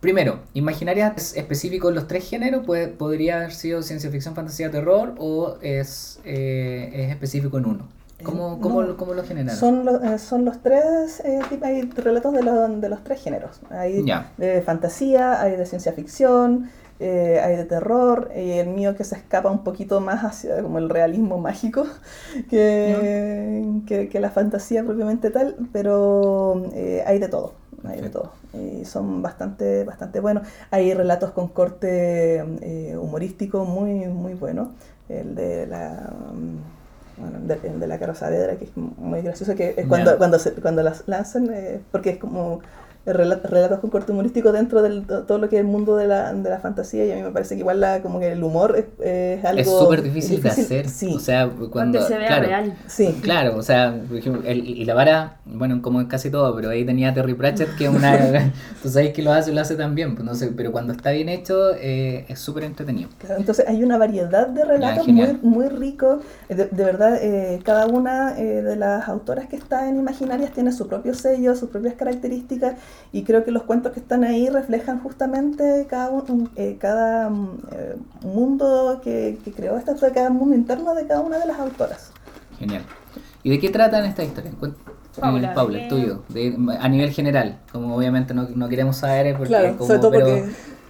primero, 0.00 0.40
Imaginaria 0.54 1.12
es 1.16 1.36
específico 1.36 1.88
en 1.88 1.96
los 1.96 2.06
tres 2.08 2.28
géneros. 2.28 2.64
Puede, 2.64 2.88
podría 2.88 3.36
haber 3.36 3.52
sido 3.52 3.82
ciencia 3.82 4.10
ficción, 4.10 4.34
fantasía, 4.34 4.70
terror, 4.70 5.14
o 5.18 5.56
es, 5.60 6.20
eh, 6.24 6.90
es 6.94 7.10
específico 7.10 7.58
en 7.58 7.66
uno. 7.66 7.88
¿Cómo, 8.22 8.54
Eh, 8.54 8.58
cómo, 8.60 8.82
no. 8.82 8.88
lo- 8.88 8.96
cómo 8.96 9.14
lo 9.14 9.22
generan? 9.24 9.56
Son, 9.56 9.84
lo- 9.84 10.02
eh, 10.02 10.18
son 10.18 10.44
los 10.44 10.62
tres, 10.62 11.20
eh, 11.24 11.40
hay 11.62 11.82
relatos 11.82 12.32
de, 12.32 12.42
los- 12.42 12.80
de 12.80 12.88
los 12.88 13.02
tres 13.04 13.20
géneros. 13.22 13.60
Hay 13.70 14.02
de 14.38 14.62
fantasía, 14.62 15.40
hay 15.40 15.56
de 15.56 15.66
ciencia 15.66 15.92
ficción, 15.92 16.70
eh, 16.98 17.40
hay 17.42 17.56
de 17.56 17.64
terror, 17.64 18.30
y 18.36 18.52
el 18.52 18.68
mío 18.68 18.94
que 18.94 19.04
se 19.04 19.16
escapa 19.16 19.50
un 19.50 19.64
poquito 19.64 20.00
más 20.02 20.22
hacia 20.24 20.62
como 20.62 20.78
el 20.78 20.90
realismo 20.90 21.38
mágico 21.38 21.86
que, 22.50 23.64
que, 23.86 24.08
que 24.08 24.20
la 24.20 24.30
fantasía 24.30 24.84
propiamente 24.84 25.30
tal, 25.30 25.56
pero 25.72 26.62
eh, 26.74 27.02
hay 27.06 27.18
de 27.18 27.28
todo. 27.28 27.54
hay 27.84 28.00
de 28.02 28.10
todo. 28.10 28.32
Y 28.52 28.84
son 28.84 29.22
bastante, 29.22 29.84
bastante 29.84 30.20
buenos. 30.20 30.46
Hay 30.70 30.92
relatos 30.92 31.30
con 31.30 31.48
corte 31.48 32.44
eh, 32.60 32.96
humorístico 33.00 33.64
muy, 33.64 34.06
muy 34.08 34.34
bueno. 34.34 34.72
El 35.08 35.34
de 35.34 35.66
la... 35.66 36.12
mm, 36.34 36.79
Bueno, 37.20 37.38
de, 37.42 37.56
de 37.56 37.86
la 37.86 37.98
que 38.56 38.64
es 38.64 38.76
muy 38.76 39.22
gracioso, 39.22 39.54
que 39.54 39.74
es 39.76 39.86
cuando, 39.86 40.16
cuando, 40.16 40.38
se, 40.38 40.52
cuando 40.52 40.82
las 40.82 41.06
lanzan, 41.06 41.50
eh, 41.52 41.80
porque 41.92 42.10
es 42.10 42.18
como 42.18 42.60
rela- 43.06 43.40
relatos 43.42 43.80
con 43.80 43.90
corte 43.90 44.12
humorístico 44.12 44.52
dentro 44.52 44.82
de 44.82 45.00
todo 45.26 45.38
lo 45.38 45.48
que 45.48 45.56
es 45.56 45.60
el 45.60 45.66
mundo 45.66 45.96
de 45.96 46.06
la, 46.06 46.32
de 46.32 46.50
la 46.50 46.60
fantasía 46.60 47.04
y 47.06 47.12
a 47.12 47.16
mí 47.16 47.22
me 47.22 47.30
parece 47.30 47.54
que 47.54 47.60
igual 47.60 47.80
la, 47.80 48.02
como 48.02 48.20
que 48.20 48.32
el 48.32 48.42
humor 48.42 48.76
es, 48.76 48.84
es 49.06 49.44
algo 49.44 49.60
Es 49.60 49.68
súper 49.68 50.02
difícil, 50.02 50.42
de 50.42 50.48
hacer. 50.50 50.88
Sí, 50.88 51.12
O 51.14 51.18
sea, 51.18 51.46
cuando. 51.48 51.70
Cuando 51.70 52.06
se 52.06 52.18
vea 52.18 52.26
claro, 52.28 52.46
real. 52.46 52.74
sí. 52.86 53.18
Claro, 53.22 53.56
o 53.56 53.62
sea, 53.62 53.98
por 54.06 54.16
ejemplo, 54.16 54.42
el- 54.44 54.68
y 54.68 54.84
la 54.84 54.94
vara, 54.94 55.36
bueno, 55.46 55.80
como 55.82 56.00
en 56.00 56.06
casi 56.06 56.30
todo, 56.30 56.54
pero 56.54 56.70
ahí 56.70 56.84
tenía 56.84 57.12
Terry 57.14 57.34
Pratchett, 57.34 57.74
que 57.76 57.84
es 57.84 57.90
una. 57.90 58.52
tú 58.82 58.88
sabes 58.88 59.12
que 59.12 59.22
lo 59.22 59.32
hace, 59.32 59.52
lo 59.52 59.60
hace 59.60 59.76
también, 59.76 60.14
pues 60.14 60.24
no 60.24 60.34
sé, 60.34 60.48
pero 60.56 60.72
cuando 60.72 60.92
está 60.92 61.10
bien 61.10 61.28
hecho, 61.28 61.74
eh, 61.74 62.24
es 62.28 62.38
súper 62.38 62.64
entretenido. 62.64 63.08
Claro, 63.18 63.36
entonces 63.40 63.66
hay 63.66 63.82
una 63.82 63.96
variedad 63.98 64.46
de 64.48 64.64
relatos 64.64 65.08
muy, 65.08 65.38
muy 65.42 65.68
ricos. 65.68 66.22
De, 66.48 66.66
de 66.66 66.84
verdad, 66.84 67.18
eh, 67.22 67.60
cada 67.64 67.86
una 67.86 68.38
eh, 68.38 68.62
de 68.62 68.76
las 68.76 69.08
autoras 69.08 69.46
que 69.48 69.56
está 69.56 69.88
en 69.88 69.98
Imaginarias 69.98 70.52
tiene 70.52 70.72
su 70.72 70.86
propio 70.88 71.14
sello, 71.14 71.54
sus 71.54 71.70
propias 71.70 71.94
características, 71.94 72.74
y 73.12 73.24
creo 73.24 73.44
que 73.44 73.50
los 73.50 73.64
cuentos 73.64 73.92
que 73.92 74.00
están 74.00 74.22
ahí 74.24 74.48
reflejan 74.48 75.00
justamente 75.00 75.86
cada, 75.88 76.10
un- 76.10 76.50
eh, 76.56 76.76
cada 76.80 77.28
mm, 77.30 77.58
eh, 77.72 77.96
mundo 78.22 79.00
que, 79.02 79.38
que 79.44 79.52
creó 79.52 79.76
esta 79.76 79.94
cada 80.12 80.30
mundo 80.30 80.54
interno 80.54 80.94
de 80.94 81.06
cada 81.06 81.20
una 81.20 81.38
de 81.38 81.46
las 81.46 81.58
autoras. 81.58 82.12
Genial. 82.58 82.82
¿Y 83.42 83.50
de 83.50 83.58
qué 83.58 83.70
tratan 83.70 84.04
estas 84.04 84.26
historias? 84.26 84.54
Cuen- 84.60 84.74
eh, 85.16 85.20
Paula, 85.20 85.54
Paula, 85.54 85.78
eh, 85.78 85.82
el 85.82 85.88
tuyo, 85.88 86.22
de- 86.28 86.56
a 86.78 86.88
nivel 86.88 87.10
general, 87.10 87.58
como 87.72 87.96
obviamente 87.96 88.32
no, 88.34 88.48
no 88.54 88.68
queremos 88.68 88.96
saber, 88.98 89.34
porque 89.36 89.48
Claro, 89.48 89.76
como, 89.76 89.86
sobre 89.86 89.98
todo 90.00 90.10
pero 90.12 90.26
porque 90.26 90.44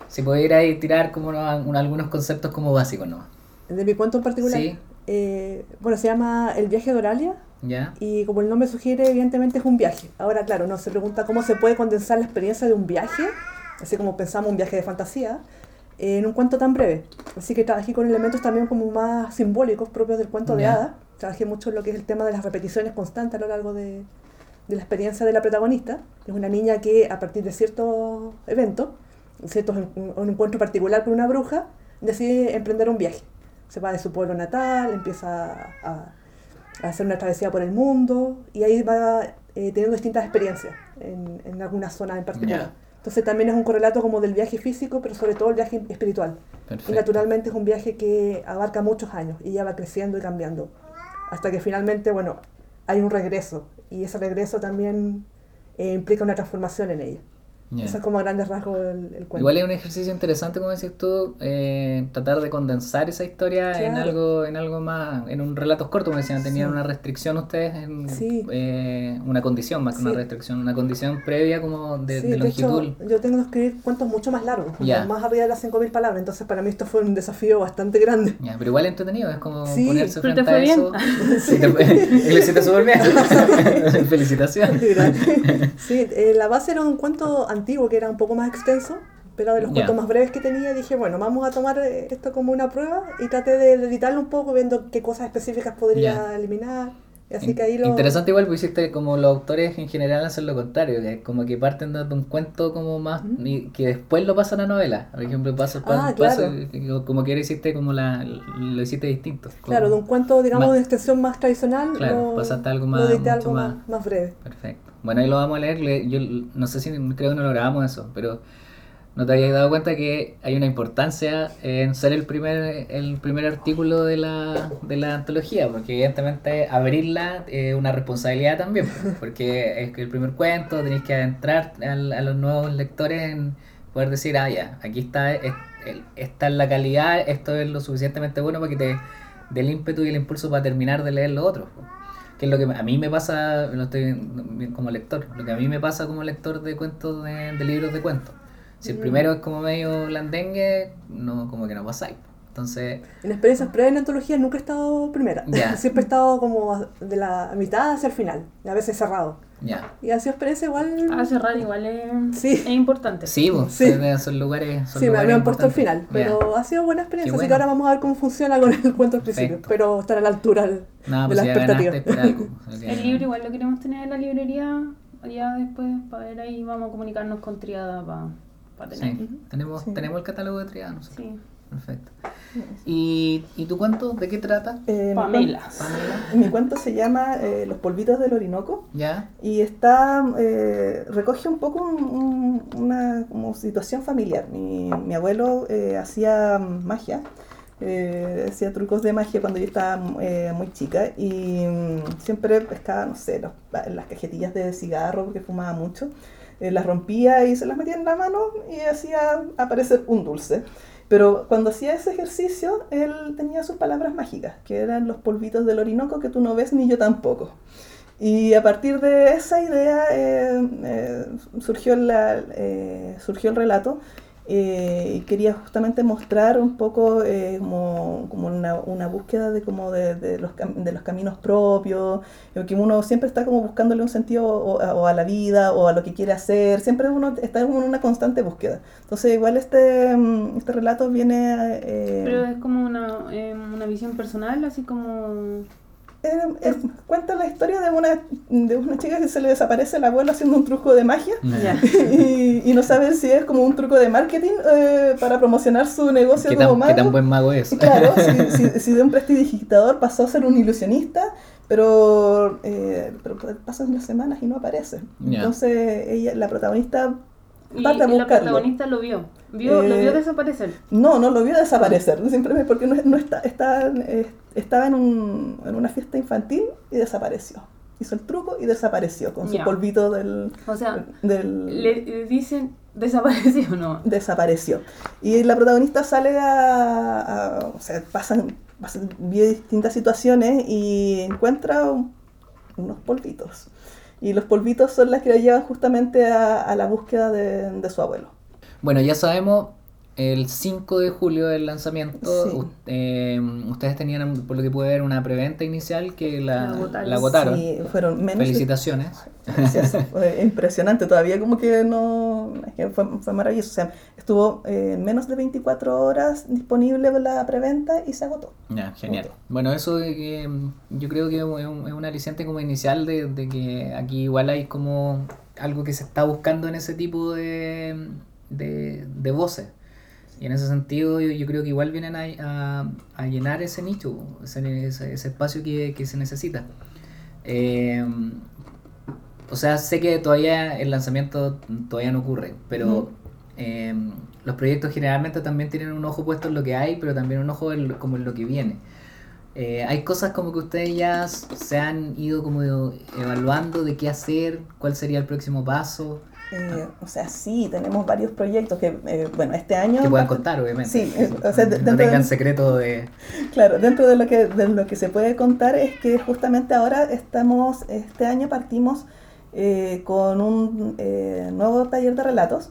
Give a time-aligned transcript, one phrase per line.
[0.09, 3.25] si pudiera ahí tirar como unos- un- algunos conceptos como básicos, ¿no?
[3.69, 4.77] de mi cuento en particular, Sí.
[5.07, 7.93] eh, bueno, se llama El viaje de Oralia ¿Ya?
[8.01, 10.11] y como el nombre sugiere, evidentemente es un viaje.
[10.19, 13.25] Ahora, claro, no se pregunta cómo se puede condensar la experiencia de un viaje,
[13.81, 15.41] así como pensamos un viaje de fantasía,
[15.99, 17.05] en un cuento tan breve.
[17.37, 20.93] Así que trabajé con elementos también como más simbólicos propios del cuento de hadas.
[21.19, 23.75] Trabajé mucho en lo que es el tema de las repeticiones constantes a lo largo
[23.75, 24.05] de,
[24.69, 25.99] de la experiencia de la protagonista.
[26.27, 28.89] Es una niña que a partir de ciertos eventos,
[29.47, 31.67] ciertos, un, un encuentro particular con una bruja,
[32.01, 33.21] decide emprender un viaje.
[33.69, 36.15] Se va de su pueblo natal, empieza a, a
[36.83, 39.23] hacer una travesía por el mundo y ahí va
[39.55, 42.73] eh, teniendo distintas experiencias en, en algunas zonas en particular.
[42.97, 46.39] Entonces también es un correlato como del viaje físico, pero sobre todo el viaje espiritual.
[46.87, 50.69] Y naturalmente es un viaje que abarca muchos años y ya va creciendo y cambiando.
[51.31, 52.37] Hasta que finalmente, bueno,
[52.87, 53.67] hay un regreso.
[53.89, 55.25] Y ese regreso también
[55.79, 57.21] eh, implica una transformación en ella.
[57.73, 57.85] Ya.
[57.85, 59.39] Eso es como a grandes rasgos el, el cuento.
[59.39, 63.95] Igual es un ejercicio interesante, como decís tú, eh, tratar de condensar esa historia en
[63.97, 66.73] algo en algo más, en un relatos corto, como decían, tenían Sí.
[66.73, 68.45] una restricción ustedes, en, Sí.
[68.51, 72.49] eh, una condición más que una restricción, una condición previa como de, Sí, de de
[72.49, 73.07] hecho, longitud.
[73.09, 74.73] yo tengo que escribir cuentos mucho más largos,
[75.07, 78.35] más arriba de las 5.000 palabras, entonces para mí esto fue un desafío bastante grande.
[78.41, 80.91] Ya, pero igual entretenido, es como Sí, ponerse pero frente te a eso.
[80.91, 81.41] bien.
[81.41, 81.69] Sí, te
[82.85, 84.07] bien.
[84.09, 84.83] Felicitaciones.
[85.79, 88.97] Sí, eh, la base era un cuento antiguo que era un poco más extenso,
[89.37, 92.33] pero de los cuentos más breves que tenía dije, bueno, vamos a tomar eh, esto
[92.33, 96.35] como una prueba y traté de editarlo un poco viendo qué cosas específicas podría Ya.
[96.37, 96.93] eliminar.
[97.33, 97.87] Así que ahí lo...
[97.87, 101.57] Interesante igual, porque hiciste como los autores en general hacen lo contrario, que como que
[101.57, 105.11] parten de un cuento como más, y que después lo pasan a novela.
[105.13, 106.51] Por ejemplo, paso, Ah, paso, claro.
[106.73, 109.49] paso- como que hiciste como la, lo hiciste distinto.
[109.61, 113.09] como- Claro, de un cuento, digamos, Más- de extensión más tradicional, Claro, lo, pasaste lo
[113.09, 114.35] edité algo más- más, más breve.
[114.43, 114.90] Perfecto.
[115.03, 115.81] Bueno, ahí lo vamos a leer.
[115.81, 116.21] le- Yo
[116.55, 118.41] no sé si creo que no lo grabamos eso, pero
[119.17, 123.47] no te habías dado cuenta que hay una importancia en ser el primer el primer
[123.47, 128.89] artículo de la, de la antología, porque evidentemente abrirla es una responsabilidad también,
[129.21, 133.55] porque es que el primer cuento tenéis que adentrar a los nuevos lectores en
[133.93, 135.55] poder decir, ah, ya, aquí está, es-
[135.87, 138.99] el- esta es la calidad, esto es lo suficientemente bueno para que te
[139.51, 141.69] dé el ímpetu y el impulso para terminar de leer lo otro.
[142.41, 145.57] Que es lo que a mí me pasa, no estoy como lector, lo que a
[145.57, 148.35] mí me pasa como lector de cuentos, de, de libros de cuentos.
[148.79, 149.01] Si el Mm.
[149.03, 152.17] primero es como medio blandengue, no, como que no pasáis.
[152.49, 155.45] Entonces, En experiencias previas en antología nunca he estado primera.
[155.77, 159.37] Siempre he estado como de la mitad hacia el final, a veces cerrado.
[159.63, 159.93] Ya.
[160.03, 161.09] Y ha sido experiencia igual...
[161.13, 162.49] A cerrar igual es, Sí.
[162.53, 163.27] es importante.
[163.27, 163.93] Sí, pues, Sí.
[163.93, 164.89] son- son lugares.
[164.91, 167.37] Son Sí, me, lugares me han puesto al final, pero ha sido buena experiencia, Qué
[167.37, 167.55] así que bueno.
[167.65, 169.49] ahora vamos a ver cómo funciona con el cuento al principio.
[169.57, 169.69] Perfecto.
[169.69, 171.97] Pero estar a la altura del- No, de pues la expectativa.
[171.97, 172.49] es por algo.
[172.69, 174.83] O sea, El libro igual lo queremos tener en la librería
[175.31, 178.05] ya después para ver ahí vamos a comunicarnos con Triada
[178.79, 179.17] para tener.
[179.17, 179.93] Sí, tenemos, Sí.
[179.93, 181.27] tenemos el catálogo de Triada, nosotros.
[181.27, 181.39] Sí.
[181.71, 182.11] Perfecto.
[182.85, 184.13] ¿Y, ¿Y tu cuento?
[184.15, 184.81] ¿De qué trata?
[184.89, 185.61] Eh, mi Pamela.
[185.79, 186.15] Pamela.
[186.33, 188.89] cuen- Mi cuento se llama eh, Los polvitos del Orinoco.
[188.93, 189.31] ¿Ya?
[189.41, 194.49] Y está, eh, recoge un poco un- un- una como situación familiar.
[194.51, 197.21] Mi, mi abuelo eh, hacía magia,
[197.81, 203.07] eh, hacía trucos de magia cuando yo estaba eh, muy chica y mm, siempre pescaba,
[203.07, 203.53] no sé, los-
[203.95, 206.11] las cajetillas de cigarro porque fumaba mucho,
[206.59, 208.39] eh, las rompía y se las metía en la mano
[208.71, 210.65] y hacía aparecer un dulce.
[211.11, 215.81] Pero cuando hacía ese ejercicio, él tenía sus palabras mágicas, que eran los polvitos del
[215.81, 217.51] Orinoco que tú no ves ni yo tampoco.
[218.21, 221.27] Y a partir de esa idea eh, eh,
[221.59, 223.99] surgió, la, eh, surgió el relato
[224.53, 230.17] eh, quería justamente mostrar un poco eh, como, como una, una búsqueda de, como de,
[230.17, 232.21] de los, de los caminos propios,
[232.57, 235.73] eh, que uno siempre está como buscándole un sentido o, a- o a la vida
[235.73, 238.81] o a lo que quiere hacer, siempre uno está en una constante búsqueda.
[239.03, 241.79] Entonces igual este, mm, este relato viene...
[241.83, 245.63] eh, Pero es como una, eh, una visión personal, así como...
[246.23, 246.29] Eh,
[246.61, 246.75] eh,
[247.07, 250.55] cuenta la historia de una, de una chica que se le desaparece el abuelo haciendo
[250.59, 251.33] un truco de magia
[252.13, 256.13] y, y no sabe si es como un truco de marketing eh, para promocionar su
[256.13, 256.89] negocio ¿Qué como tan, mago.
[256.95, 257.71] qué tan buen mago es?
[257.71, 258.13] Claro,
[258.51, 261.23] si, si- si de un prestidigitador pasó a ser un ilusionista,
[261.69, 265.01] pero, eh, pero pasan las semanas y no aparece.
[265.25, 267.15] Entonces ella, la protagonista
[267.75, 268.45] Y, parte a y la buscarlo.
[268.51, 269.25] protagonista lo vio.
[269.53, 270.73] Vio Lo Eh, vio desaparecer.
[270.91, 275.61] No, no lo vio desaparecer, simplemente porque no, no está, está, eh, estaba en, un,
[275.67, 277.63] en una fiesta infantil y desapareció.
[277.99, 280.53] Hizo el truco y desapareció con su polvito del...
[280.67, 284.01] O sea, del le, dicen desapareció o no.
[284.05, 284.81] desapareció.
[285.21, 287.21] Y la protagonista sale a...
[287.59, 292.15] a- o sea, pasan, pasan distintas situaciones y encuentra un-
[292.79, 293.67] unos polvitos.
[294.23, 297.91] Y los polvitos son las que la llevan justamente a, a la búsqueda de, de
[297.91, 298.29] su abuelo.
[298.83, 299.69] Bueno, ya sabemos,
[300.17, 302.57] el 5 de julio del lanzamiento, Sí.
[302.57, 306.71] u- eh, ustedes tenían, por lo que pude ver, una preventa inicial que la,
[307.05, 307.57] La agotaron.
[307.57, 309.09] Sí, fueron menos Felicitaciones.
[310.43, 312.53] Impresionante, todavía como que no,
[312.95, 313.71] fue, fue maravilloso.
[313.71, 318.53] O sea, estuvo eh, en menos de 24 horas disponible la preventa y se agotó.
[318.69, 319.31] Ya, genial.
[319.49, 323.07] Bueno, eso de que mm, yo creo que es un, es un aliciente como inicial
[323.07, 325.27] de, de que aquí igual hay como
[325.59, 328.09] algo que se está buscando en ese tipo de,
[328.51, 329.69] de, de voces.
[330.41, 333.83] Y en ese sentido yo, yo creo que igual vienen a, a- a llenar ese
[333.83, 336.65] nicho, ese, ese- ese espacio que, que se necesita.
[337.45, 338.05] Eh,
[339.51, 341.59] o sea, sé que todavía el lanzamiento
[341.89, 343.11] todavía no ocurre, pero
[343.57, 343.95] eh,
[344.45, 347.51] los proyectos generalmente también tienen un ojo puesto en lo que hay, pero también un
[347.51, 348.77] ojo en lo- como en lo que viene.
[349.57, 354.61] Eh, hay cosas como que ustedes ya se han ido como evaluando de qué hacer,
[354.79, 359.55] cuál sería el próximo paso, Eh, o sea, sí, tenemos varios proyectos que, eh, bueno,
[359.55, 360.03] este año...
[360.03, 360.91] que puedan contar, obviamente.
[360.91, 363.09] Sí, eh, o sea, no tengan de- secreto de...
[363.53, 367.05] Claro, dentro de lo que de lo que se puede contar es que justamente ahora
[367.05, 369.07] estamos, este año partimos
[369.53, 370.97] eh, con un
[371.57, 372.71] nuevo taller de relatos,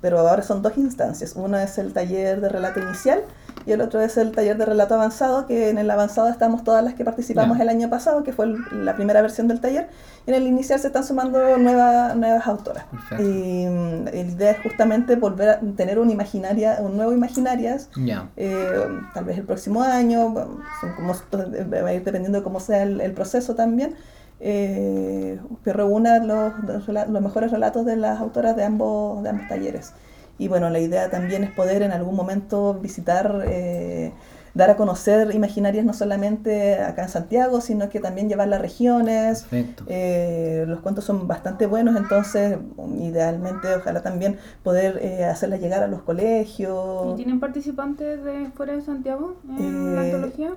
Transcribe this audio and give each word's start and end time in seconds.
pero 0.00 0.18
ahora 0.20 0.42
son 0.42 0.62
dos 0.62 0.76
instancias. 0.76 1.34
Uno 1.36 1.58
es 1.58 1.78
el 1.78 1.92
taller 1.92 2.40
de 2.40 2.48
relato 2.48 2.80
inicial 2.80 3.20
y 3.66 3.72
el 3.72 3.80
otro 3.80 4.00
es 4.00 4.16
el 4.16 4.32
taller 4.32 4.56
de 4.56 4.64
relato 4.64 4.94
avanzado, 4.94 5.46
que 5.46 5.68
en 5.70 5.78
el 5.78 5.90
avanzado 5.90 6.28
estamos 6.28 6.64
todas 6.64 6.82
las 6.82 6.94
que 6.94 7.04
participamos 7.04 7.56
Ya. 7.58 7.64
el 7.64 7.68
año 7.68 7.90
pasado, 7.90 8.22
que 8.22 8.32
fue 8.32 8.46
el- 8.46 8.84
la 8.84 8.94
primera 8.96 9.20
versión 9.22 9.46
del 9.48 9.60
taller, 9.60 9.88
y 10.26 10.30
en 10.30 10.36
el 10.36 10.46
inicial 10.46 10.78
se 10.80 10.86
están 10.88 11.04
sumando 11.04 11.58
nuevas, 11.58 12.16
nuevas 12.16 12.46
autoras. 12.46 12.84
Perfecto. 12.90 13.24
Y 13.24 13.66
mm, 13.66 14.04
la 14.04 14.16
idea 14.16 14.50
es 14.52 14.58
justamente 14.62 15.16
volver 15.16 15.48
a 15.50 15.60
tener 15.76 15.98
un 15.98 16.10
imaginaria, 16.10 16.78
un 16.80 16.96
nuevo 16.96 17.12
imaginarias 17.12 17.88
Ya, 17.96 18.28
eh, 18.36 18.66
tal 19.14 19.24
vez 19.24 19.38
el 19.38 19.44
próximo 19.44 19.82
año, 19.82 20.30
bueno, 20.30 20.58
son 20.80 20.92
como, 20.94 21.12
va 21.12 21.88
a 21.88 21.92
ir 21.94 22.04
dependiendo 22.04 22.38
de 22.38 22.44
cómo 22.44 22.60
sea 22.60 22.82
el, 22.82 23.00
el 23.00 23.12
proceso 23.12 23.54
también, 23.54 23.94
eh, 24.40 25.40
que 25.64 25.72
reúna 25.72 26.18
los, 26.18 26.52
los 26.64 26.86
los 26.88 27.22
mejores 27.22 27.50
relatos 27.50 27.84
de 27.84 27.96
las 27.96 28.20
autoras 28.20 28.54
de 28.56 28.64
ambos, 28.64 29.22
de 29.22 29.30
ambos 29.30 29.48
talleres. 29.48 29.92
Y 30.38 30.48
bueno, 30.48 30.70
la 30.70 30.78
idea 30.78 31.10
también 31.10 31.44
es 31.44 31.50
poder 31.50 31.82
en 31.82 31.90
algún 31.92 32.14
momento 32.14 32.74
visitar, 32.74 33.44
eh, 33.48 34.12
dar 34.54 34.70
a 34.70 34.76
conocer 34.76 35.34
imaginarias 35.34 35.84
no 35.84 35.92
solamente 35.92 36.80
acá 36.80 37.02
en 37.02 37.08
Santiago, 37.08 37.60
sino 37.60 37.88
que 37.88 38.00
también 38.00 38.28
llevarlas 38.28 38.60
a 38.60 38.62
regiones, 38.62 39.46
eh, 39.88 40.64
los 40.66 40.80
cuentos 40.80 41.04
son 41.04 41.26
bastante 41.28 41.66
buenos, 41.66 41.96
entonces 41.96 42.56
idealmente 43.00 43.74
ojalá 43.76 44.02
también 44.02 44.38
poder 44.62 44.98
eh, 45.02 45.24
hacerlas 45.24 45.60
llegar 45.60 45.82
a 45.82 45.88
los 45.88 46.02
colegios. 46.02 47.12
¿Y 47.14 47.16
tienen 47.16 47.40
participantes 47.40 48.22
de 48.24 48.50
fuera 48.54 48.74
de 48.74 48.82
Santiago 48.82 49.36
en 49.58 49.96
la 49.96 50.02
Eh, 50.02 50.06
antología? 50.06 50.50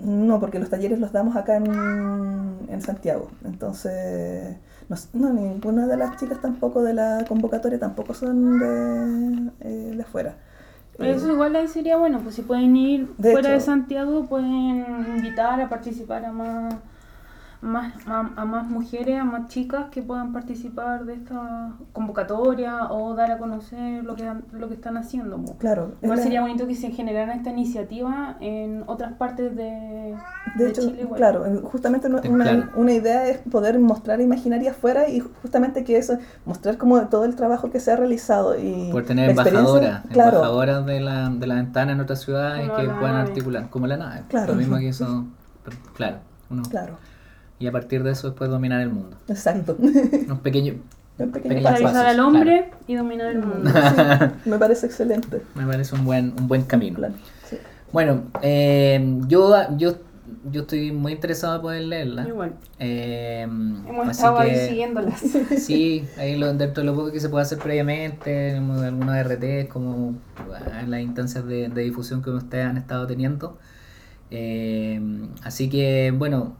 No, 0.00 0.40
porque 0.40 0.58
los 0.58 0.70
talleres 0.70 0.98
los 0.98 1.12
damos 1.12 1.36
acá 1.36 1.56
en, 1.56 1.66
en 2.68 2.82
Santiago. 2.82 3.30
Entonces, 3.44 4.56
no, 5.12 5.32
ninguna 5.32 5.86
de 5.86 5.96
las 5.96 6.16
chicas 6.18 6.40
tampoco 6.40 6.82
de 6.82 6.94
la 6.94 7.24
convocatoria 7.26 7.78
tampoco 7.78 8.14
son 8.14 8.58
de, 8.58 9.50
eh, 9.60 9.92
de 9.96 10.02
afuera. 10.02 10.36
Pero 10.96 11.10
Eh, 11.10 11.16
eso 11.16 11.32
igual 11.32 11.56
ahí 11.56 11.68
sería 11.68 11.96
bueno, 11.96 12.20
pues 12.20 12.36
si 12.36 12.42
pueden 12.42 12.76
ir 12.76 13.08
De 13.18 13.32
fuera 13.32 13.50
de 13.50 13.60
Santiago, 13.60 14.26
pueden 14.26 14.84
invitar 15.16 15.60
a 15.60 15.68
participar 15.68 16.24
a 16.24 16.32
más, 16.32 16.74
más 17.64 17.94
a, 18.06 18.30
a 18.36 18.44
más 18.44 18.68
mujeres, 18.68 19.18
a 19.18 19.24
más 19.24 19.48
chicas 19.48 19.86
que 19.90 20.02
puedan 20.02 20.32
participar 20.32 21.04
de 21.06 21.14
esta 21.14 21.72
convocatoria 21.92 22.90
o 22.92 23.14
dar 23.14 23.30
a 23.32 23.38
conocer 23.38 24.04
lo 24.04 24.14
que, 24.14 24.26
han- 24.28 24.44
lo 24.52 24.68
que 24.68 24.74
están 24.74 24.96
haciendo. 24.96 25.42
claro, 25.58 25.94
Igual 26.02 26.18
la- 26.18 26.22
sería 26.22 26.40
bonito 26.42 26.66
que 26.66 26.74
se 26.74 26.90
generara 26.90 27.34
esta 27.34 27.50
iniciativa 27.50 28.36
en 28.40 28.84
otras 28.86 29.14
partes 29.14 29.56
de, 29.56 29.62
de 29.64 30.64
de 30.64 30.68
hecho, 30.70 30.82
Chile. 30.82 31.00
igual. 31.02 31.16
claro, 31.18 31.44
justamente 31.64 32.08
una, 32.08 32.92
idea 32.92 33.26
es 33.28 33.38
poder 33.38 33.78
mostrar 33.78 34.20
imaginaria 34.20 34.70
afuera 34.72 35.08
y 35.08 35.20
justamente 35.20 35.82
que 35.84 35.96
eso, 35.96 36.18
mostrar 36.44 36.76
como 36.76 37.00
todo 37.08 37.24
el 37.24 37.34
trabajo 37.34 37.70
que 37.70 37.80
se 37.80 37.90
ha 37.92 37.96
realizado 37.96 38.58
y 38.58 38.90
Por 38.92 39.04
tener 39.04 39.30
embajadoras, 39.30 40.02
claro, 40.12 40.36
embajadoras 40.36 40.86
de 40.86 41.00
la, 41.00 41.30
de 41.30 41.46
la 41.46 41.54
ventana 41.56 41.92
en 41.92 42.00
otras 42.00 42.20
ciudades 42.20 42.68
Como 42.68 42.78
que 42.78 42.84
puedan 42.86 43.14
nave. 43.14 43.28
articular, 43.28 43.70
como 43.70 43.86
la 43.86 43.96
nave. 43.96 44.22
Claro. 44.28 44.52
Lo 44.52 44.58
mismo 44.58 44.76
que 44.76 44.88
eso, 44.90 45.24
pero, 45.64 45.76
claro, 45.94 46.18
uno, 46.50 46.62
claro, 46.70 46.96
y 47.64 47.66
a 47.66 47.72
partir 47.72 48.02
de 48.02 48.12
eso 48.12 48.28
después 48.28 48.50
dominar 48.50 48.82
el 48.82 48.90
mundo. 48.90 49.16
exacto. 49.26 49.76
Un 49.80 50.38
pequeño. 50.40 50.74
Realizar 51.18 52.06
al 52.06 52.20
hombre 52.20 52.70
y 52.86 52.94
dominar 52.94 53.28
el 53.28 53.38
mundo. 53.38 53.70
Sí, 54.44 54.50
me 54.50 54.58
parece 54.58 54.86
excelente. 54.86 55.42
me 55.54 55.64
parece 55.64 55.94
un 55.94 56.04
buen, 56.04 56.34
un 56.38 56.48
buen 56.48 56.64
camino. 56.64 56.98
Sí. 57.48 57.56
Bueno, 57.92 58.24
eh, 58.42 59.00
yo, 59.28 59.54
yo, 59.78 59.94
yo 60.50 60.62
estoy 60.62 60.90
muy 60.92 61.12
interesado 61.12 61.54
en 61.56 61.62
poder 61.62 61.82
leerla. 61.84 62.26
Igual. 62.26 62.54
Eh, 62.80 63.42
Hemos 63.42 64.08
así 64.08 64.10
estado 64.10 64.38
ahí 64.40 64.56
siguiéndolas. 64.68 65.20
Sí, 65.56 66.04
ahí 66.18 66.36
lo, 66.36 66.52
dentro 66.52 66.82
de 66.82 66.86
lo 66.90 66.94
poco 66.94 67.12
que 67.12 67.20
se 67.20 67.28
puede 67.30 67.44
hacer 67.44 67.58
previamente, 67.58 68.30
de 68.30 68.56
algunos 68.58 69.24
RT, 69.24 69.68
como 69.68 70.14
ah, 70.52 70.80
en 70.82 70.90
las 70.90 71.00
instancias 71.00 71.46
de, 71.46 71.68
de 71.68 71.82
difusión 71.82 72.22
que 72.22 72.30
ustedes 72.30 72.66
han 72.66 72.76
estado 72.76 73.06
teniendo. 73.06 73.56
Eh, 74.30 75.00
así 75.44 75.70
que, 75.70 76.12
bueno, 76.16 76.56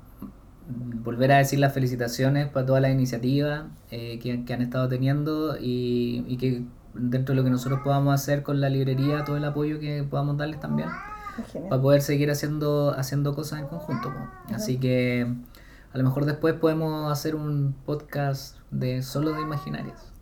volver 0.69 1.33
a 1.33 1.39
decir 1.39 1.59
las 1.59 1.73
felicitaciones 1.73 2.49
para 2.49 2.67
todas 2.67 2.83
las 2.83 2.91
iniciativas 2.91 3.65
eh, 3.91 4.19
que, 4.19 4.45
que 4.45 4.55
han 4.55 4.63
estado 4.63 4.89
teniendo 4.89 5.57
y, 5.59 6.25
y 6.27 6.37
que 6.37 6.65
dentro 6.95 7.35
de 7.35 7.37
lo 7.37 7.45
que 7.45 7.51
nosotros 7.51 7.81
podamos 7.83 8.15
hacer 8.15 8.43
con 8.43 8.61
la 8.61 8.69
librería, 8.69 9.25
todo 9.25 9.37
el 9.37 9.45
apoyo 9.45 9.79
que 9.81 10.05
podamos 10.05 10.37
darles 10.37 10.61
también 10.61 10.89
para 11.69 11.83
poder 11.83 12.03
seguir 12.03 12.31
haciendo, 12.31 12.95
haciendo 12.97 13.35
cosas 13.35 13.61
en 13.61 13.67
conjunto. 13.67 14.13
Así 14.53 14.79
que 14.79 15.27
a 15.93 15.99
lo 15.99 16.05
mejor 16.05 16.27
después 16.27 16.55
podemos 16.55 17.11
hacer 17.11 17.35
un 17.35 17.75
podcast 17.85 18.57
de 18.71 19.03
solo 19.03 19.33
de 19.33 19.43
imaginarias. 19.43 20.14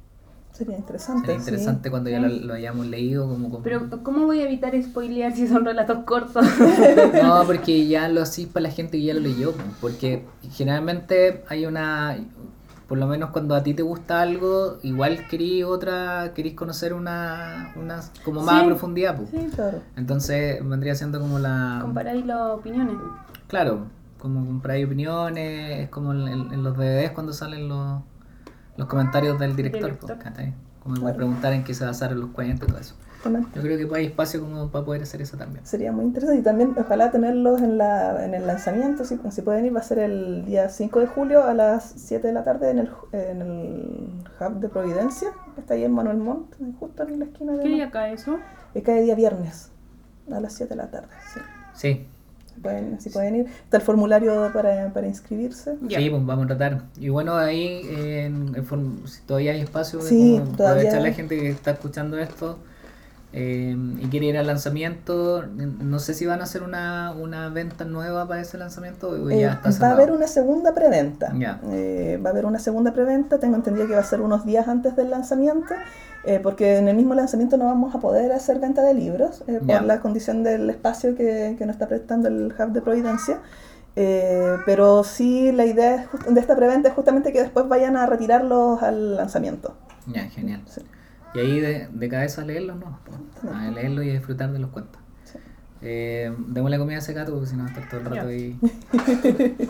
Sería 0.52 0.76
interesante. 0.76 1.26
Sería 1.26 1.40
sí. 1.40 1.48
interesante 1.50 1.90
cuando 1.90 2.10
ya 2.10 2.20
lo, 2.20 2.28
lo 2.28 2.54
hayamos 2.54 2.86
leído. 2.86 3.26
Como, 3.26 3.48
como- 3.50 3.62
Pero, 3.62 3.88
¿cómo 4.02 4.26
voy 4.26 4.40
a 4.40 4.44
evitar 4.44 4.74
spoilear 4.82 5.32
si 5.34 5.48
son 5.48 5.64
relatos 5.64 6.04
cortos? 6.04 6.44
No, 7.22 7.42
porque 7.46 7.86
ya 7.86 8.08
lo 8.08 8.22
así 8.22 8.46
para 8.46 8.64
la 8.64 8.70
gente 8.70 8.98
que 8.98 9.04
ya 9.04 9.14
lo 9.14 9.20
leyó. 9.20 9.52
po, 9.52 9.62
Porque 9.80 10.24
generalmente 10.52 11.42
hay 11.48 11.66
una. 11.66 12.16
Por 12.88 12.98
lo 12.98 13.06
menos 13.06 13.30
cuando 13.30 13.54
a 13.54 13.62
ti 13.62 13.72
te 13.72 13.82
gusta 13.82 14.20
algo, 14.20 14.76
igual 14.82 15.26
querís 15.28 15.64
otra, 15.64 16.32
querís 16.34 16.52
conocer 16.54 16.92
una, 16.92 17.72
una 17.76 18.00
como 18.22 18.42
más 18.42 18.58
Sí. 18.58 18.60
a 18.64 18.66
profundidad. 18.66 19.16
po. 19.16 19.24
sí, 19.30 19.48
Claro. 19.54 19.80
Entonces 19.96 20.68
vendría 20.68 20.94
siendo 20.94 21.18
como 21.18 21.38
la. 21.38 21.78
comparáis 21.80 22.26
las 22.26 22.50
opiniones. 22.50 22.96
Claro, 23.48 23.86
como 24.18 24.44
comprar 24.44 24.84
opiniones, 24.84 25.84
es 25.84 25.88
como 25.88 26.12
en 26.12 26.62
los 26.62 26.76
DVDs 26.76 27.12
cuando 27.12 27.32
salen 27.32 27.68
los, 27.68 28.02
los 28.76 28.88
comentarios 28.88 29.38
del 29.38 29.54
director. 29.56 29.82
Director. 29.82 30.18
¿cachai? 30.18 30.54
Como 30.82 30.96
Claro. 30.96 31.16
preguntar 31.16 31.52
en 31.52 31.62
qué 31.64 31.74
se 31.74 31.84
basaron 31.84 32.20
los 32.20 32.30
cuentos 32.30 32.68
y 32.68 32.72
todo 32.72 32.80
eso. 32.80 32.94
Yo 33.54 33.62
creo 33.62 33.88
que 33.88 33.96
hay 33.96 34.06
espacio 34.06 34.40
como 34.40 34.68
para 34.68 34.84
poder 34.84 35.02
hacer 35.02 35.22
eso 35.22 35.36
también. 35.36 35.64
Sería 35.64 35.92
muy 35.92 36.04
interesante 36.06 36.40
y 36.40 36.42
también 36.42 36.74
ojalá 36.76 37.12
tenerlos 37.12 37.62
en, 37.62 37.78
la, 37.78 38.24
en 38.24 38.34
el 38.34 38.48
lanzamiento, 38.48 39.04
si, 39.04 39.16
si 39.30 39.42
pueden 39.42 39.64
ir, 39.64 39.76
va 39.76 39.78
a 39.78 39.84
ser 39.84 40.00
el 40.00 40.44
día 40.44 40.68
5 40.68 40.98
de 40.98 41.06
julio 41.06 41.44
a 41.44 41.54
las 41.54 41.84
7 41.96 42.26
de 42.26 42.32
la 42.32 42.42
tarde 42.42 42.70
en 42.70 42.78
el, 42.80 42.90
en 43.12 43.40
el 43.42 44.08
Hub 44.40 44.58
de 44.58 44.68
Providencia, 44.68 45.28
que 45.54 45.60
está 45.60 45.74
ahí 45.74 45.84
en 45.84 45.92
Manuel 45.92 46.16
Montt, 46.16 46.56
justo 46.80 47.04
en 47.04 47.20
la 47.20 47.26
esquina 47.26 47.52
de... 47.52 47.62
¿Qué 47.62 47.68
día 47.68 47.92
cae 47.92 48.14
eso? 48.14 48.38
Eh, 48.74 48.82
Cae 48.82 49.02
día 49.02 49.14
viernes 49.14 49.70
a 50.32 50.40
las 50.40 50.54
7 50.54 50.70
de 50.70 50.76
la 50.82 50.90
tarde, 50.90 51.08
sí. 51.32 51.40
Sí, 51.74 52.08
pueden, 52.62 53.00
si 53.00 53.10
pueden 53.10 53.36
ir, 53.36 53.46
está 53.64 53.76
el 53.78 53.82
formulario 53.82 54.50
para, 54.52 54.92
para 54.92 55.06
inscribirse. 55.06 55.74
Ya. 55.82 55.98
Sí, 55.98 56.08
pues 56.10 56.24
vamos 56.24 56.44
a 56.44 56.48
tratar. 56.48 56.82
Y 56.98 57.08
bueno, 57.08 57.34
ahí 57.36 57.82
en, 57.90 58.54
si 59.06 59.20
todavía 59.22 59.52
hay 59.52 59.60
espacio, 59.60 60.00
Sí, 60.00 60.40
todavía. 60.56 60.82
aprovechar 60.88 61.02
la 61.02 61.12
gente 61.12 61.38
que 61.38 61.48
está 61.48 61.72
escuchando 61.72 62.18
esto 62.18 62.58
eh, 63.32 63.76
y 64.00 64.06
quiere 64.08 64.26
ir 64.26 64.38
al 64.38 64.46
lanzamiento. 64.46 65.44
No 65.46 65.98
sé 65.98 66.14
si 66.14 66.26
van 66.26 66.40
a 66.40 66.44
hacer 66.44 66.62
una, 66.62 67.12
una 67.12 67.48
venta 67.48 67.84
nueva 67.84 68.28
para 68.28 68.40
ese 68.40 68.58
lanzamiento 68.58 69.10
o 69.10 69.30
Eh, 69.30 69.40
ya 69.40 69.60
está 69.64 69.86
va 69.86 69.92
a 69.92 69.94
haber 69.94 70.12
una 70.12 70.26
segunda 70.26 70.74
preventa. 70.74 71.32
Eh, 71.70 72.20
va 72.24 72.30
a 72.30 72.32
haber 72.32 72.46
una 72.46 72.58
segunda 72.58 72.92
preventa. 72.92 73.38
Tengo 73.38 73.56
entendido 73.56 73.86
que 73.86 73.94
va 73.94 74.00
a 74.00 74.04
ser 74.04 74.20
unos 74.20 74.44
días 74.44 74.68
antes 74.68 74.94
del 74.96 75.10
lanzamiento, 75.10 75.74
eh, 76.24 76.40
porque 76.42 76.76
en 76.76 76.88
el 76.88 76.96
mismo 76.96 77.14
lanzamiento 77.14 77.56
no 77.56 77.64
vamos 77.64 77.94
a 77.94 78.00
poder 78.00 78.32
hacer 78.32 78.60
venta 78.60 78.82
de 78.82 78.94
libros 78.94 79.42
eh, 79.46 79.60
por 79.66 79.82
la 79.82 80.00
condición 80.00 80.42
del 80.42 80.70
espacio 80.70 81.16
que, 81.16 81.56
que 81.58 81.66
nos 81.66 81.74
está 81.74 81.88
prestando 81.88 82.28
el 82.28 82.52
Hub 82.58 82.72
de 82.72 82.82
Providencia. 82.82 83.40
Eh, 83.94 84.56
pero 84.64 85.04
sí, 85.04 85.52
la 85.52 85.66
idea 85.66 86.08
de 86.26 86.40
esta 86.40 86.56
preventa 86.56 86.88
es 86.88 86.94
justamente 86.94 87.30
que 87.30 87.42
después 87.42 87.68
vayan 87.68 87.96
a 87.96 88.06
retirarlos 88.06 88.82
al 88.82 89.16
lanzamiento. 89.16 89.76
Ya, 90.06 90.22
genial. 90.30 90.62
Sí. 90.66 90.80
Y 91.34 91.38
ahí 91.38 91.60
de, 91.60 91.88
de 91.90 92.08
cabeza 92.08 92.42
a 92.42 92.44
leerlo, 92.44 92.74
¿no? 92.76 92.98
A 93.54 93.70
leerlo 93.70 94.02
y 94.02 94.10
a 94.10 94.12
disfrutar 94.12 94.52
de 94.52 94.58
los 94.58 94.70
cuentos. 94.70 95.00
Sí. 95.24 95.38
Eh, 95.80 96.32
démosle 96.48 96.78
comida 96.78 96.96
a 96.96 96.98
ese 97.00 97.12
gato 97.14 97.32
porque 97.32 97.46
si 97.48 97.56
no 97.56 97.64
va 97.64 97.70
a 97.70 97.72
estar 97.72 97.88
todo 97.88 98.00
el 98.00 98.06
rato 98.06 98.28
ahí. 98.28 98.58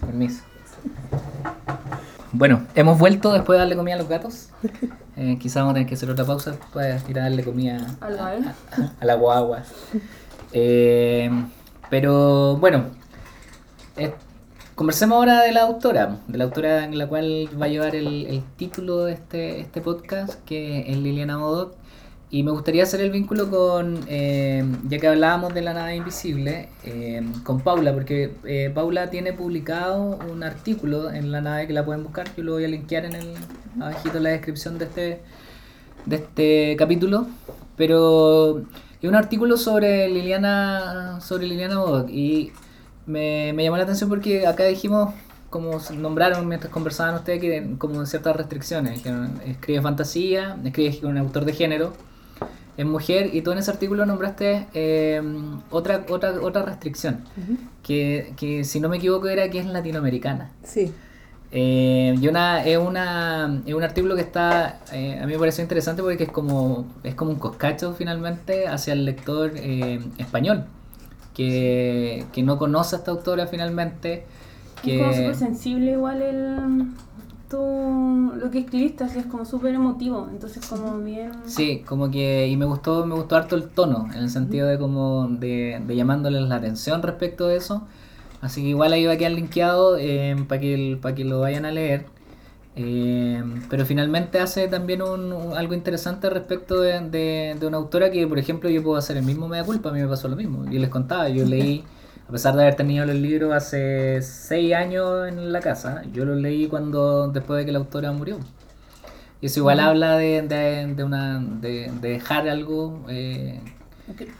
Permiso. 0.00 0.42
Bueno, 2.32 2.66
hemos 2.74 2.98
vuelto 2.98 3.32
después 3.32 3.56
de 3.56 3.60
darle 3.60 3.76
comida 3.76 3.94
a 3.94 3.98
los 3.98 4.08
gatos. 4.08 4.50
Eh, 5.16 5.38
quizás 5.40 5.56
vamos 5.62 5.70
a 5.72 5.74
tener 5.74 5.88
que 5.88 5.94
hacer 5.94 6.10
otra 6.10 6.24
pausa 6.24 6.56
para 6.74 6.96
ir 7.08 7.18
a 7.18 7.22
darle 7.22 7.42
comida 7.42 7.96
Al 8.00 8.18
a, 8.18 8.26
a- 8.28 8.92
a 9.00 9.04
la 9.04 9.14
guagua. 9.14 9.62
Eh, 10.52 11.30
pero 11.90 12.56
bueno, 12.58 12.84
conversemos 14.78 15.16
ahora 15.16 15.42
de 15.42 15.50
la 15.50 15.62
autora, 15.62 16.20
de 16.28 16.38
la 16.38 16.44
autora 16.44 16.84
en 16.84 16.96
la 16.96 17.08
cual 17.08 17.48
va 17.60 17.66
a 17.66 17.68
llevar 17.68 17.96
el, 17.96 18.44
título 18.56 19.06
de 19.06 19.14
este, 19.14 19.58
este 19.58 19.80
podcast, 19.80 20.34
que 20.44 20.88
es 20.88 20.96
Liliana 20.96 21.36
Modoc. 21.36 21.74
Y 22.30 22.44
me 22.44 22.52
gustaría 22.52 22.84
hacer 22.84 23.00
el 23.00 23.10
vínculo 23.10 23.50
con, 23.50 23.98
eh, 24.06 24.64
ya 24.88 24.98
que 24.98 25.08
hablábamos 25.08 25.52
de 25.52 25.62
la 25.62 25.74
nave 25.74 25.96
invisible, 25.96 26.68
eh, 26.84 27.26
con 27.42 27.60
Paula, 27.60 27.92
porque 27.92 28.36
eh, 28.44 28.70
Paula 28.72 29.10
tiene 29.10 29.32
publicado 29.32 30.16
un 30.30 30.44
artículo 30.44 31.10
en 31.10 31.32
la 31.32 31.40
nave 31.40 31.66
que 31.66 31.72
la 31.72 31.84
pueden 31.84 32.04
buscar, 32.04 32.28
yo 32.36 32.44
lo 32.44 32.52
voy 32.52 32.64
a 32.64 32.68
linkear 32.68 33.04
en 33.04 33.16
el, 33.16 33.34
abajito 33.80 34.18
en 34.18 34.22
la 34.22 34.30
descripción 34.30 34.78
de 34.78 34.84
este, 34.84 35.22
de 36.06 36.16
este 36.16 36.76
capítulo, 36.78 37.26
pero 37.76 38.58
es 39.02 39.08
un 39.08 39.16
artículo 39.16 39.56
sobre 39.56 40.08
Liliana, 40.08 41.20
sobre 41.20 41.48
Liliana 41.48 41.80
Bodoc 41.80 42.08
y 42.10 42.52
me, 43.08 43.52
me 43.52 43.64
llamó 43.64 43.76
la 43.76 43.82
atención 43.82 44.08
porque 44.08 44.46
acá 44.46 44.64
dijimos, 44.64 45.14
como 45.50 45.80
nombraron 45.96 46.46
mientras 46.46 46.72
conversaban 46.72 47.14
ustedes, 47.16 47.40
que 47.40 47.74
como 47.78 48.04
ciertas 48.06 48.36
restricciones, 48.36 49.02
que 49.02 49.12
escribe 49.46 49.82
fantasía, 49.82 50.56
escribe 50.64 51.00
con 51.00 51.10
un 51.10 51.18
autor 51.18 51.44
de 51.44 51.52
género, 51.54 51.92
es 52.76 52.86
mujer 52.86 53.30
y 53.34 53.42
tú 53.42 53.50
en 53.50 53.58
ese 53.58 53.72
artículo 53.72 54.06
nombraste 54.06 54.68
eh, 54.72 55.20
otra, 55.70 56.04
otra, 56.08 56.40
otra 56.40 56.62
restricción, 56.62 57.24
que, 57.82 58.32
que 58.36 58.62
si 58.62 58.78
no 58.78 58.88
me 58.88 58.98
equivoco 58.98 59.26
era 59.26 59.50
que 59.50 59.58
es 59.58 59.66
latinoamericana. 59.66 60.50
Sí. 60.62 60.92
Eh, 61.50 62.14
y 62.20 62.28
una, 62.28 62.62
es, 62.62 62.76
una, 62.76 63.62
es 63.64 63.72
un 63.72 63.82
artículo 63.82 64.14
que 64.14 64.20
está, 64.20 64.80
eh, 64.92 65.18
a 65.20 65.26
mí 65.26 65.32
me 65.32 65.38
pareció 65.38 65.62
interesante 65.62 66.02
porque 66.02 66.24
es 66.24 66.30
como, 66.30 66.86
es 67.02 67.14
como 67.14 67.30
un 67.30 67.38
coscacho 67.38 67.94
finalmente 67.94 68.68
hacia 68.68 68.92
el 68.92 69.06
lector 69.06 69.52
eh, 69.56 69.98
español, 70.18 70.66
que, 71.38 72.26
que 72.34 72.42
no 72.42 72.58
conoce 72.58 72.96
a 72.96 72.98
esta 72.98 73.12
autora 73.12 73.46
finalmente. 73.46 74.26
Es 74.84 74.94
como 74.96 75.12
Que, 75.12 75.16
súper 75.16 75.36
sensible 75.36 75.92
igual 75.92 76.22
el... 76.22 76.86
Tú, 77.48 78.32
lo 78.36 78.50
que 78.50 78.58
escribiste 78.58 79.04
así 79.04 79.20
es 79.20 79.26
como 79.26 79.46
súper 79.46 79.74
emotivo, 79.74 80.28
entonces 80.30 80.66
como 80.66 80.98
bien... 80.98 81.32
sí, 81.46 81.82
como 81.86 82.10
que, 82.10 82.46
y 82.46 82.56
me 82.58 82.66
gustó, 82.66 83.06
me 83.06 83.14
gustó 83.14 83.36
harto 83.36 83.56
el 83.56 83.70
tono, 83.70 84.06
en 84.12 84.18
el 84.20 84.30
sentido 84.30 84.68
de 84.68 84.78
como 84.78 85.28
de, 85.28 85.82
de 85.86 85.96
llamándoles 85.96 86.42
la 86.42 86.56
atención 86.56 87.02
respecto 87.02 87.46
de 87.48 87.56
eso. 87.56 87.86
Así 88.42 88.62
que 88.62 88.68
igual 88.68 88.92
ahí 88.92 89.06
va 89.06 89.14
a 89.14 89.16
quedar 89.16 89.32
linkeado 89.32 89.96
para 90.46 90.60
que, 90.60 90.74
el- 90.74 90.98
pa' 90.98 91.14
que 91.14 91.24
lo 91.24 91.40
vayan 91.40 91.64
a 91.64 91.72
leer. 91.72 92.06
Eh, 92.80 93.42
pero 93.68 93.84
finalmente 93.84 94.38
hace 94.38 94.68
también 94.68 95.02
un, 95.02 95.32
un- 95.32 95.56
algo 95.56 95.74
interesante 95.74 96.30
respecto 96.30 96.80
de, 96.80 97.00
de- 97.10 97.56
de 97.58 97.66
una 97.66 97.76
autora 97.78 98.10
que, 98.10 98.24
por 98.28 98.38
ejemplo, 98.38 98.70
yo 98.70 98.82
puedo 98.84 98.96
hacer 98.96 99.16
el 99.16 99.24
mismo 99.24 99.48
mea 99.48 99.64
culpa, 99.64 99.88
a 99.90 99.92
mí 99.92 100.00
me 100.00 100.06
pasó 100.08 100.28
lo 100.28 100.36
mismo. 100.36 100.64
Yo 100.70 100.78
les 100.78 100.88
contaba, 100.90 101.28
yo 101.28 101.44
leí, 101.44 101.84
a 102.28 102.30
pesar 102.32 102.54
de 102.54 102.62
haber 102.62 102.76
tenido 102.76 103.04
los 103.06 103.16
libros 103.16 103.52
hace 103.52 104.22
seis 104.22 104.74
años 104.74 105.26
en 105.28 105.52
la 105.52 105.60
casa, 105.60 106.02
yo 106.12 106.24
los 106.24 106.36
leí 106.38 106.68
cuando 106.68 107.28
después 107.28 107.58
de 107.58 107.66
que 107.66 107.72
la 107.72 107.78
autora 107.80 108.12
murió. 108.12 108.38
Y 109.40 109.46
eso 109.46 109.60
igual 109.60 109.80
habla 109.80 110.16
de, 110.16 110.42
de, 110.42 110.94
de 110.94 111.04
una, 111.04 111.38
de, 111.40 111.90
de 112.00 112.08
dejar 112.10 112.48
algo. 112.48 113.04
eh, 113.08 113.60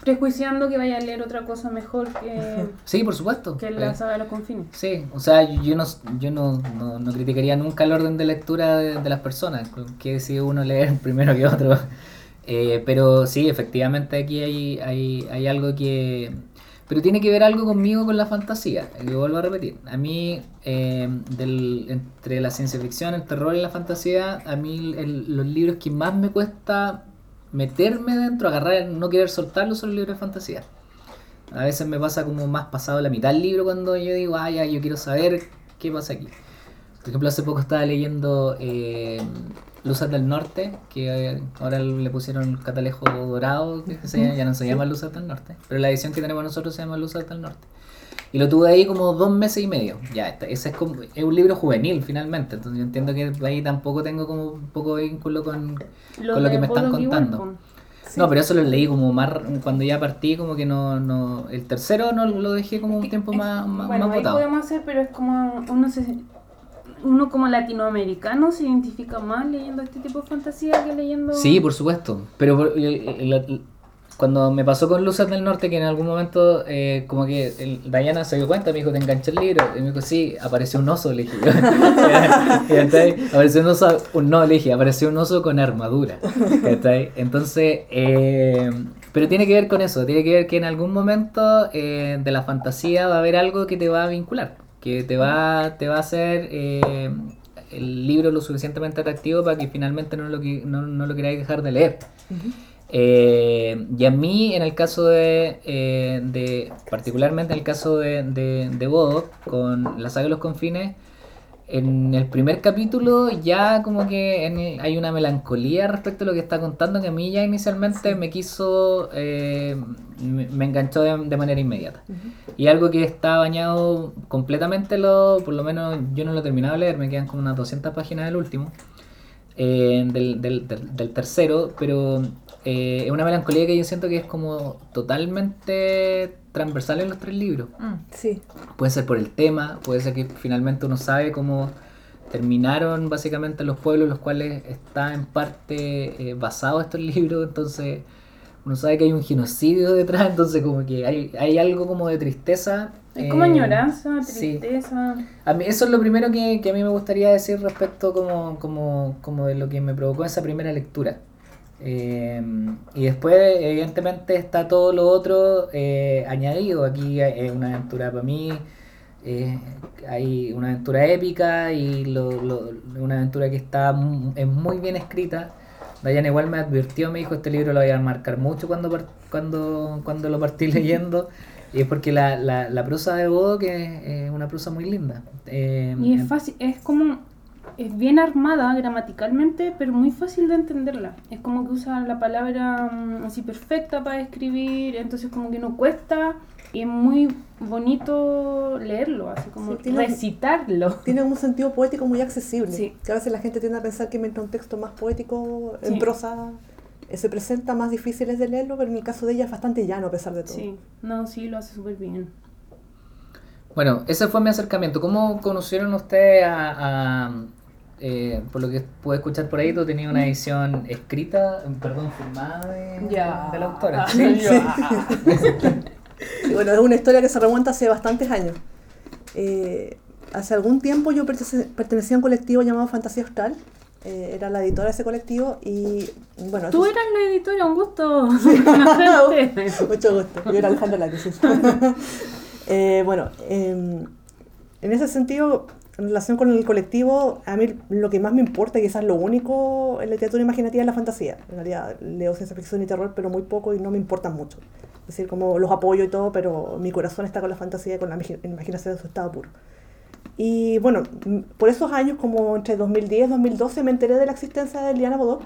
Prejuiciando 0.01 0.69
que 0.69 0.79
vaya 0.79 0.97
a 0.97 1.01
leer 1.01 1.23
otra 1.23 1.45
cosa 1.45 1.71
mejor 1.71 2.09
que, 2.09 2.67
sí, 2.85 3.05
por 3.05 3.15
supuesto. 3.15 3.57
que 3.57 3.67
eh, 3.67 3.71
de 3.71 4.19
los 4.19 4.29
confines. 4.29 4.67
Sí, 4.73 5.05
o 5.13 5.21
sea, 5.21 5.43
yo 5.43 5.63
yo 5.63 5.77
no, 5.77 5.85
yo 6.19 6.31
no, 6.31 6.63
no, 6.79 6.99
no 6.99 7.13
criticaría 7.13 7.57
nunca 7.57 7.85
el 7.85 7.93
orden 7.93 8.17
de 8.17 8.25
lectura 8.25 8.79
de, 8.79 8.95
de 9.01 9.09
las 9.11 9.21
personas, 9.21 9.71
que 9.99 10.15
decide 10.15 10.41
uno 10.43 10.65
leer 10.65 10.95
primero 11.03 11.35
que 11.35 11.47
otro. 11.47 11.79
Eh, 12.47 12.83
pero 12.87 13.27
sí, 13.27 13.49
efectivamente 13.49 14.17
aquí 14.17 14.43
hay, 14.43 14.79
hay, 14.79 15.29
hay 15.31 15.47
algo 15.47 15.75
que... 15.75 16.33
Pero 16.89 17.03
tiene 17.03 17.21
que 17.21 17.31
ver 17.31 17.43
algo 17.43 17.67
conmigo 17.67 18.07
con 18.07 18.17
la 18.17 18.25
fantasía, 18.25 18.89
lo 19.05 19.19
vuelvo 19.19 19.37
a 19.37 19.43
repetir. 19.43 19.77
A 19.85 19.99
mí, 19.99 20.41
eh, 20.65 21.07
del, 21.37 21.85
entre 21.91 22.41
la 22.41 22.51
ciencia 22.51 22.81
ficción, 22.81 23.13
el 23.13 23.25
terror 23.25 23.55
y 23.55 23.61
la 23.61 23.69
fantasía, 23.69 24.39
a 24.47 24.57
mí 24.57 24.95
el- 24.97 25.37
los 25.37 25.45
libros 25.45 25.77
que 25.77 25.91
más 25.91 26.15
me 26.17 26.31
cuesta 26.31 27.05
meterme 27.53 28.17
dentro, 28.17 28.49
agarrar, 28.49 28.87
no 28.87 29.09
querer 29.09 29.29
soltarlos 29.31 29.79
son 29.79 29.91
los 29.91 29.97
libros 29.97 30.17
de 30.17 30.21
fantasía. 30.21 30.63
A 31.53 31.65
veces 31.65 31.87
me 31.87 31.99
pasa 31.99 32.25
como 32.25 32.47
más 32.47 32.67
pasado 32.67 33.01
la 33.01 33.09
mitad 33.09 33.33
del 33.33 33.43
libro 33.43 33.65
cuando 33.65 33.97
yo 33.97 34.13
digo, 34.15 34.37
ah, 34.37 34.51
ya, 34.51 34.65
yo 34.67 34.81
quiero 34.81 34.97
saber 34.97 35.45
qué 35.79 35.91
pasa 35.91 36.13
aquí. 36.13 36.29
Por 37.01 37.09
ejemplo, 37.09 37.29
hace 37.29 37.43
poco 37.43 37.61
estaba 37.61 37.87
leyendo 37.87 38.57
eh, 38.61 39.23
Luces 39.85 40.11
del 40.11 40.29
Norte, 40.29 40.77
que 40.91 41.31
eh, 41.31 41.43
ahora 41.59 41.79
le 41.79 42.11
pusieron 42.11 42.43
el 42.51 42.59
catalejo 42.61 43.07
dorado, 43.09 43.83
que 43.85 43.97
se 44.07 44.21
llama- 44.21 44.35
ya 44.35 44.45
no 44.45 44.53
se 44.53 44.67
llama 44.67 44.85
Luces 44.85 45.11
del 45.13 45.27
Norte, 45.27 45.57
pero 45.69 45.81
la 45.81 45.89
edición 45.89 46.13
que 46.13 46.21
tenemos 46.21 46.45
nosotros 46.45 46.75
se 46.75 46.83
llama 46.83 46.99
Luces 46.99 47.27
del 47.29 47.41
Norte. 47.41 47.67
Y 48.33 48.39
lo 48.39 48.49
tuve 48.49 48.71
ahí 48.71 48.85
como 48.87 49.15
dos 49.15 49.31
meses 49.31 49.63
y 49.63 49.67
medio. 49.67 49.97
Ya, 50.13 50.29
ese 50.29 50.69
es, 50.71 50.77
como, 50.77 51.03
es 51.03 51.25
un 51.25 51.35
libro 51.35 51.57
juvenil 51.57 52.03
finalmente, 52.03 52.57
entonces 52.57 52.79
yo 52.79 52.85
entiendo 52.85 53.15
que 53.15 53.33
ahí 53.47 53.63
tampoco 53.63 54.03
tengo 54.03 54.27
como 54.27 54.53
un 54.53 54.67
poco 54.69 54.97
de 54.97 55.05
vínculo 55.05 55.43
con, 55.45 55.77
con 55.77 56.43
lo 56.43 56.51
que 56.51 56.59
me 56.59 56.67
están 56.67 56.91
contando. 56.91 57.55
Sí. 58.07 58.19
No, 58.19 58.29
pero 58.29 58.41
eso 58.41 58.55
lo 58.55 58.63
leí 58.63 58.87
como 58.87 59.13
más 59.13 59.31
cuando 59.63 59.85
ya 59.85 60.01
partí, 60.01 60.37
como 60.37 60.57
que 60.57 60.65
no, 60.65 60.99
no 60.99 61.47
el 61.51 61.67
tercero 61.67 62.13
no 62.13 62.25
lo 62.25 62.53
dejé 62.53 62.81
como 62.81 62.97
un 62.99 63.09
tiempo 63.11 63.33
más, 63.35 63.67
más, 63.67 63.87
Bueno, 63.87 64.09
más 64.09 64.17
ahí 64.17 64.23
podemos 64.23 64.65
hacer, 64.65 64.83
pero 64.85 65.03
es 65.03 65.11
como 65.11 65.63
uno 65.69 65.91
se 65.91 66.19
uno 67.05 67.29
como 67.29 67.47
latinoamericano 67.49 68.51
se 68.51 68.65
identifica 68.65 69.21
más 69.21 69.47
leyendo 69.47 69.83
este 69.83 70.01
tipo 70.01 70.21
de 70.23 70.27
fantasía 70.27 70.85
que 70.85 70.95
leyendo 70.95 71.33
Sí, 71.35 71.61
por 71.61 71.73
supuesto. 71.73 72.23
Pero 72.39 72.57
por- 72.57 72.73
el- 72.77 72.85
el- 72.85 73.33
el- 73.33 73.63
cuando 74.19 74.51
me 74.51 74.65
pasó 74.65 74.89
con 74.89 75.05
Luces 75.05 75.31
del 75.31 75.45
Norte, 75.45 75.71
que 75.71 75.77
en 75.79 75.85
algún 75.85 76.07
momento, 76.07 76.65
eh, 76.67 77.05
como 77.07 77.25
que 77.25 77.55
el, 77.61 77.91
Diana 77.91 78.25
se 78.25 78.35
dio 78.37 78.49
cuenta, 78.49 78.73
me 78.73 78.79
dijo, 78.81 78.91
¿te 78.91 78.99
enganché 78.99 79.31
el 79.31 79.37
libro? 79.37 79.65
Y 79.77 79.81
me 79.81 79.87
dijo, 79.93 80.01
sí, 80.03 80.37
apareció 80.41 80.81
un 80.81 80.89
oso, 80.89 81.13
le 81.13 81.23
dije. 81.23 81.37
Y 82.69 83.27
apareció 83.33 83.61
un 83.61 83.69
oso, 83.69 83.97
un- 84.13 84.29
no, 84.29 84.45
le 84.45 84.55
dije, 84.55 84.73
apareció 84.73 85.09
un 85.09 85.17
oso 85.19 85.41
con 85.41 85.61
armadura. 85.61 86.19
Entonces, 87.17 87.81
eh, 87.91 88.71
pero 89.13 89.29
tiene 89.29 89.47
que 89.47 89.55
ver 89.55 89.69
con 89.69 89.81
eso, 89.81 90.05
tiene 90.05 90.25
que 90.25 90.35
ver 90.35 90.47
que 90.49 90.57
en 90.57 90.65
algún 90.65 90.93
momento 90.93 91.69
eh, 91.73 92.19
de 92.23 92.31
la 92.33 92.43
fantasía 92.43 93.07
va 93.07 93.17
a 93.17 93.19
haber 93.21 93.37
algo 93.37 93.67
que 93.67 93.77
te 93.77 93.89
va 93.89 94.05
a 94.05 94.09
vincular, 94.09 94.57
que 94.81 95.05
te 95.05 95.17
va, 95.17 95.77
te 95.79 95.87
va 95.89 95.97
a 95.97 96.01
hacer 96.01 96.49
eh, 96.51 97.11
el 97.71 98.07
libro 98.07 98.31
lo 98.33 98.41
suficientemente 98.41 99.01
atractivo 99.01 99.45
para 99.45 99.57
que 99.57 99.69
finalmente 99.69 100.17
no 100.17 100.29
lo, 100.29 100.39
no, 100.39 100.83
no 100.83 101.07
lo 101.07 101.15
queráis 101.15 101.39
dejar 101.39 101.63
de 101.63 101.73
leer. 101.73 101.99
Eh, 102.91 103.87
y 103.99 104.05
a 104.07 104.11
mí, 104.11 104.55
en 104.55 104.63
el 104.63 104.75
caso 104.75 105.05
de, 105.07 105.61
eh, 105.65 106.21
de 106.25 106.73
particularmente 106.91 107.53
en 107.53 107.59
el 107.59 107.65
caso 107.65 107.99
de, 107.99 108.23
de, 108.23 108.71
de 108.73 108.87
Bodo, 108.87 109.31
con 109.45 110.03
la 110.03 110.09
saga 110.11 110.25
de 110.25 110.31
los 110.31 110.39
confines, 110.39 110.97
en 111.71 112.15
el 112.15 112.27
primer 112.27 112.63
capítulo 112.63 113.29
ya 113.31 113.83
como 113.83 114.09
que 114.09 114.47
en 114.47 114.81
hay 114.81 114.97
una 114.97 115.13
melancolía 115.13 115.87
respecto 115.87 116.25
a 116.25 116.27
lo 116.27 116.33
que 116.33 116.39
está 116.41 116.61
contando 116.61 117.03
que 117.03 117.09
a 117.09 117.13
mí 117.13 117.31
ya 117.31 117.45
inicialmente 117.45 118.15
me 118.15 118.31
quiso, 118.31 119.11
eh, 119.13 119.77
me, 120.23 120.47
me 120.49 120.65
enganchó 120.65 121.03
de, 121.03 121.17
de 121.29 121.37
manera 121.37 121.61
inmediata. 121.61 122.03
Y 122.57 122.69
algo 122.69 122.91
que 122.91 123.05
está 123.05 123.37
bañado 123.39 124.15
completamente, 124.29 124.97
lo, 124.99 125.39
por 125.45 125.53
lo 125.55 125.63
menos 125.63 125.99
yo 126.15 126.25
no 126.25 126.33
lo 126.33 126.41
he 126.41 126.43
terminado 126.43 126.73
de 126.75 126.81
leer, 126.81 126.99
me 126.99 127.09
quedan 127.11 127.27
como 127.27 127.43
unas 127.43 127.57
200 127.57 127.95
páginas 127.95 128.25
del 128.27 128.37
último, 128.37 128.73
eh, 129.57 130.05
del, 130.13 130.41
del, 130.41 130.69
del- 130.69 130.97
del 130.97 131.11
tercero, 131.13 131.73
pero 131.79 132.23
eh, 132.71 133.07
es 133.07 133.11
una 133.11 133.25
melancolía 133.25 133.67
que 133.67 133.75
yo 133.79 133.83
siento 133.83 134.11
que 134.11 134.19
es 134.19 134.27
como 134.27 134.77
totalmente 134.93 136.37
transversal 136.53 137.01
en 137.01 137.09
los 137.09 137.19
tres 137.19 137.35
libros. 137.35 137.71
Mm. 137.79 137.95
Sí, 138.11 138.43
Puede 138.77 138.91
ser 138.91 139.07
por 139.07 139.17
el 139.17 139.31
tema, 139.31 139.81
puede 139.83 140.03
ser 140.03 140.13
que 140.13 140.27
finalmente 140.27 140.85
uno 140.85 140.99
sabe 140.99 141.33
cómo 141.33 141.71
terminaron 142.31 143.09
básicamente 143.09 143.65
los 143.65 143.79
pueblos 143.79 144.11
los 144.11 144.19
cuales 144.19 144.65
está 144.67 145.15
en 145.15 145.25
parte 145.25 146.29
eh, 146.31 146.35
basado 146.35 146.83
estos 146.83 147.01
libros, 147.01 147.49
entonces 147.49 148.01
uno 148.67 148.77
sabe 148.77 148.99
que 148.99 149.05
hay 149.05 149.15
un 149.15 149.25
genocidio 149.25 149.95
detrás, 149.95 150.29
entonces 150.29 150.63
como 150.63 150.85
que 150.85 151.07
hay, 151.07 151.33
hay 151.39 151.57
algo 151.57 151.87
como 151.87 152.07
de 152.09 152.19
tristeza. 152.19 152.93
Es 153.15 153.31
como 153.31 153.45
eh, 153.45 153.49
añoranza, 153.49 154.23
sí. 154.23 154.59
tristeza. 154.59 155.17
A 155.47 155.55
mí, 155.55 155.65
eso 155.67 155.87
es 155.87 155.91
lo 155.91 155.99
primero 156.01 156.31
que, 156.31 156.61
que 156.61 156.69
a 156.69 156.75
mí 156.75 156.83
me 156.83 156.91
gustaría 156.91 157.31
decir 157.31 157.63
respecto 157.63 158.13
como, 158.13 158.59
como, 158.59 159.17
como 159.23 159.47
de 159.47 159.55
lo 159.55 159.71
que 159.71 159.81
me 159.81 159.95
provocó 159.95 160.27
esa 160.27 160.43
primera 160.43 160.71
lectura. 160.71 161.21
Eh, 161.81 162.43
y 162.95 163.05
después, 163.05 163.37
evidentemente, 163.61 164.37
está 164.37 164.67
todo 164.69 164.93
lo 164.93 165.09
otro 165.09 165.69
eh, 165.73 166.25
añadido. 166.29 166.85
Aquí 166.85 167.21
es 167.21 167.53
una 167.53 167.69
aventura 167.69 168.11
para 168.11 168.23
mí, 168.23 168.51
eh, 169.25 169.59
hay 170.09 170.53
una 170.53 170.69
aventura 170.71 171.07
épica 171.07 171.73
y 171.73 172.05
lo, 172.05 172.43
lo- 172.43 172.71
una 173.01 173.17
aventura 173.17 173.51
que 173.51 173.57
está 173.57 173.91
es 174.37 174.47
muy 174.47 174.79
bien 174.81 174.97
escrita. 174.97 175.55
Diana 176.03 176.29
igual 176.29 176.49
me 176.49 176.59
advirtió, 176.59 177.11
me 177.13 177.19
dijo, 177.21 177.35
este 177.35 177.51
libro 177.51 177.73
lo 177.73 177.81
voy 177.81 177.91
a 177.91 177.99
marcar 178.01 178.39
mucho 178.39 178.69
cuando, 178.69 178.89
cuando, 179.31 180.01
cuando 180.05 180.29
lo 180.29 180.39
partí 180.41 180.67
leyendo. 180.73 181.29
Y 181.73 181.83
es 181.83 181.87
porque 181.89 182.13
la, 182.13 182.37
la, 182.37 182.71
la 182.71 182.85
prosa 182.85 183.15
de 183.17 183.29
Bodo 183.29 183.59
que 183.59 184.25
es 184.27 184.31
una 184.31 184.49
prosa 184.49 184.71
muy 184.71 184.85
linda. 184.91 185.23
Y 185.97 186.15
es 186.15 186.25
fácil, 186.25 186.55
es 186.59 186.79
como, 186.79 187.19
es 187.79 187.97
bien 187.97 188.19
armada 188.19 188.75
gramaticalmente, 188.75 189.73
pero 189.79 189.93
muy 189.93 190.11
fácil 190.11 190.49
de 190.49 190.55
entenderla. 190.57 191.15
Es 191.31 191.39
como 191.41 191.65
que 191.65 191.73
usa 191.73 192.01
la 192.01 192.19
palabra 192.19 192.91
mm, 192.93 193.25
así 193.25 193.43
perfecta 193.43 194.03
para 194.05 194.21
escribir, 194.21 194.97
entonces 194.97 195.31
como 195.31 195.51
que 195.51 195.59
no 195.59 195.77
cuesta 195.77 196.35
y 196.73 196.83
es 196.83 196.87
muy 196.87 197.35
bonito 197.61 198.79
leerlo, 198.79 199.31
así 199.31 199.49
como 199.51 199.73
Sí, 199.73 199.79
tiene 199.85 200.07
recitarlo. 200.07 200.93
tiene 201.05 201.23
un 201.23 201.37
sentido 201.37 201.73
poético 201.73 202.07
muy 202.07 202.21
accesible. 202.21 202.73
Sí. 202.73 202.95
Que 203.05 203.13
a 203.13 203.15
veces 203.15 203.33
la 203.33 203.39
gente 203.39 203.61
tiende 203.61 203.79
a 203.79 203.83
pensar 203.83 204.09
que 204.11 204.19
mientras 204.19 204.45
un 204.45 204.51
texto 204.51 204.77
más 204.77 204.91
poético 204.93 205.79
en 205.83 205.95
Sí. 205.95 205.99
prosa 206.01 206.51
eh, 207.09 207.17
se 207.17 207.31
presenta 207.31 207.75
más 207.75 207.91
difíciles 207.91 208.39
de 208.39 208.49
leerlo, 208.49 208.77
pero 208.77 208.91
en 208.91 208.97
el 208.99 209.05
caso 209.05 209.25
de 209.25 209.33
ella 209.33 209.45
es 209.47 209.51
bastante 209.51 209.87
llano 209.87 210.09
a 210.09 210.11
pesar 210.11 210.35
de 210.35 210.43
todo. 210.43 210.55
Sí, 210.55 210.77
no, 211.01 211.27
sí, 211.27 211.49
lo 211.49 211.57
hace 211.59 211.75
súper 211.75 211.97
bien. 211.97 212.29
Bueno, 213.75 214.03
ese 214.09 214.29
fue 214.29 214.41
mi 214.41 214.51
acercamiento. 214.51 215.01
¿Cómo 215.01 215.41
conocieron 215.41 215.95
ustedes 215.95 216.45
a, 216.45 217.27
a, 217.29 217.45
eh, 218.01 218.43
por 218.53 218.63
lo 218.63 218.71
que 218.71 218.85
pude 219.03 219.17
escuchar 219.17 219.49
por 219.49 219.61
ahí, 219.61 219.73
tú 219.73 219.85
tenías 219.85 220.11
una 220.11 220.25
edición 220.25 220.85
escrita, 220.89 221.65
perdón, 221.81 222.13
firmada 222.13 222.67
de, 222.69 223.59
la 223.59 223.67
autora? 223.67 224.07
Ah, 226.21 226.53
bueno, 226.53 226.73
es 226.73 226.79
una 226.81 226.97
historia 226.97 227.21
que 227.21 227.29
se 227.29 227.39
remonta 227.39 227.71
hace 227.71 227.89
bastantes 227.89 228.29
años. 228.29 228.57
Eh, 229.37 229.99
hace 230.33 230.55
algún 230.55 230.81
tiempo 230.81 231.13
yo 231.13 231.25
pertenecía 231.25 232.17
a 232.17 232.19
un 232.19 232.23
colectivo 232.23 232.63
llamado 232.63 232.89
Fantasía 232.89 233.23
Austral. 233.23 233.55
Eh, 234.05 234.33
era 234.35 234.49
la 234.49 234.63
editora 234.63 234.87
de 234.87 234.91
ese 234.93 235.05
colectivo 235.05 235.59
y 235.61 236.09
bueno... 236.51 236.71
Tú 236.71 236.87
entonces- 236.87 236.93
eras 236.93 237.05
la 237.13 237.31
editora, 237.31 237.67
un 237.67 237.75
gusto. 237.75 238.27
Mucho 239.89 240.15
gusto. 240.15 240.53
Yo 240.53 240.59
era 240.59 240.69
Alejandra. 240.69 241.11
Eh, 242.69 243.03
bueno, 243.05 243.31
em, 243.49 244.05
en 244.83 244.93
ese 244.93 245.09
sentido, 245.09 245.67
en 245.99 246.07
relación 246.07 246.37
con 246.37 246.51
el 246.53 246.65
colectivo, 246.65 247.43
a 247.45 247.57
mí 247.57 247.75
lo 247.89 248.09
que 248.09 248.21
más 248.21 248.33
me 248.33 248.41
importa, 248.41 248.79
y 248.79 248.83
quizás 248.83 249.03
lo 249.05 249.17
único 249.17 250.01
en 250.01 250.09
la 250.11 250.15
literatura 250.15 250.43
imaginativa 250.43 250.83
es 250.83 250.87
la 250.87 250.93
fantasía. 250.93 251.39
En 251.49 251.57
realidad 251.57 251.97
leo 252.01 252.35
ciencia 252.35 252.55
ficción 252.57 252.83
y 252.83 252.87
terror, 252.87 253.13
pero 253.17 253.31
muy 253.31 253.43
poco 253.43 253.75
y 253.75 253.81
no 253.81 253.91
me 253.91 253.99
importan 253.99 254.35
mucho. 254.35 254.59
Es 255.01 255.09
decir, 255.09 255.27
como 255.27 255.59
los 255.59 255.71
apoyo 255.73 256.05
y 256.05 256.09
todo, 256.09 256.31
pero 256.33 256.79
mi 256.81 256.93
corazón 256.93 257.25
está 257.27 257.41
con 257.41 257.51
la 257.51 257.57
fantasía 257.57 257.97
y 257.97 257.99
con 257.99 258.11
la 258.11 258.17
imagi- 258.17 258.39
imaginación 258.45 258.95
en 258.95 259.01
su 259.01 259.09
estado 259.09 259.33
puro. 259.33 259.51
Y 260.37 260.79
bueno, 260.79 261.03
por 261.57 261.69
esos 261.69 261.91
años, 261.91 262.17
como 262.21 262.55
entre 262.55 262.77
2010 262.77 263.27
y 263.27 263.31
2012, 263.31 263.83
me 263.83 263.91
enteré 263.91 264.15
de 264.17 264.27
la 264.27 264.33
existencia 264.33 264.81
de 264.83 264.95
Liana 264.95 265.17
Bodoc. 265.17 265.43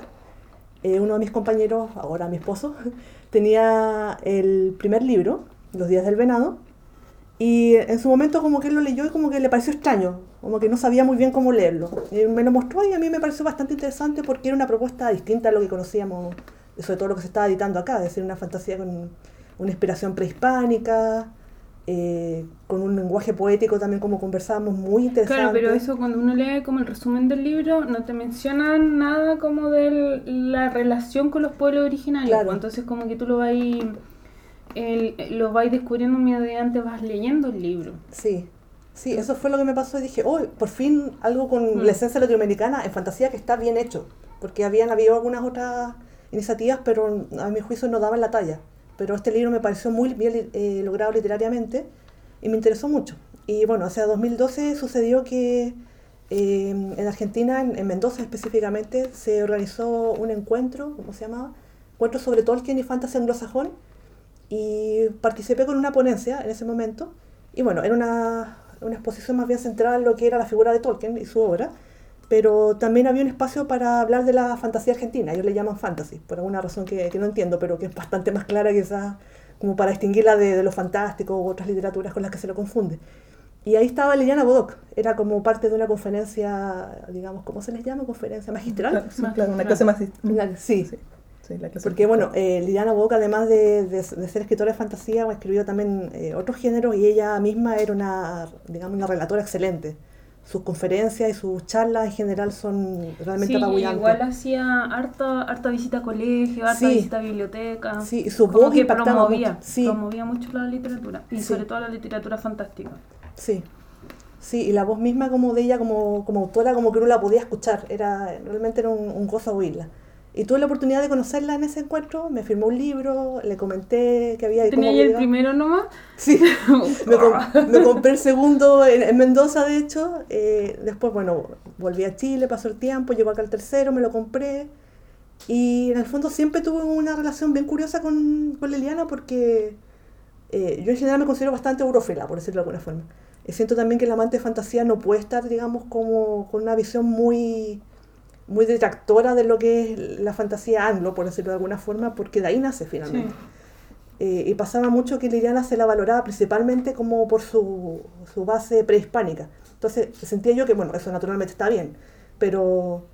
Eh, 0.83 1.01
uno 1.01 1.15
de 1.15 1.21
mis 1.21 1.31
compañeros, 1.31 1.91
ahora 1.95 2.29
mi 2.29 2.37
esposo, 2.37 2.75
tenía 3.31 4.19
el 4.23 4.75
primer 4.79 5.03
libro, 5.03 5.45
Los 5.73 5.89
días 5.89 6.05
del 6.05 6.17
venado, 6.17 6.59
y 7.39 7.77
en 7.77 7.99
su 7.99 8.09
momento 8.11 8.43
como 8.43 8.61
que 8.61 8.69
él 8.69 8.75
lo 8.75 8.83
leyó 8.83 9.07
y 9.07 9.09
como 9.09 9.31
que 9.31 9.41
le 9.41 9.49
pareció 9.49 9.73
extraño, 9.73 10.21
como 10.43 10.59
que 10.59 10.69
no 10.69 10.77
sabía 10.77 11.05
muy 11.05 11.17
bien 11.17 11.31
cómo 11.31 11.53
leerlo. 11.53 11.89
Y 12.11 12.27
me 12.27 12.43
lo 12.43 12.51
mostró 12.51 12.85
y 12.85 12.93
a 12.93 12.99
mí 12.99 13.09
me 13.09 13.21
pareció 13.21 13.45
bastante 13.45 13.75
interesante 13.75 14.23
porque 14.23 14.49
era 14.49 14.57
una 14.57 14.67
propuesta 14.67 15.09
distinta 15.11 15.49
a 15.49 15.53
lo 15.53 15.61
que 15.61 15.69
conocíamos, 15.69 16.35
sobre 16.79 16.97
todo 16.99 17.09
lo 17.09 17.15
que 17.15 17.23
se 17.23 17.29
estaba 17.29 17.47
editando 17.47 17.79
acá, 17.79 17.99
es 17.99 18.05
decir, 18.05 18.25
una 18.25 18.37
fantasía 18.37 18.77
con 18.77 19.11
una 19.59 19.71
inspiración 19.71 20.17
prehispánica, 20.17 21.33
eh, 21.87 22.45
con 22.67 22.83
un 22.83 22.97
lenguaje 22.97 23.35
poético 23.35 23.79
también 23.79 24.01
como 24.01 24.19
conversábamos 24.19 24.75
muy 24.75 25.07
interesante. 25.07 25.43
Claro, 25.43 25.53
pero 25.53 25.73
eso 25.73 25.97
cuando 25.97 26.19
uno 26.19 26.35
lee 26.35 26.63
como 26.65 26.81
el 26.81 26.87
resumen 26.87 27.29
del 27.29 27.45
libro, 27.45 27.85
no 27.85 28.05
te 28.05 28.13
mencionan 28.13 28.99
nada 28.99 29.39
como 29.39 29.71
de 29.71 30.23
la 30.27 30.71
relación 30.71 31.31
con 31.31 31.43
los 31.43 31.53
pueblos 31.53 31.87
originarios. 31.87 32.31
Claro. 32.31 32.47
pues, 32.47 32.57
Entonces 32.57 32.85
como 32.85 33.07
que 33.07 33.15
tú 33.15 33.27
lo 33.27 33.39
vas 33.39 33.53
el, 34.75 35.15
lo 35.31 35.53
vais 35.53 35.71
descubriendo 35.71 36.19
mediante 36.19 36.81
vas 36.81 37.01
leyendo 37.01 37.49
el 37.49 37.63
libro. 37.63 37.93
Sí, 38.11 38.49
sí, 38.95 39.13
eso 39.15 39.35
fue 39.35 39.51
lo 39.51 39.59
que 39.59 39.65
me 39.65 39.75
pasó 39.75 39.99
y 39.99 40.03
dije, 40.03 40.23
oh, 40.25 40.41
por 40.59 40.69
fin 40.69 41.13
algo 41.21 41.49
con 41.49 41.79
Mm. 41.79 41.83
la 41.83 41.93
esencia 41.93 42.21
latinoamericana 42.21 42.85
en 42.85 42.93
fantasía 42.93 43.31
que 43.31 43.37
está 43.37 43.57
bien 43.57 43.77
hecho, 43.77 44.07
porque 44.41 44.65
habían 44.65 44.91
habido 44.91 45.15
algunas 45.15 45.43
otras 45.43 45.95
iniciativas, 46.31 46.81
pero 46.85 47.27
a 47.39 47.49
mi 47.51 47.61
juicio 47.61 47.89
no 47.89 48.01
daban 48.01 48.21
la 48.21 48.31
talla. 48.31 48.61
Pero 48.97 49.15
este 49.15 49.31
libro 49.33 49.51
me 49.51 49.61
pareció 49.61 49.91
muy 49.91 50.15
bien 50.15 50.51
eh, 50.53 50.83
logrado 50.85 51.13
literariamente 51.13 51.87
y 52.41 52.49
me 52.49 52.57
interesó 52.57 52.89
mucho. 52.89 53.17
Y 53.47 53.65
bueno, 53.65 53.85
hacia 53.87 54.07
2012 54.07 54.77
sucedió 54.77 55.25
que 55.25 55.75
eh, 56.31 56.71
en 56.71 57.07
Argentina, 57.07 57.61
en, 57.61 57.77
en 57.77 57.87
Mendoza 57.87 58.23
específicamente, 58.23 59.11
se 59.13 59.43
organizó 59.43 60.13
un 60.13 60.31
encuentro, 60.31 60.95
¿cómo 60.97 61.13
se 61.13 61.27
llamaba? 61.27 61.53
Encuentro 61.95 62.21
sobre 62.21 62.43
Tolkien 62.43 62.79
y 62.79 62.83
fantasía 62.83 63.21
anglosajón 63.21 63.71
y 64.49 65.09
participé 65.21 65.67
con 65.67 65.77
una 65.77 65.93
ponencia 65.93 66.41
en 66.41 66.51
ese 66.51 66.65
momento. 66.65 67.13
Y 67.55 67.63
bueno, 67.63 67.83
era 67.83 67.95
una, 67.95 68.59
una 68.85 68.95
exposición 68.97 69.37
más 69.37 69.47
bien 69.47 69.59
centrada 69.59 69.97
en 69.97 70.05
lo 70.05 70.17
que 70.17 70.27
era 70.27 70.39
la 70.39 70.47
figura 70.47 70.73
de 70.73 70.81
Tolkien 70.81 71.19
y 71.19 71.25
su 71.27 71.41
obra, 71.41 71.71
pero 72.29 72.77
también 72.79 73.07
había 73.07 73.23
un 73.23 73.29
espacio 73.29 73.69
para 73.69 74.01
hablar 74.01 74.25
de 74.25 74.33
la 74.33 74.57
fantasía 74.57 74.95
argentina. 74.95 75.33
Ellos 75.33 75.45
le 75.45 75.55
llaman 75.55 75.79
fantasy, 75.79 76.19
por 76.27 76.39
alguna 76.39 76.61
razón 76.61 76.85
que, 76.85 77.09
que 77.11 77.19
no 77.19 77.27
entiendo, 77.27 77.59
pero 77.59 77.79
que 77.79 77.87
es 77.87 77.95
bastante 77.95 78.33
más 78.33 78.45
clara 78.45 78.73
quizás 78.73 79.17
como 79.59 79.77
para 79.77 79.91
distinguirla 79.91 80.37
de, 80.37 80.57
de 80.57 80.63
lo 80.63 80.73
fantástico 80.73 81.37
u 81.41 81.47
otras 81.49 81.69
literaturas 81.69 82.13
con 82.13 82.23
las 82.23 82.31
que 82.33 82.39
se 82.39 82.47
lo 82.47 82.55
confunde. 82.55 82.99
Y 83.65 83.77
ahí 83.77 83.87
estaba 83.87 84.17
Liliana 84.17 84.43
Bodoc, 84.43 84.77
era 84.97 85.15
como 85.15 85.41
parte 85.45 85.69
de 85.69 85.75
una 85.77 85.87
conferencia, 85.87 87.05
digamos, 87.09 87.45
¿cómo 87.45 87.63
se 87.63 87.71
les 87.71 87.85
llama? 87.85 88.05
Conferencia 88.05 88.53
magistral. 88.53 89.07
Sí, 89.13 89.23
claro, 89.35 89.53
una 89.53 89.65
clase 89.65 89.85
más. 89.85 89.99
Una- 90.25 90.57
sí, 90.57 90.85
Sí, 90.87 90.99
sí, 91.57 91.59
la 91.59 91.71
clase 91.71 91.89
porque 91.89 92.07
bueno, 92.07 92.31
eh, 92.35 92.61
Liliana 92.61 92.93
Boca, 92.93 93.17
además 93.17 93.49
de, 93.49 93.85
de- 93.87 94.03
de 94.03 94.29
ser 94.29 94.43
escritora 94.43 94.73
de 94.73 94.77
fantasía, 94.79 95.27
escribió 95.31 95.65
también 95.65 96.11
eh, 96.15 96.35
otros 96.35 96.57
géneros 96.59 96.95
y 96.97 97.07
ella 97.07 97.39
misma 97.41 97.77
era 97.77 97.93
una, 97.93 98.49
digamos, 98.69 98.97
una 98.97 99.07
relatora 99.07 99.43
excelente. 99.43 99.97
sus 100.45 100.63
conferencias 100.63 101.31
y 101.31 101.35
sus 101.35 101.67
charlas 101.67 102.07
en 102.07 102.13
general 102.13 102.53
son 102.53 103.17
realmente 103.25 103.59
Sí, 103.59 103.59
igual 103.59 104.23
hacía 104.23 104.85
harta, 104.87 105.43
harta 105.43 105.71
visita 105.71 105.99
a 105.99 106.03
colegio, 106.03 106.67
harta 106.67 106.79
Sí. 106.81 106.95
visita 106.97 107.19
a 107.19 107.23
biblioteca. 107.23 108.01
Sí, 108.01 108.25
y 108.27 108.31
su 108.31 108.49
Como 108.49 108.59
voz 108.61 108.75
que 108.75 108.81
impactaba 108.81 109.29
promovía, 109.29 109.53
mucho. 109.55 109.67
Promovía 109.85 110.25
mucho 110.25 110.51
la 110.53 110.65
literatura. 110.65 111.23
Y 111.31 111.41
sobre 111.43 111.65
todo 111.65 111.79
la 111.81 111.89
literatura 111.89 112.39
fantástica. 112.39 112.91
Sí, 113.37 113.63
sí, 114.41 114.63
y 114.63 114.73
la 114.73 114.85
voz 114.85 114.99
misma 114.99 115.31
como 115.31 115.55
de 115.55 115.63
ella 115.63 115.79
como, 115.79 116.25
como 116.25 116.41
autora, 116.41 116.75
como 116.75 116.93
que 116.93 116.99
uno 116.99 117.07
la 117.09 117.21
podía 117.21 117.41
escuchar, 117.41 117.87
era 117.89 118.27
realmente 118.45 118.81
era 118.81 118.91
un, 118.91 119.11
un 119.11 119.27
gozo 119.27 119.55
oírla. 119.57 119.89
Y 120.35 120.45
tuve 120.45 120.59
la 120.61 120.67
oportunidad 120.67 121.03
de 121.03 121.11
conocerla 121.11 121.55
en 121.55 121.65
ese 121.65 121.81
encuentro, 121.81 122.31
me 122.31 122.43
firmó 122.43 122.69
un 122.69 122.79
libro, 122.79 123.41
le 123.45 123.57
comenté 123.59 124.37
que 124.39 124.47
había... 124.47 124.69
Tenía 124.71 124.91
el 124.91 125.15
primero 125.19 125.53
nomás. 125.53 125.87
Sí, 126.17 126.41
me, 127.07 127.17
com- 127.19 127.33
me 127.71 127.83
compré 127.83 128.13
el 128.13 128.19
segundo 128.19 128.87
en, 128.87 129.03
en 129.03 129.17
Mendoza, 129.19 129.67
de 129.67 129.77
hecho. 129.77 130.25
eh, 130.31 130.79
después, 130.85 131.13
bueno, 131.13 131.49
volví 131.77 132.05
a 132.05 132.17
Chile, 132.17 132.49
pasó 132.49 132.69
el 132.69 132.77
tiempo, 132.79 133.13
llegó 133.13 133.31
acá 133.31 133.43
el 133.43 133.51
tercero, 133.51 133.93
me 133.93 134.01
lo 134.01 134.11
compré. 134.11 134.69
Y 135.49 135.91
en 135.93 135.99
el 135.99 136.07
fondo 136.07 136.31
siempre 136.31 136.61
tuve 136.61 136.83
una 136.85 137.17
relación 137.17 137.53
bien 137.53 137.67
curiosa 137.67 138.01
con, 138.01 138.57
con 138.61 138.71
Liliana 138.71 139.07
porque 139.09 139.77
eh, 140.51 140.83
yo 140.85 140.91
en 140.93 140.97
general 140.97 141.21
me 141.21 141.27
considero 141.27 141.53
bastante 141.53 141.83
eurófila, 141.83 142.27
por 142.27 142.39
decirlo 142.39 142.61
de 142.61 142.69
alguna 142.71 142.81
forma. 142.81 143.03
Y 143.47 143.53
siento 143.53 143.75
también 143.75 143.99
que 143.99 144.05
el 144.05 144.13
amante 144.13 144.37
de 144.39 144.43
fantasía 144.43 144.85
no 144.85 144.99
puede 144.99 145.21
estar, 145.21 145.49
digamos, 145.49 145.85
como 145.89 146.49
con 146.51 146.63
una 146.63 146.77
visión 146.77 147.05
muy, 147.07 147.83
muy 148.47 148.67
detractora 148.67 149.35
de 149.35 149.45
lo 149.45 149.59
que 149.59 149.93
es 149.93 150.21
la 150.21 150.33
fantasía 150.33 150.87
anglo, 150.87 151.15
por 151.15 151.27
decirlo 151.27 151.53
de 151.53 151.57
alguna 151.57 151.79
forma, 151.79 152.15
porque 152.15 152.41
de 152.41 152.49
ahí 152.49 152.59
nace 152.59 152.87
finalmente. 152.87 153.31
Sí. 153.31 153.37
Eh, 154.21 154.45
y 154.47 154.55
pasaba 154.55 154.89
mucho 154.89 155.19
que 155.19 155.29
Liliana 155.29 155.65
se 155.65 155.77
la 155.77 155.85
valoraba 155.85 156.23
principalmente 156.23 156.93
como 156.93 157.27
por 157.27 157.43
su, 157.43 158.03
su 158.33 158.45
base 158.45 158.85
prehispánica. 158.85 159.49
Entonces 159.75 160.11
sentía 160.17 160.55
yo 160.55 160.65
que, 160.65 160.75
bueno, 160.75 160.93
eso 160.95 161.11
naturalmente 161.11 161.51
está 161.51 161.69
bien, 161.69 161.97
pero 162.39 163.07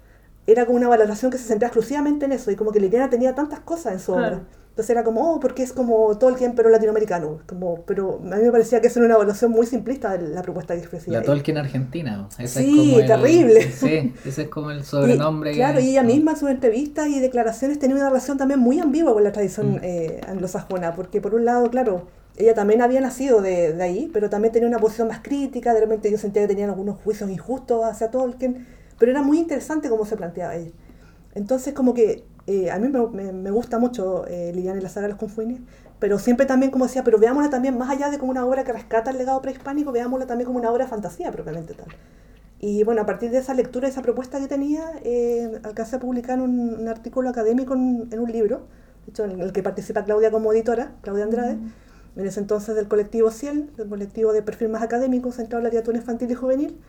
era 0.46 0.66
como 0.66 0.76
una 0.76 0.88
valoración 0.88 1.30
que 1.30 1.38
se 1.38 1.44
centraba 1.44 1.68
exclusivamente 1.68 2.26
en 2.26 2.32
eso 2.32 2.50
y 2.50 2.56
como 2.56 2.72
que 2.72 2.80
Liliana 2.80 3.08
tenía 3.08 3.34
tantas 3.34 3.60
cosas 3.60 3.92
en 3.94 4.00
su 4.00 4.12
Claro. 4.12 4.40
Entonces 4.78 4.90
era 4.90 5.02
como, 5.02 5.32
oh, 5.34 5.40
porque 5.40 5.64
es 5.64 5.72
como 5.72 6.16
Tolkien 6.18 6.54
pero 6.54 6.68
latinoamericano. 6.70 7.40
Como, 7.46 7.82
pero 7.82 8.20
a 8.24 8.36
mí 8.36 8.42
me 8.44 8.52
parecía 8.52 8.80
que 8.80 8.86
eso 8.86 9.00
era 9.00 9.06
una 9.06 9.16
evaluación 9.16 9.50
muy 9.50 9.66
simplista 9.66 10.16
de 10.16 10.28
la 10.28 10.40
propuesta 10.42 10.76
que 10.76 10.86
ofrecía. 10.86 11.14
La. 11.18 11.22
Tolkien 11.24 11.58
argentina. 11.58 12.28
Ese 12.38 12.62
Sí, 12.62 12.70
es 12.70 12.76
como 12.86 13.00
el- 13.00 13.06
terrible. 13.08 13.72
Sí, 13.72 14.12
ese 14.24 14.42
es 14.42 14.48
como 14.48 14.70
el 14.70 14.78
Y, 14.82 14.84
sobrenombre. 14.84 15.52
claro, 15.54 15.80
y 15.80 15.88
ella 15.88 16.04
misma 16.04 16.30
en 16.30 16.36
sus 16.36 16.48
entrevistas 16.48 17.08
y 17.08 17.18
declaraciones 17.18 17.80
tenía 17.80 17.96
una 17.96 18.06
relación 18.08 18.38
también 18.38 18.60
muy 18.60 18.78
ambigua 18.78 19.12
con 19.14 19.24
la 19.24 19.32
tradición 19.32 19.72
Mm. 19.72 19.80
eh, 19.82 20.20
anglosajona, 20.28 20.94
porque 20.94 21.20
por 21.20 21.34
un 21.34 21.44
lado, 21.44 21.68
claro, 21.70 22.06
ella 22.36 22.54
también 22.54 22.80
había 22.80 23.00
nacido 23.00 23.42
de, 23.42 23.72
de 23.72 23.82
ahí, 23.82 24.08
pero 24.12 24.30
también 24.30 24.52
tenía 24.52 24.68
una 24.68 24.78
posición 24.78 25.08
más 25.08 25.18
crítica, 25.22 25.74
de 25.74 25.80
repente 25.80 26.08
yo 26.08 26.18
sentía 26.18 26.42
que 26.42 26.46
tenían 26.48 26.70
algunos 26.70 27.00
juicios 27.02 27.28
injustos 27.30 27.84
hacia 27.84 28.12
Tolkien, 28.12 28.64
pero 28.96 29.10
era 29.10 29.22
muy 29.22 29.38
interesante 29.40 29.88
cómo 29.88 30.06
se 30.06 30.16
planteaba 30.16 30.54
ella. 30.54 30.70
Entonces, 31.34 31.74
como 31.74 31.94
que 31.94 32.22
eh, 32.48 32.70
a 32.70 32.78
mí 32.78 32.88
me, 32.88 33.06
me- 33.08 33.32
me 33.32 33.50
gusta 33.50 33.78
mucho 33.78 34.26
eh, 34.26 34.52
Liliana 34.54 34.78
y 34.80 34.82
la 34.82 34.88
saga 34.88 35.06
de 35.06 35.12
los 35.12 35.18
Confuines, 35.18 35.60
pero 36.00 36.18
siempre 36.18 36.46
también, 36.46 36.70
como 36.72 36.86
decía, 36.86 37.04
pero 37.04 37.18
veámosla 37.18 37.50
también 37.50 37.76
más 37.78 37.90
allá 37.90 38.10
de 38.10 38.18
como 38.18 38.30
una 38.30 38.44
obra 38.46 38.64
que 38.64 38.72
rescata 38.72 39.10
el 39.10 39.18
legado 39.18 39.40
prehispánico, 39.42 39.92
veámosla 39.92 40.26
también 40.26 40.46
como 40.46 40.58
una 40.58 40.70
obra 40.70 40.84
de 40.84 40.90
fantasía 40.90 41.30
propiamente 41.32 41.74
tal. 41.74 41.88
Y 42.60 42.82
bueno, 42.84 43.02
a 43.02 43.06
partir 43.06 43.30
de 43.30 43.38
esa 43.38 43.54
lectura, 43.54 43.86
esa 43.86 44.02
propuesta 44.02 44.40
que 44.40 44.48
tenía, 44.48 44.82
eh, 45.04 45.60
alcancé 45.62 45.96
a 45.96 45.98
publicar 46.00 46.40
un, 46.40 46.76
un 46.80 46.88
artículo 46.88 47.28
académico 47.28 47.74
en, 47.74 48.08
en 48.10 48.18
un 48.18 48.32
libro, 48.32 48.66
de 49.06 49.10
hecho, 49.10 49.24
en 49.24 49.40
el 49.40 49.52
que 49.52 49.62
participa 49.62 50.04
Claudia 50.04 50.30
como 50.30 50.52
editora, 50.52 50.92
Claudia 51.02 51.24
Andrade, 51.24 51.56
en 52.16 52.26
ese 52.26 52.40
entonces 52.40 52.74
del 52.74 52.88
colectivo 52.88 53.30
Ciel, 53.30 53.70
del 53.76 53.88
colectivo 53.88 54.32
de 54.32 54.42
perfil 54.42 54.70
más 54.70 54.82
académico 54.82 55.30
centrado 55.30 55.58
en 55.60 55.64
la 55.64 55.70
literatura 55.70 55.98
infantil 55.98 56.30
y 56.30 56.34
juvenil. 56.34 56.80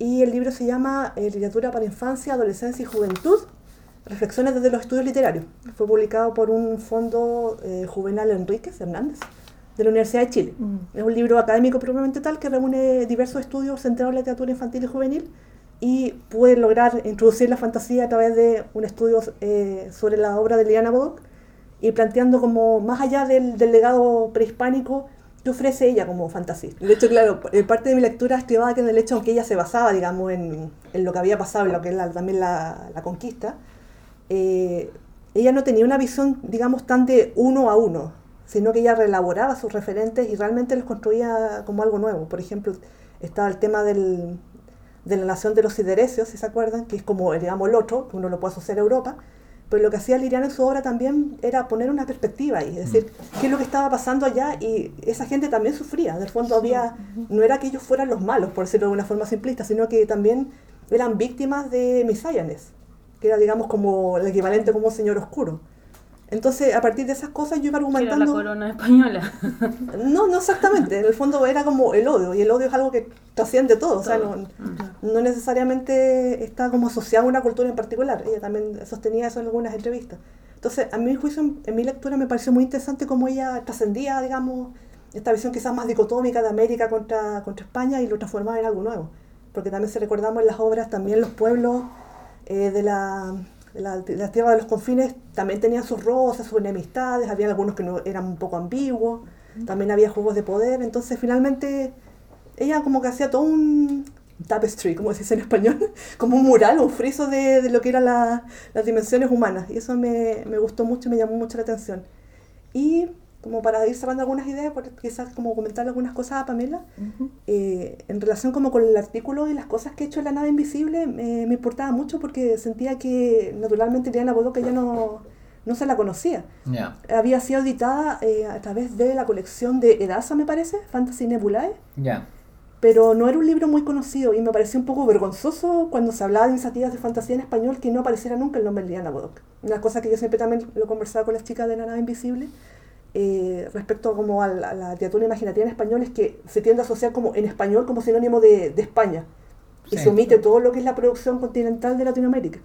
Y 0.00 0.22
el 0.22 0.30
libro 0.30 0.50
se 0.52 0.64
llama 0.66 1.12
eh, 1.16 1.22
Literatura 1.30 1.70
para 1.70 1.84
Infancia, 1.84 2.34
Adolescencia 2.34 2.82
y 2.82 2.86
Juventud, 2.86 3.38
Reflexiones 4.08 4.54
desde 4.54 4.70
los 4.70 4.80
Estudios 4.80 5.04
Literarios. 5.04 5.44
Fue 5.76 5.86
publicado 5.86 6.32
por 6.34 6.50
un 6.50 6.78
fondo 6.78 7.58
eh, 7.62 7.86
Juvenal 7.88 8.30
Enríquez 8.30 8.80
Hernández 8.80 9.18
de 9.76 9.84
la 9.84 9.90
Universidad 9.90 10.22
de 10.22 10.30
Chile. 10.30 10.54
Mm. 10.58 10.76
Es 10.94 11.02
un 11.04 11.14
libro 11.14 11.38
académico 11.38 11.78
propiamente 11.78 12.20
tal 12.20 12.38
que 12.38 12.48
reúne 12.48 13.06
diversos 13.06 13.40
estudios 13.40 13.80
centrados 13.80 14.10
en 14.10 14.14
la 14.16 14.20
literatura 14.22 14.50
infantil 14.50 14.84
y 14.84 14.86
juvenil 14.86 15.30
y 15.80 16.10
pude 16.30 16.56
lograr 16.56 17.02
introducir 17.04 17.48
la 17.48 17.56
fantasía 17.56 18.04
a 18.04 18.08
través 18.08 18.34
de 18.34 18.64
un 18.74 18.84
estudio 18.84 19.20
eh, 19.40 19.88
sobre 19.92 20.16
la 20.16 20.38
obra 20.40 20.56
de 20.56 20.64
Liliana 20.64 20.90
Bodoc 20.90 21.20
y 21.80 21.92
planteando 21.92 22.40
como 22.40 22.80
más 22.80 23.00
allá 23.00 23.24
del, 23.26 23.56
del 23.56 23.70
legado 23.70 24.30
prehispánico 24.32 25.06
que 25.44 25.50
ofrece 25.50 25.88
ella 25.88 26.04
como 26.04 26.28
fantasía. 26.28 26.70
De 26.80 26.92
hecho, 26.94 27.08
claro, 27.08 27.38
eh, 27.52 27.62
parte 27.62 27.90
de 27.90 27.94
mi 27.94 28.00
lectura 28.00 28.36
estribaba 28.36 28.74
que 28.74 28.80
en 28.80 28.88
el 28.88 28.98
hecho, 28.98 29.14
aunque 29.14 29.30
ella 29.30 29.44
se 29.44 29.54
basaba, 29.54 29.92
digamos, 29.92 30.32
en, 30.32 30.72
en 30.92 31.04
lo 31.04 31.12
que 31.12 31.18
había 31.20 31.38
pasado, 31.38 31.66
en 31.66 31.72
lo 31.72 31.80
que 31.80 31.90
es 31.90 31.94
la- 31.94 32.10
también 32.10 32.40
la, 32.40 32.90
la 32.92 33.02
conquista, 33.04 33.54
eh, 34.28 34.90
ella 35.34 35.52
no 35.52 35.64
tenía 35.64 35.84
una 35.84 35.98
visión, 35.98 36.40
digamos, 36.42 36.86
tan 36.86 37.06
de 37.06 37.32
uno 37.36 37.70
a 37.70 37.76
uno, 37.76 38.12
sino 38.46 38.72
que 38.72 38.80
ella 38.80 38.94
reelaboraba 38.94 39.56
sus 39.56 39.72
referentes 39.72 40.28
y 40.28 40.36
realmente 40.36 40.74
los 40.74 40.84
construía 40.84 41.62
como 41.66 41.82
algo 41.82 41.98
nuevo. 41.98 42.28
Por 42.28 42.40
ejemplo, 42.40 42.72
estaba 43.20 43.48
el 43.48 43.58
tema 43.58 43.82
del, 43.82 44.38
de 45.04 45.16
la 45.16 45.24
nación 45.24 45.54
de 45.54 45.62
los 45.62 45.74
siderecios, 45.74 46.28
si 46.28 46.36
se 46.38 46.46
acuerdan, 46.46 46.86
que 46.86 46.96
es 46.96 47.02
como, 47.02 47.32
digamos, 47.32 47.68
el 47.68 47.74
otro, 47.74 48.08
que 48.08 48.16
uno 48.16 48.28
lo 48.28 48.40
puede 48.40 48.52
asociar 48.52 48.78
a 48.78 48.82
Europa, 48.82 49.16
pero 49.68 49.82
lo 49.82 49.90
que 49.90 49.98
hacía 49.98 50.16
Liliana 50.16 50.46
en 50.46 50.50
su 50.50 50.62
obra 50.62 50.82
también 50.82 51.38
era 51.42 51.68
poner 51.68 51.90
una 51.90 52.06
perspectiva 52.06 52.64
y 52.64 52.78
es 52.78 52.90
decir, 52.90 53.12
qué 53.38 53.46
es 53.46 53.52
lo 53.52 53.58
que 53.58 53.64
estaba 53.64 53.90
pasando 53.90 54.24
allá 54.24 54.56
y 54.60 54.94
esa 55.02 55.26
gente 55.26 55.48
también 55.48 55.74
sufría. 55.74 56.16
En 56.16 56.22
el 56.22 56.30
fondo 56.30 56.56
había, 56.56 56.96
no 57.28 57.42
era 57.42 57.58
que 57.58 57.66
ellos 57.66 57.82
fueran 57.82 58.08
los 58.08 58.22
malos, 58.22 58.50
por 58.50 58.64
decirlo 58.64 58.86
de 58.86 58.94
una 58.94 59.04
forma 59.04 59.26
simplista, 59.26 59.64
sino 59.64 59.88
que 59.88 60.06
también 60.06 60.50
eran 60.90 61.18
víctimas 61.18 61.70
de 61.70 62.02
Misayanes, 62.06 62.72
que 63.20 63.28
era, 63.28 63.36
digamos, 63.36 63.66
como 63.68 64.18
el 64.18 64.26
equivalente 64.26 64.72
como 64.72 64.90
señor 64.90 65.18
oscuro. 65.18 65.60
Entonces, 66.30 66.74
a 66.74 66.82
partir 66.82 67.06
de 67.06 67.12
esas 67.12 67.30
cosas 67.30 67.58
yo 67.62 67.68
iba 67.68 67.78
Era 67.78 67.80
la 67.80 67.86
argumentando... 67.88 68.32
corona 68.34 68.68
española. 68.70 69.32
No, 70.04 70.26
no 70.26 70.36
exactamente. 70.38 70.98
En 70.98 71.06
el 71.06 71.14
fondo 71.14 71.46
era 71.46 71.64
como 71.64 71.94
el 71.94 72.06
odio, 72.06 72.34
y 72.34 72.42
el 72.42 72.50
odio 72.50 72.66
es 72.66 72.74
algo 72.74 72.90
que 72.90 73.08
trasciende 73.34 73.76
todo. 73.76 74.00
O 74.00 74.04
sea, 74.04 74.18
no, 74.18 74.36
Mm. 74.36 75.12
no 75.14 75.20
necesariamente 75.22 76.44
está 76.44 76.70
como 76.70 76.88
asociado 76.88 77.24
a 77.26 77.28
una 77.28 77.40
cultura 77.40 77.68
en 77.68 77.76
particular. 77.76 78.24
Ella 78.26 78.40
también 78.40 78.78
sostenía 78.86 79.28
eso 79.28 79.40
en 79.40 79.46
algunas 79.46 79.74
entrevistas. 79.74 80.18
Entonces, 80.54 80.88
a 80.92 80.98
mi 80.98 81.14
juicio, 81.14 81.40
en, 81.42 81.60
en 81.64 81.74
mi 81.74 81.84
lectura 81.84 82.16
me 82.16 82.26
pareció 82.26 82.52
muy 82.52 82.64
interesante 82.64 83.06
cómo 83.06 83.26
ella 83.28 83.62
trascendía, 83.64 84.20
digamos, 84.20 84.74
esta 85.14 85.32
visión 85.32 85.52
quizás 85.52 85.74
más 85.74 85.86
dicotómica 85.86 86.42
de 86.42 86.48
América 86.48 86.90
contra, 86.90 87.42
contra 87.42 87.64
España 87.64 88.02
y 88.02 88.06
lo 88.06 88.18
transformaba 88.18 88.58
en 88.60 88.66
algo 88.66 88.82
nuevo. 88.82 89.08
Porque 89.54 89.70
también 89.70 89.90
si 89.90 89.98
recordamos 89.98 90.42
en 90.42 90.46
las 90.48 90.60
obras, 90.60 90.90
también 90.90 91.20
los 91.22 91.30
pueblos 91.30 91.84
eh, 92.48 92.70
de 92.72 92.82
la 92.84 93.36
de 93.74 93.82
la, 93.82 93.98
de 94.00 94.16
la 94.16 94.32
tierra 94.32 94.52
de 94.52 94.58
los 94.58 94.66
confines 94.66 95.14
también 95.34 95.60
tenían 95.60 95.84
sus 95.84 96.04
roces, 96.04 96.46
sus 96.46 96.58
enemistades, 96.60 97.30
había 97.30 97.48
algunos 97.48 97.76
que 97.76 97.84
no, 97.84 98.00
eran 98.06 98.26
un 98.26 98.36
poco 98.38 98.56
ambiguos, 98.56 99.22
también 99.66 99.90
había 99.92 100.10
juegos 100.10 100.34
de 100.36 100.42
poder, 100.44 100.82
entonces 100.82 101.18
finalmente 101.20 101.92
ella 102.56 102.82
como 102.82 103.02
que 103.02 103.08
hacía 103.08 103.30
todo 103.30 103.42
un 103.42 104.04
tapestry, 104.46 104.94
como 104.94 105.12
se 105.12 105.20
dice 105.20 105.34
en 105.34 105.40
español, 105.40 105.92
como 106.18 106.36
un 106.36 106.44
mural, 106.44 106.80
un 106.80 106.90
friso 106.90 107.26
de, 107.28 107.62
de 107.62 107.70
lo 107.70 107.80
que 107.80 107.90
eran 107.90 108.06
la- 108.06 108.44
las 108.74 108.84
dimensiones 108.86 109.30
humanas, 109.30 109.70
y 109.70 109.78
eso 109.78 109.94
me, 109.96 110.44
me 110.46 110.58
gustó 110.58 110.84
mucho 110.84 111.10
me 111.10 111.16
llamó 111.16 111.34
mucho 111.36 111.56
la 111.58 111.64
atención. 111.64 112.04
Y 112.74 113.10
como 113.40 113.62
para 113.62 113.86
ir 113.86 113.94
cerrando 113.94 114.22
algunas 114.22 114.46
ideas, 114.48 114.72
quizás 115.00 115.32
como 115.32 115.54
comentar 115.54 115.86
algunas 115.86 116.12
cosas 116.12 116.42
a 116.42 116.46
Pamela, 116.46 116.82
Ujú. 116.98 117.30
eh, 117.46 117.98
en 118.08 118.20
relación 118.20 118.52
como 118.52 118.70
con 118.72 118.82
el 118.82 118.96
artículo 118.96 119.46
y 119.48 119.54
las 119.54 119.66
cosas 119.66 119.92
que 119.92 120.04
he 120.04 120.06
hecho 120.08 120.18
en 120.20 120.24
la 120.24 120.32
nave 120.32 120.48
invisible, 120.48 121.06
me, 121.06 121.46
me 121.46 121.54
importaba 121.54 121.92
mucho 121.92 122.18
porque 122.18 122.58
sentía 122.58 122.98
que 122.98 123.54
naturalmente 123.58 124.10
Diana 124.10 124.32
Bodoc 124.32 124.58
ya 124.58 124.72
no, 124.72 125.20
no 125.64 125.74
se 125.76 125.86
la 125.86 125.96
conocía. 125.96 126.44
Ya. 126.66 126.98
Había 127.16 127.38
sido 127.40 127.60
editada 127.60 128.18
eh, 128.22 128.46
a 128.46 128.60
través 128.60 128.96
de 128.96 129.14
la 129.14 129.24
colección 129.24 129.78
de 129.80 130.02
Edasa, 130.04 130.34
me 130.34 130.44
parece, 130.44 130.78
Fantasy 130.90 131.28
Nebulae, 131.28 131.74
Ya. 131.96 132.26
pero 132.80 133.14
no 133.14 133.28
era 133.28 133.38
un 133.38 133.46
libro 133.46 133.68
muy 133.68 133.84
conocido 133.84 134.34
y 134.34 134.40
me 134.42 134.50
pareció 134.50 134.80
un 134.80 134.86
poco 134.86 135.06
vergonzoso 135.06 135.88
cuando 135.92 136.10
se 136.10 136.24
hablaba 136.24 136.46
de 136.46 136.52
iniciativas 136.54 136.92
de 136.92 136.98
fantasía 136.98 137.36
en 137.36 137.40
español 137.42 137.78
que 137.78 137.90
no 137.92 138.00
apareciera 138.00 138.36
nunca 138.36 138.58
el 138.58 138.64
nombre 138.64 138.82
de 138.82 138.90
Diana 138.90 139.10
Bodoc. 139.10 139.40
Una 139.62 139.80
cosa 139.80 140.00
que 140.00 140.10
yo 140.10 140.16
siempre 140.16 140.38
también 140.38 140.66
lo 140.74 140.86
conversaba 140.86 141.24
con 141.24 141.34
las 141.34 141.44
chicas 141.44 141.68
de 141.68 141.76
la 141.76 141.86
nave 141.86 141.98
invisible, 142.00 142.48
eh, 143.14 143.68
respecto 143.72 144.14
como 144.14 144.42
a 144.42 144.48
la, 144.48 144.70
a 144.70 144.74
la 144.74 144.92
literatura 144.92 145.24
imaginativa 145.24 145.64
en 145.64 145.70
español, 145.70 146.02
es 146.02 146.10
que 146.10 146.40
se 146.46 146.60
tiende 146.60 146.82
a 146.82 146.84
asociar 146.84 147.12
como 147.12 147.34
en 147.34 147.44
español 147.46 147.86
como 147.86 148.00
sinónimo 148.02 148.40
de, 148.40 148.70
de 148.70 148.82
España. 148.82 149.24
Y 149.90 149.96
Sí. 149.96 150.04
se 150.04 150.08
omite 150.10 150.38
todo 150.38 150.60
lo 150.60 150.72
que 150.72 150.78
es 150.80 150.84
la 150.84 150.94
producción 150.94 151.38
continental 151.38 151.96
de 151.98 152.04
Latinoamérica. 152.04 152.60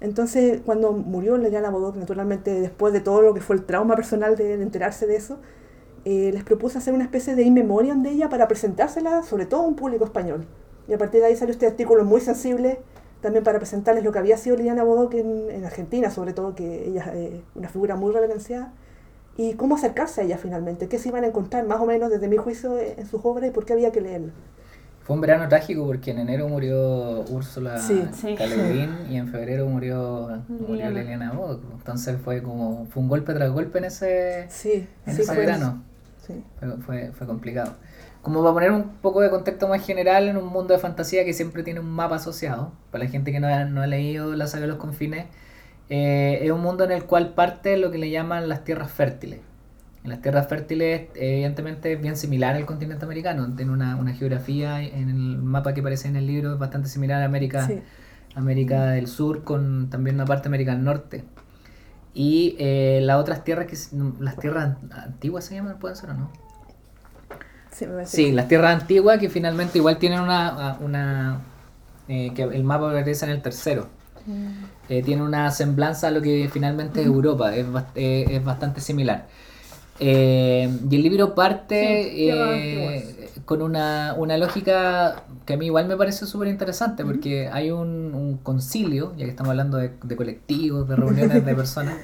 Entonces, 0.00 0.60
cuando 0.64 0.92
murió 0.92 1.36
Liliana 1.36 1.70
Bodoc, 1.70 1.96
naturalmente 1.96 2.60
después 2.60 2.92
de 2.92 3.00
todo 3.00 3.22
lo 3.22 3.34
que 3.34 3.40
fue 3.40 3.56
el 3.56 3.64
trauma 3.64 3.94
personal 3.94 4.36
de, 4.36 4.56
de 4.56 4.62
enterarse 4.62 5.06
de 5.06 5.16
eso, 5.16 5.38
eh, 6.04 6.30
les 6.32 6.42
propuse 6.42 6.78
hacer 6.78 6.94
una 6.94 7.04
especie 7.04 7.36
de 7.36 7.42
in 7.44 7.54
memoriam 7.54 8.02
de 8.02 8.10
ella 8.10 8.28
para 8.28 8.48
presentársela 8.48 9.22
sobre 9.22 9.46
todo 9.46 9.60
a 9.62 9.66
un 9.68 9.76
público 9.76 10.04
español. 10.04 10.46
Y 10.88 10.94
a 10.94 10.98
partir 10.98 11.20
de 11.20 11.28
ahí 11.28 11.36
salió 11.36 11.52
este 11.52 11.66
artículo 11.66 12.04
muy 12.04 12.20
sensible 12.20 12.80
también 13.20 13.44
para 13.44 13.58
presentarles 13.58 14.02
lo 14.02 14.10
que 14.10 14.18
había 14.18 14.36
sido 14.36 14.56
Liliana 14.56 14.82
Bodoc 14.82 15.14
en, 15.14 15.48
en 15.50 15.64
Argentina, 15.64 16.10
sobre 16.10 16.32
todo 16.32 16.56
que 16.56 16.88
ella 16.88 17.02
es 17.14 17.14
eh, 17.34 17.44
una 17.54 17.68
figura 17.68 17.94
muy 17.94 18.12
reverenciada, 18.12 18.72
y 19.36 19.54
cómo 19.54 19.76
acercarse 19.76 20.20
a 20.20 20.24
ella 20.24 20.38
finalmente, 20.38 20.88
qué 20.88 20.98
se 20.98 21.08
iban 21.08 21.24
a 21.24 21.28
encontrar 21.28 21.66
más 21.66 21.80
o 21.80 21.86
menos 21.86 22.10
desde 22.10 22.28
mi 22.28 22.36
juicio 22.36 22.78
eh, 22.78 22.94
en 22.98 23.06
sus 23.06 23.20
obras 23.24 23.48
y 23.48 23.52
por 23.52 23.64
qué 23.64 23.72
había 23.72 23.92
que 23.92 24.00
leerla. 24.00 24.32
Fue 25.04 25.16
un 25.16 25.20
verano 25.20 25.48
trágico 25.48 25.84
porque 25.84 26.12
en 26.12 26.20
enero 26.20 26.48
murió 26.48 27.22
Úrsula 27.22 27.78
Sí. 27.78 28.04
Sí. 28.12 28.36
Y 29.10 29.16
en 29.16 29.28
febrero 29.28 29.66
murió, 29.66 30.42
murió 30.48 30.90
Liliana. 30.90 31.32
Bodoc. 31.32 31.60
Entonces 31.72 32.16
fue 32.22 32.42
como 32.42 32.86
fue 32.86 33.02
un 33.02 33.08
golpe 33.08 33.34
tras 33.34 33.50
golpe 33.50 33.78
en 33.78 33.84
ese, 33.86 34.46
Sí, 34.48 34.86
en 35.06 35.14
sí, 35.14 35.22
ese 35.22 35.34
verano. 35.34 35.82
Sí. 36.24 36.44
Fue, 36.60 36.76
fue, 36.78 37.12
fue 37.12 37.26
complicado. 37.26 37.74
Como 38.22 38.40
para 38.42 38.54
poner 38.54 38.70
un 38.70 38.98
poco 39.02 39.20
de 39.20 39.30
contexto 39.30 39.66
más 39.66 39.84
general 39.84 40.28
en 40.28 40.36
un 40.36 40.46
mundo 40.46 40.72
de 40.72 40.78
fantasía 40.78 41.24
que 41.24 41.32
siempre 41.32 41.64
tiene 41.64 41.80
un 41.80 41.90
mapa 41.90 42.16
asociado, 42.16 42.72
para 42.92 43.02
la 43.02 43.10
gente 43.10 43.32
que 43.32 43.40
no 43.40 43.48
ha, 43.48 43.64
no 43.64 43.82
ha 43.82 43.88
leído 43.88 44.36
la 44.36 44.46
saga 44.46 44.62
de 44.62 44.68
los 44.68 44.76
confines, 44.78 45.26
eh, 45.88 46.40
es 46.42 46.50
un 46.50 46.60
mundo 46.60 46.84
en 46.84 46.92
el 46.92 47.04
cual 47.04 47.34
parte 47.34 47.76
lo 47.76 47.90
que 47.90 47.98
le 47.98 48.10
llaman 48.10 48.48
las 48.48 48.64
tierras 48.64 48.90
fértiles. 48.90 49.40
En 50.04 50.10
las 50.10 50.20
tierras 50.20 50.48
fértiles, 50.48 51.08
evidentemente, 51.14 51.92
es 51.92 52.00
bien 52.00 52.16
similar 52.16 52.56
al 52.56 52.66
continente 52.66 53.04
americano. 53.04 53.54
Tiene 53.54 53.70
una, 53.70 53.96
una 53.96 54.12
geografía 54.12 54.82
en 54.82 55.08
el 55.10 55.38
mapa 55.38 55.74
que 55.74 55.80
aparece 55.80 56.08
en 56.08 56.16
el 56.16 56.26
libro, 56.26 56.54
es 56.54 56.58
bastante 56.58 56.88
similar 56.88 57.22
a 57.22 57.24
América, 57.26 57.66
Sí. 57.66 57.80
América 58.34 58.86
del 58.86 59.06
Sur, 59.06 59.44
con 59.44 59.90
también 59.90 60.16
una 60.16 60.24
parte 60.24 60.44
de 60.44 60.48
América 60.48 60.72
del 60.72 60.82
Norte. 60.82 61.24
Y 62.14 62.56
eh, 62.58 63.00
las 63.02 63.18
otras 63.18 63.44
tierras, 63.44 63.66
que 63.66 63.76
las 64.18 64.36
tierras 64.38 64.76
antiguas 64.90 65.44
se 65.44 65.54
llaman, 65.54 65.78
pueden 65.78 65.96
ser 65.96 66.10
o 66.10 66.14
no. 66.14 66.30
Sí, 68.04 68.32
las 68.32 68.48
tierras 68.48 68.80
antiguas 68.80 69.18
que 69.18 69.30
finalmente 69.30 69.78
igual 69.78 69.98
tienen 69.98 70.20
una... 70.20 70.76
una 70.80 71.40
eh, 72.08 72.32
que 72.34 72.42
el 72.42 72.64
mapa 72.64 72.90
aparece 72.90 73.24
en 73.24 73.30
el 73.30 73.40
tercero. 73.40 73.88
Eh, 74.88 75.02
tiene 75.02 75.22
una 75.22 75.50
semblanza 75.50 76.08
a 76.08 76.10
lo 76.10 76.20
que 76.20 76.48
finalmente 76.52 77.00
es 77.00 77.06
Europa, 77.06 77.54
es, 77.56 77.66
eh, 77.94 78.26
es 78.30 78.44
bastante 78.44 78.80
similar. 78.80 79.26
Eh, 80.00 80.68
y 80.90 80.96
el 80.96 81.02
libro 81.02 81.34
parte 81.34 82.04
Sí, 83.34 83.40
con 83.44 83.62
una, 83.62 84.14
una 84.18 84.36
lógica 84.36 85.22
que 85.46 85.54
a 85.54 85.56
mí 85.56 85.66
igual 85.66 85.86
me 85.86 85.96
pareció 85.96 86.26
súper 86.26 86.48
interesante, 86.48 87.04
porque 87.04 87.48
hay 87.48 87.70
un, 87.70 88.14
un 88.14 88.38
concilio, 88.38 89.12
ya 89.16 89.24
que 89.24 89.30
estamos 89.30 89.50
hablando 89.50 89.76
de, 89.78 89.92
de 90.02 90.16
colectivos, 90.16 90.88
de 90.88 90.96
reuniones 90.96 91.44
de 91.44 91.54
personas, 91.54 91.94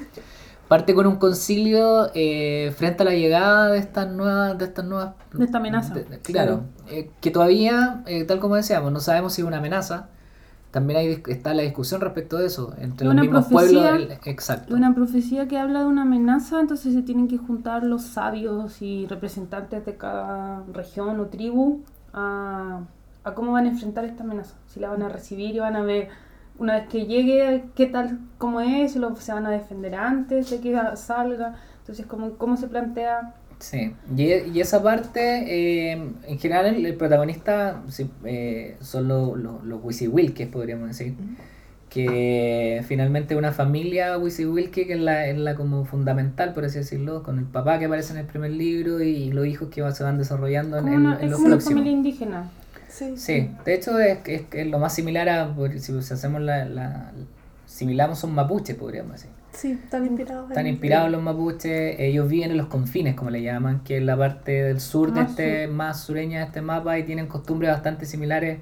parte 0.69 0.95
con 0.95 1.07
un 1.07 1.16
concilio 1.16 2.11
frente 2.12 3.03
a 3.03 3.05
la 3.05 3.12
llegada 3.14 3.69
de 3.73 3.79
estas 3.79 4.09
nuevas... 4.09 4.59
De, 4.59 4.64
estas 4.66 4.85
nuevas, 4.85 5.14
De 5.33 5.45
esta 5.45 5.59
amenaza. 5.59 5.95
de- 5.95 6.19
claro, 6.21 6.64
que 7.21 7.31
todavía, 7.31 8.05
tal 8.27 8.39
como 8.39 8.57
decíamos, 8.57 8.93
no 8.93 9.01
sabemos 9.01 9.33
si 9.33 9.43
es 9.43 9.49
una 9.49 9.59
amenaza. 9.59 10.09
También 10.71 10.99
hay, 10.99 11.23
está 11.29 11.55
la 11.55 11.62
discusión 11.62 12.01
respecto 12.03 12.37
de 12.37 12.47
eso, 12.47 12.75
entre 12.79 13.07
los 13.07 13.14
mismos 13.23 13.47
profecía- 13.47 13.91
pueblos. 13.91 14.19
exacto. 14.27 14.75
Una 14.75 14.95
profecía 14.95 15.49
que 15.49 15.57
habla 15.59 15.81
de 15.81 15.87
una 15.87 16.03
amenaza, 16.03 16.61
entonces 16.61 16.93
se 16.93 17.03
tienen 17.03 17.27
que 17.27 17.39
juntar 17.39 17.85
los 17.85 18.03
sabios 18.03 18.83
y 18.83 19.07
representantes 19.07 19.87
de 19.87 19.97
cada 19.97 20.62
región 20.73 21.19
o 21.21 21.27
tribu 21.27 21.81
a, 22.12 22.81
a 23.25 23.35
cómo 23.35 23.53
van 23.53 23.64
a 23.64 23.69
enfrentar 23.71 24.05
esta 24.05 24.25
amenaza. 24.25 24.57
Si 24.66 24.79
la 24.79 24.91
van 24.91 25.03
a 25.03 25.09
recibir 25.09 25.55
y 25.55 25.59
van 25.59 25.77
a 25.77 25.83
ver, 25.83 26.09
una 26.59 26.75
vez 26.75 26.89
que 26.89 27.07
llegue, 27.07 27.64
qué 27.75 27.87
tal, 27.87 28.19
cómo 28.37 28.61
es, 28.61 28.93
si 28.93 28.99
lo- 28.99 29.16
se 29.16 29.33
van 29.33 29.47
a 29.47 29.51
defender 29.51 29.95
antes 29.95 30.51
de 30.51 30.61
que 30.61 30.79
salga. 30.97 31.55
Entonces, 31.81 32.05
cómo, 32.05 32.33
cómo 32.33 32.57
se 32.59 32.69
plantea. 32.69 33.35
Sí, 33.61 33.93
y, 34.17 34.23
y 34.25 34.61
esa 34.61 34.83
parte, 34.83 35.91
eh, 35.93 35.93
en 36.29 36.39
general, 36.39 36.67
el, 36.67 36.87
el 36.87 36.95
protagonista 36.95 37.83
sí, 37.89 38.09
eh, 38.25 38.77
son 38.81 39.09
lo- 39.09 39.35
lo- 39.35 39.61
los 39.65 39.81
Wisiwilkes, 39.85 40.47
podríamos 40.49 40.89
decir. 40.89 41.15
Que 41.89 42.85
finalmente 42.87 43.35
una 43.35 43.51
familia 43.51 44.19
Wisiwilke 44.19 44.87
que 44.87 44.93
es 44.93 45.01
la, 45.01 45.27
es 45.27 45.39
la 45.39 45.55
como 45.55 45.87
fundamental, 45.87 46.53
por 46.53 46.67
así 46.67 46.79
decirlo, 46.79 47.23
con 47.23 47.39
el 47.39 47.47
papá 47.47 47.79
que 47.79 47.87
aparece 47.87 48.13
en 48.13 48.19
el 48.19 48.27
primer 48.27 48.51
libro 48.51 49.03
y 49.03 49.33
los 49.33 49.47
hijos 49.47 49.71
que 49.71 49.81
va- 49.81 49.93
se 49.93 50.05
van 50.05 50.19
desarrollando 50.19 50.77
en, 50.77 50.85
Como 50.85 50.95
en- 50.95 51.01
una, 51.01 51.19
en 51.19 51.25
es 51.25 51.31
los 51.31 51.37
como 51.39 51.47
una 51.47 51.57
próximos. 51.57 51.75
familia 51.81 51.93
indígena. 51.93 52.51
Sí. 52.91 53.15
Sí, 53.17 53.51
de 53.65 53.75
hecho 53.75 53.99
es, 53.99 54.19
es, 54.27 54.43
es 54.53 54.67
lo 54.67 54.79
más 54.79 54.95
similar 54.95 55.29
a, 55.31 55.55
por- 55.55 55.79
si 55.81 56.03
si 56.03 56.13
hacemos 56.15 56.43
la, 56.43 56.67
la 56.67 57.13
similamos 57.67 58.19
son 58.19 58.35
mapuches, 58.35 58.77
podríamos 58.77 59.13
decir. 59.13 59.31
Sí, 59.53 59.73
están 59.73 60.07
inspirados. 60.07 60.51
Están 60.51 60.67
en- 60.67 60.75
inspirados 60.75 61.11
los 61.11 61.23
mapuches, 61.23 61.97
ellos 61.99 62.29
viven 62.29 62.51
en 62.53 62.57
los 62.57 62.67
confines, 62.67 63.15
como 63.17 63.31
le 63.31 63.43
llaman, 63.43 63.81
que 63.83 63.97
es 63.99 64.03
la 64.05 64.17
parte 64.17 64.63
del 64.63 64.81
sur 64.81 65.13
de 65.13 65.23
Más 65.23 65.31
este, 65.31 65.67
más 65.69 66.01
sureña 66.01 66.39
de 66.41 66.45
este 66.47 66.63
mapa 66.63 66.99
y 66.99 67.03
tienen 67.05 67.27
costumbres 67.27 67.71
bastante 67.71 68.07
similares, 68.07 68.59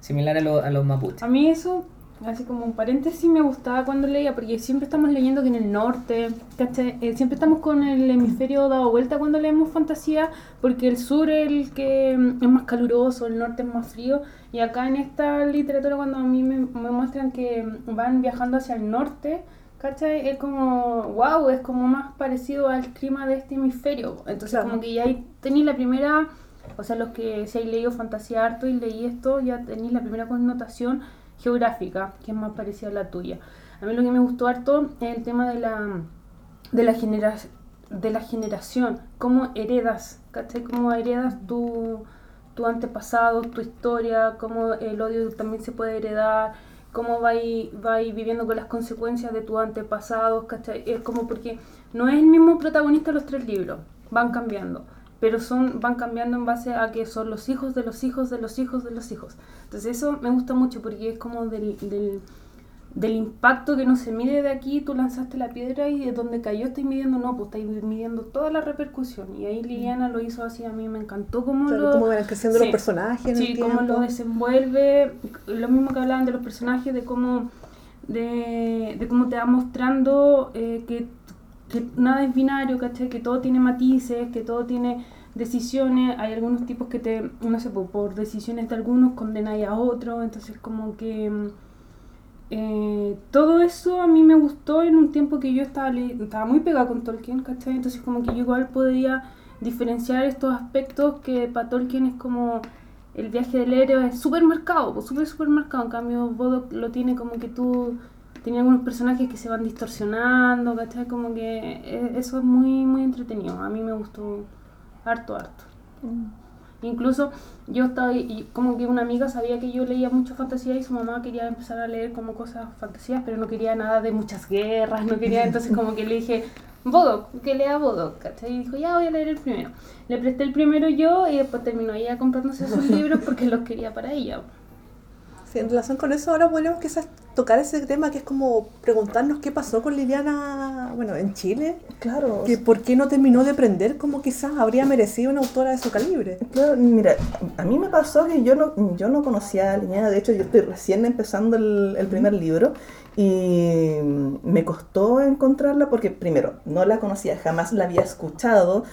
similares 0.00 0.42
a, 0.42 0.44
lo- 0.44 0.62
a 0.62 0.70
los 0.70 0.84
mapuches. 0.84 1.22
A 1.22 1.28
mí 1.28 1.48
eso, 1.48 1.86
así 2.26 2.44
como 2.44 2.64
un 2.64 2.72
paréntesis, 2.72 3.30
me 3.30 3.42
gustaba 3.42 3.84
cuando 3.84 4.08
leía, 4.08 4.34
porque 4.34 4.58
siempre 4.58 4.84
estamos 4.86 5.10
leyendo 5.10 5.42
que 5.42 5.48
en 5.48 5.54
el 5.54 5.70
norte, 5.70 6.28
¿cachai? 6.58 6.96
Eh, 7.00 7.16
siempre 7.16 7.34
estamos 7.34 7.60
con 7.60 7.84
el 7.84 8.10
hemisferio 8.10 8.68
dado 8.68 8.90
vuelta 8.90 9.18
cuando 9.18 9.38
leemos 9.38 9.70
fantasía, 9.70 10.30
porque 10.60 10.88
el 10.88 10.96
sur 10.96 11.30
es 11.30 11.46
el 11.46 11.70
que 11.72 12.16
mm, 12.18 12.42
es 12.42 12.48
más 12.48 12.62
caluroso, 12.64 13.26
el 13.26 13.38
norte 13.38 13.62
es 13.62 13.68
más 13.72 13.86
frío, 13.92 14.22
y 14.52 14.58
acá 14.60 14.88
en 14.88 14.96
esta 14.96 15.44
literatura 15.46 15.96
cuando 15.96 16.16
a 16.16 16.22
mí 16.24 16.42
me, 16.42 16.58
me 16.58 16.90
muestran 16.90 17.30
que 17.30 17.62
mm, 17.62 17.94
van 17.94 18.20
viajando 18.22 18.56
hacia 18.56 18.74
el 18.74 18.90
norte, 18.90 19.42
¿cachai? 19.84 20.26
Es 20.30 20.38
como, 20.38 21.02
wow, 21.12 21.50
es 21.50 21.60
como 21.60 21.86
más 21.86 22.14
parecido 22.16 22.68
al 22.68 22.94
clima 22.94 23.26
de 23.26 23.34
este 23.34 23.56
hemisferio. 23.56 24.16
Entonces 24.26 24.52
Claro. 24.52 24.70
como 24.70 24.80
que 24.80 24.94
ya 24.94 25.04
tenéis 25.40 25.66
la 25.66 25.74
primera, 25.74 26.28
o 26.78 26.82
sea, 26.82 26.96
los 26.96 27.10
que 27.10 27.46
si 27.46 27.58
hay 27.58 27.66
leído 27.66 27.90
fantasía 27.92 28.46
harto 28.46 28.66
y 28.66 28.72
leí 28.72 29.04
esto, 29.04 29.40
ya 29.40 29.58
tenéis 29.62 29.92
la 29.92 30.00
primera 30.00 30.26
connotación 30.26 31.02
geográfica, 31.38 32.14
que 32.24 32.30
es 32.32 32.36
más 32.36 32.52
parecida 32.52 32.88
a 32.88 32.92
la 32.94 33.10
tuya. 33.10 33.40
A 33.82 33.84
mí 33.84 33.92
lo 33.92 34.02
que 34.02 34.10
me 34.10 34.20
gustó 34.20 34.46
harto 34.46 34.88
es 35.02 35.18
el 35.18 35.22
tema 35.22 35.50
de 35.52 35.60
la, 35.60 36.00
de 36.72 36.82
la, 36.82 36.94
genera, 36.94 37.34
de 37.90 38.10
la 38.10 38.20
generación, 38.20 39.00
cómo 39.18 39.50
heredas, 39.54 40.22
¿cachai? 40.30 40.62
Cómo 40.62 40.94
heredas 40.94 41.46
tu, 41.46 42.04
tu 42.54 42.64
antepasado, 42.64 43.42
tu 43.42 43.60
historia, 43.60 44.36
cómo 44.38 44.72
el 44.72 45.02
odio 45.02 45.28
también 45.36 45.62
se 45.62 45.72
puede 45.72 45.98
heredar, 45.98 46.54
cómo 46.94 47.20
vais 47.20 48.14
viviendo 48.14 48.46
con 48.46 48.54
las 48.54 48.66
consecuencias 48.66 49.32
de 49.32 49.42
tus 49.42 49.58
antepasados, 49.58 50.44
¿cachai? 50.44 50.84
Es 50.86 51.00
como 51.00 51.26
porque 51.26 51.58
no 51.92 52.08
es 52.08 52.14
el 52.14 52.26
mismo 52.26 52.56
protagonista 52.58 53.10
los 53.10 53.26
tres 53.26 53.44
libros, 53.46 53.80
van 54.12 54.30
cambiando, 54.30 54.84
pero 55.18 55.40
son 55.40 55.80
van 55.80 55.96
cambiando 55.96 56.36
en 56.36 56.46
base 56.46 56.72
a 56.72 56.92
que 56.92 57.04
son 57.04 57.30
los 57.30 57.48
hijos 57.48 57.74
de 57.74 57.82
los 57.82 58.04
hijos 58.04 58.30
de 58.30 58.40
los 58.40 58.60
hijos 58.60 58.84
de 58.84 58.92
los 58.92 59.10
hijos. 59.10 59.34
Entonces 59.64 59.96
eso 59.96 60.18
me 60.22 60.30
gusta 60.30 60.54
mucho 60.54 60.80
porque 60.82 61.08
es 61.08 61.18
como 61.18 61.46
del, 61.46 61.76
del, 61.80 62.20
del 62.94 63.12
impacto 63.16 63.76
que 63.76 63.84
no 63.84 63.96
se 63.96 64.12
mide 64.12 64.40
de 64.42 64.50
aquí, 64.50 64.80
tú 64.80 64.94
lanzaste 64.94 65.36
la 65.36 65.48
piedra 65.48 65.88
y 65.88 66.04
de 66.04 66.12
donde 66.12 66.40
cayó 66.40 66.66
estoy 66.66 66.84
midiendo, 66.84 67.18
no, 67.18 67.36
pues 67.36 67.48
estáis 67.48 67.82
midiendo 67.82 68.22
toda 68.22 68.50
la 68.50 68.60
repercusión. 68.60 69.34
Y 69.36 69.46
ahí 69.46 69.62
Liliana 69.64 70.08
lo 70.08 70.20
hizo 70.20 70.44
así, 70.44 70.64
a 70.64 70.70
mí 70.72 70.88
me 70.88 71.00
encantó 71.00 71.44
cómo 71.44 71.66
Claro, 71.66 71.82
lo... 71.82 71.92
cómo 71.92 72.06
van 72.06 72.22
creciendo 72.24 72.58
Sí. 72.58 72.64
los 72.66 72.70
personajes 72.70 73.36
Sí, 73.36 73.56
cómo 73.58 73.80
lo 73.80 74.00
desenvuelve, 74.00 75.12
lo 75.48 75.68
mismo 75.68 75.92
que 75.92 75.98
hablaban 75.98 76.24
de 76.24 76.32
los 76.32 76.42
personajes, 76.42 76.94
de 76.94 77.04
cómo, 77.04 77.50
de, 78.06 78.96
de 78.98 79.08
cómo 79.08 79.28
te 79.28 79.36
va 79.36 79.46
mostrando 79.46 80.52
eh, 80.54 80.84
que, 80.86 81.08
que 81.70 81.84
nada 81.96 82.22
es 82.22 82.32
binario, 82.32 82.78
¿cachai? 82.78 83.08
Que 83.08 83.18
todo 83.18 83.40
tiene 83.40 83.58
matices, 83.58 84.30
que 84.30 84.42
todo 84.42 84.66
tiene 84.66 85.04
decisiones, 85.34 86.16
hay 86.20 86.32
algunos 86.32 86.64
tipos 86.64 86.86
que 86.86 87.00
te, 87.00 87.28
no 87.40 87.58
sé, 87.58 87.70
por, 87.70 87.86
por 87.86 88.14
decisiones 88.14 88.68
de 88.68 88.76
algunos 88.76 89.14
condenáis 89.14 89.66
a 89.66 89.74
otros, 89.74 90.22
entonces 90.22 90.56
como 90.60 90.96
que... 90.96 91.50
mm, 92.50 92.54
eh, 92.54 93.18
todo 93.30 93.60
eso 93.60 94.00
a 94.02 94.06
mí 94.06 94.22
me 94.22 94.34
gustó 94.34 94.82
en 94.82 94.96
un 94.96 95.12
tiempo 95.12 95.40
que 95.40 95.52
yo 95.54 95.62
estaba, 95.62 95.90
estaba 95.90 96.44
muy 96.46 96.60
pegada 96.60 96.86
con 96.88 97.02
Tolkien, 97.02 97.42
¿cachai? 97.42 97.76
Entonces 97.76 98.00
como 98.02 98.22
que 98.22 98.28
yo 98.28 98.38
igual 98.38 98.68
podía 98.68 99.32
diferenciar 99.60 100.24
estos 100.24 100.54
aspectos 100.54 101.20
que 101.20 101.48
para 101.48 101.68
Tolkien 101.68 102.06
es 102.06 102.14
como 102.14 102.60
el 103.14 103.30
viaje 103.30 103.58
del 103.58 103.72
héroe 103.72 104.08
es 104.08 104.20
súper 104.20 104.42
marcado, 104.44 104.94
pues, 104.94 105.38
marcado. 105.48 105.84
En 105.84 105.90
cambio, 105.90 106.28
Bodoc 106.28 106.72
lo 106.72 106.90
tiene 106.90 107.14
como 107.14 107.32
que 107.32 107.48
tú 107.48 107.96
tiene 108.42 108.58
algunos 108.58 108.82
personajes 108.82 109.28
que 109.28 109.36
se 109.36 109.48
van 109.48 109.64
distorsionando, 109.64 110.76
¿cachai? 110.76 111.06
Como 111.06 111.32
que 111.34 111.58
eh, 111.84 112.12
eso 112.16 112.38
es 112.38 112.44
muy, 112.44 112.84
muy 112.84 113.02
entretenido. 113.02 113.58
A 113.58 113.68
mí 113.70 113.80
me 113.80 113.92
gustó 113.92 114.44
harto, 115.04 115.36
harto. 115.36 115.64
Incluso 116.84 117.32
yo 117.66 117.86
estaba, 117.86 118.12
y 118.12 118.48
como 118.52 118.76
que 118.76 118.86
una 118.86 119.02
amiga 119.02 119.28
sabía 119.28 119.58
que 119.58 119.72
yo 119.72 119.84
leía 119.84 120.10
mucho 120.10 120.34
fantasía 120.34 120.74
y 120.74 120.82
su 120.82 120.92
mamá 120.92 121.22
quería 121.22 121.46
empezar 121.46 121.78
a 121.78 121.88
leer 121.88 122.12
como 122.12 122.34
cosas 122.34 122.68
fantasías, 122.78 123.22
pero 123.24 123.36
no 123.36 123.46
quería 123.46 123.74
nada 123.74 124.00
de 124.00 124.12
muchas 124.12 124.48
guerras, 124.48 125.04
no 125.04 125.18
quería, 125.18 125.44
entonces 125.46 125.74
como 125.74 125.94
que 125.94 126.04
le 126.06 126.16
dije, 126.16 126.44
Bodoc, 126.84 127.40
que 127.42 127.54
lea 127.54 127.78
Bodoc, 127.78 128.18
¿cachai? 128.18 128.52
Y 128.52 128.58
dijo, 128.60 128.76
ya 128.76 128.96
voy 128.96 129.06
a 129.06 129.10
leer 129.10 129.28
el 129.28 129.38
primero. 129.38 129.70
Le 130.08 130.18
presté 130.18 130.44
el 130.44 130.52
primero 130.52 130.88
yo 130.88 131.26
y 131.26 131.38
después 131.38 131.64
terminó 131.64 131.94
ella 131.94 132.18
comprándose 132.18 132.66
esos 132.66 132.84
libros 132.90 133.20
porque 133.24 133.46
los 133.46 133.60
quería 133.60 133.94
para 133.94 134.12
ella. 134.12 134.42
Sí, 135.50 135.60
en 135.60 135.70
relación 135.70 135.96
con 135.96 136.12
eso, 136.12 136.30
ahora 136.30 136.50
podríamos 136.50 136.80
quizás 136.80 137.08
tocar 137.34 137.58
ese 137.58 137.80
tema 137.86 138.10
que 138.10 138.18
es 138.18 138.24
como 138.24 138.68
preguntarnos 138.80 139.40
qué 139.40 139.50
pasó 139.50 139.82
con 139.82 139.96
Liliana, 139.96 140.92
bueno, 140.94 141.16
en 141.16 141.34
Chile, 141.34 141.76
Claro. 141.98 142.44
que 142.44 142.58
por 142.58 142.80
qué 142.82 142.96
no 142.96 143.08
terminó 143.08 143.44
de 143.44 143.50
aprender 143.50 143.96
como 143.98 144.22
quizás 144.22 144.52
habría 144.58 144.84
merecido 144.86 145.30
una 145.30 145.40
autora 145.40 145.70
de 145.70 145.78
su 145.78 145.90
calibre. 145.90 146.38
Claro, 146.52 146.76
mira, 146.76 147.16
a 147.56 147.64
mí 147.64 147.78
me 147.78 147.88
pasó 147.88 148.26
que 148.26 148.42
yo 148.42 148.54
no, 148.54 148.96
yo 148.96 149.08
no 149.08 149.22
conocía 149.22 149.72
a 149.74 149.76
Liliana, 149.76 150.10
de 150.10 150.18
hecho 150.18 150.32
yo 150.32 150.42
estoy 150.42 150.60
recién 150.60 151.04
empezando 151.04 151.56
el, 151.56 151.96
el 151.98 152.06
primer 152.06 152.32
libro 152.32 152.72
y 153.16 153.96
me 154.42 154.64
costó 154.64 155.20
encontrarla 155.20 155.88
porque 155.88 156.10
primero 156.10 156.54
no 156.64 156.84
la 156.84 156.98
conocía, 156.98 157.36
jamás 157.36 157.72
la 157.72 157.84
había 157.84 158.02
escuchado 158.02 158.84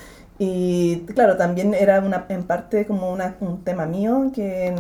Y 0.44 1.02
claro, 1.14 1.38
también 1.38 1.76
era 1.76 2.00
una, 2.00 2.26
en 2.30 2.42
parte 2.42 2.88
como 2.88 3.12
una, 3.14 3.36
un 3.42 3.64
tema 3.64 3.86
mío 3.86 4.32
que 4.34 4.74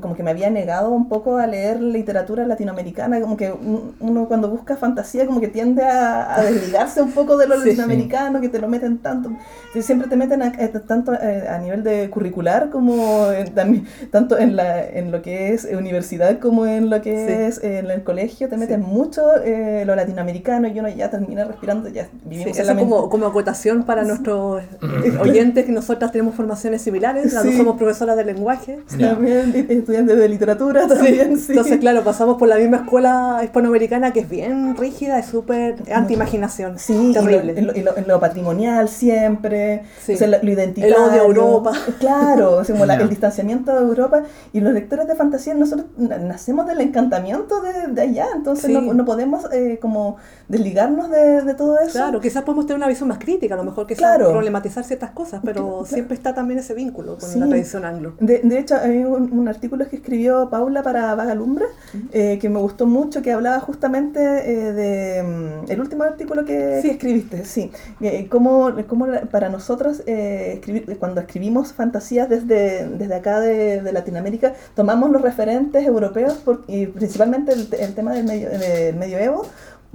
como 0.00 0.14
que 0.14 0.22
me 0.22 0.30
había 0.30 0.50
negado 0.50 0.90
un 0.90 1.08
poco 1.08 1.36
a 1.38 1.48
leer 1.48 1.80
literatura 1.82 2.46
latinoamericana, 2.46 3.20
como 3.20 3.36
que 3.36 3.50
un- 3.50 3.96
uno 3.98 4.28
cuando 4.28 4.48
busca 4.48 4.76
fantasía 4.76 5.26
como 5.26 5.40
que 5.40 5.48
tiende 5.48 5.82
a, 5.82 6.36
a 6.36 6.42
desligarse 6.44 7.02
un 7.02 7.10
poco 7.10 7.36
de 7.36 7.48
lo 7.48 7.56
Sí. 7.56 7.70
latinoamericano, 7.70 8.40
que 8.40 8.48
te 8.48 8.60
lo 8.60 8.68
meten 8.68 8.98
tanto, 8.98 9.32
siempre 9.80 10.06
te 10.06 10.14
meten 10.14 10.42
a- 10.42 10.52
eh, 10.56 10.68
tanto 10.86 11.12
eh, 11.14 11.44
a 11.48 11.58
nivel 11.58 11.82
de 11.82 12.08
curricular 12.08 12.70
como 12.70 13.32
en- 13.32 13.52
también, 13.52 13.86
tanto 14.12 14.38
en, 14.38 14.54
la, 14.54 14.80
en 14.86 15.10
lo 15.10 15.22
que 15.22 15.52
es 15.52 15.64
universidad 15.76 16.38
como 16.38 16.66
en 16.66 16.88
lo 16.88 17.02
que 17.02 17.10
Sí. 17.26 17.32
es 17.32 17.64
eh, 17.64 17.80
en 17.80 17.90
el 17.90 18.04
colegio, 18.04 18.48
te 18.48 18.56
meten 18.56 18.80
mucho 18.82 19.22
eh, 19.44 19.82
lo 19.84 19.96
latinoamericano 19.96 20.68
y 20.68 20.78
uno 20.78 20.88
ya 20.88 21.10
termina 21.10 21.42
respirando, 21.42 21.88
ya 21.88 22.06
vivimos 22.24 22.56
en 22.56 22.66
la 22.68 22.76
como, 22.76 23.08
como 23.10 23.26
acotación 23.26 23.82
para 23.82 24.04
nuestros 24.04 24.62
eh, 24.62 24.99
oyentes 25.20 25.64
que 25.64 25.72
nosotras 25.72 26.12
tenemos 26.12 26.34
formaciones 26.34 26.82
similares, 26.82 27.32
las 27.32 27.44
dos 27.44 27.52
Sí. 27.52 27.58
somos 27.58 27.76
profesoras 27.76 28.16
de 28.16 28.24
lenguaje. 28.24 28.78
Ya. 28.98 29.10
También 29.14 29.54
estudiantes 29.68 30.16
de 30.18 30.28
literatura 30.28 30.86
también, 30.86 31.38
sí. 31.38 31.52
Entonces, 31.52 31.78
claro, 31.78 32.02
pasamos 32.04 32.36
por 32.38 32.48
la 32.48 32.56
misma 32.56 32.78
escuela 32.78 33.40
hispanoamericana 33.42 34.12
que 34.12 34.20
es 34.20 34.28
bien 34.28 34.76
rígida, 34.76 35.18
es 35.18 35.26
súper 35.26 35.76
anti-imaginación. 35.92 36.78
Sí, 36.78 37.12
terrible. 37.14 37.54
y 37.74 37.80
lo, 37.82 37.92
lo- 37.94 38.06
lo 38.06 38.20
patrimonial 38.20 38.88
siempre, 38.88 39.82
Sí. 40.04 40.14
o 40.14 40.16
sea, 40.16 40.26
lo, 40.28 40.38
lo 40.42 40.50
identitario. 40.50 40.96
El 40.96 41.02
odio 41.02 41.22
a 41.22 41.24
Europa. 41.24 41.72
Claro, 42.00 42.56
o 42.58 42.64
sea, 42.64 42.74
como 42.74 42.86
la- 42.86 42.96
Ya. 42.96 43.02
el 43.02 43.08
distanciamiento 43.08 43.72
de 43.72 43.80
Europa. 43.82 44.22
Y 44.52 44.60
los 44.60 44.72
lectores 44.72 45.06
de 45.06 45.14
fantasía, 45.14 45.54
nosotros 45.54 45.86
na- 45.96 46.18
nacemos 46.18 46.66
del 46.66 46.80
encantamiento 46.80 47.60
de, 47.62 47.88
de 47.92 48.00
allá, 48.02 48.26
entonces 48.34 48.66
Sí. 48.66 48.72
no, 48.72 48.80
no 48.94 49.04
podemos 49.04 49.44
eh, 49.52 49.78
como 49.80 50.16
desligarnos 50.48 51.10
de, 51.10 51.42
de 51.42 51.54
todo 51.54 51.78
eso. 51.78 51.92
Claro, 51.92 52.20
quizás 52.20 52.42
podemos 52.42 52.66
tener 52.66 52.76
una 52.78 52.88
visión 52.88 53.08
más 53.08 53.18
crítica, 53.18 53.54
a 53.54 53.56
lo 53.56 53.64
mejor 53.64 53.86
quizás 53.86 53.98
Claro. 54.00 54.30
problematizar 54.30 54.84
ciertas 54.90 55.10
cosas, 55.12 55.40
pero 55.44 55.62
Claro. 55.62 55.84
siempre 55.86 56.14
está 56.14 56.34
también 56.34 56.58
ese 56.58 56.74
vínculo 56.74 57.16
con 57.18 57.28
Sí. 57.28 57.38
la 57.38 57.46
tradición 57.48 57.84
anglo. 57.84 58.14
De, 58.20 58.40
de 58.42 58.58
hecho, 58.58 58.74
hay 58.76 59.04
un, 59.04 59.32
un 59.32 59.46
artículo 59.48 59.88
que 59.88 59.96
escribió 59.96 60.48
Paula 60.50 60.82
para 60.82 61.14
Vagalumbra, 61.14 61.66
eh, 62.12 62.38
que 62.40 62.48
me 62.48 62.58
gustó 62.58 62.86
mucho, 62.86 63.22
que 63.22 63.32
hablaba 63.32 63.60
justamente 63.60 64.20
eh, 64.20 64.72
de... 64.72 65.22
mm, 65.22 65.70
el 65.70 65.80
último 65.80 66.02
artículo 66.04 66.44
que, 66.44 66.80
Sí. 66.82 66.88
que 66.88 66.94
escribiste, 66.94 67.44
sí. 67.44 67.70
Eh, 68.00 68.26
cómo, 68.28 68.70
cómo 68.88 69.06
para 69.30 69.48
nosotros, 69.48 70.02
eh, 70.06 70.54
escribir, 70.54 70.98
cuando 70.98 71.20
escribimos 71.20 71.72
fantasías 71.72 72.28
desde, 72.28 72.88
desde 72.88 73.14
acá 73.14 73.40
de, 73.40 73.80
de 73.82 73.92
Latinoamérica, 73.92 74.54
tomamos 74.74 75.10
los 75.10 75.22
referentes 75.22 75.86
europeos, 75.86 76.34
por- 76.44 76.64
y 76.66 76.86
principalmente 76.86 77.52
el, 77.52 77.68
el 77.78 77.94
tema 77.94 78.12
del, 78.14 78.24
medio, 78.24 78.48
del 78.50 78.96
medioevo, 78.96 79.46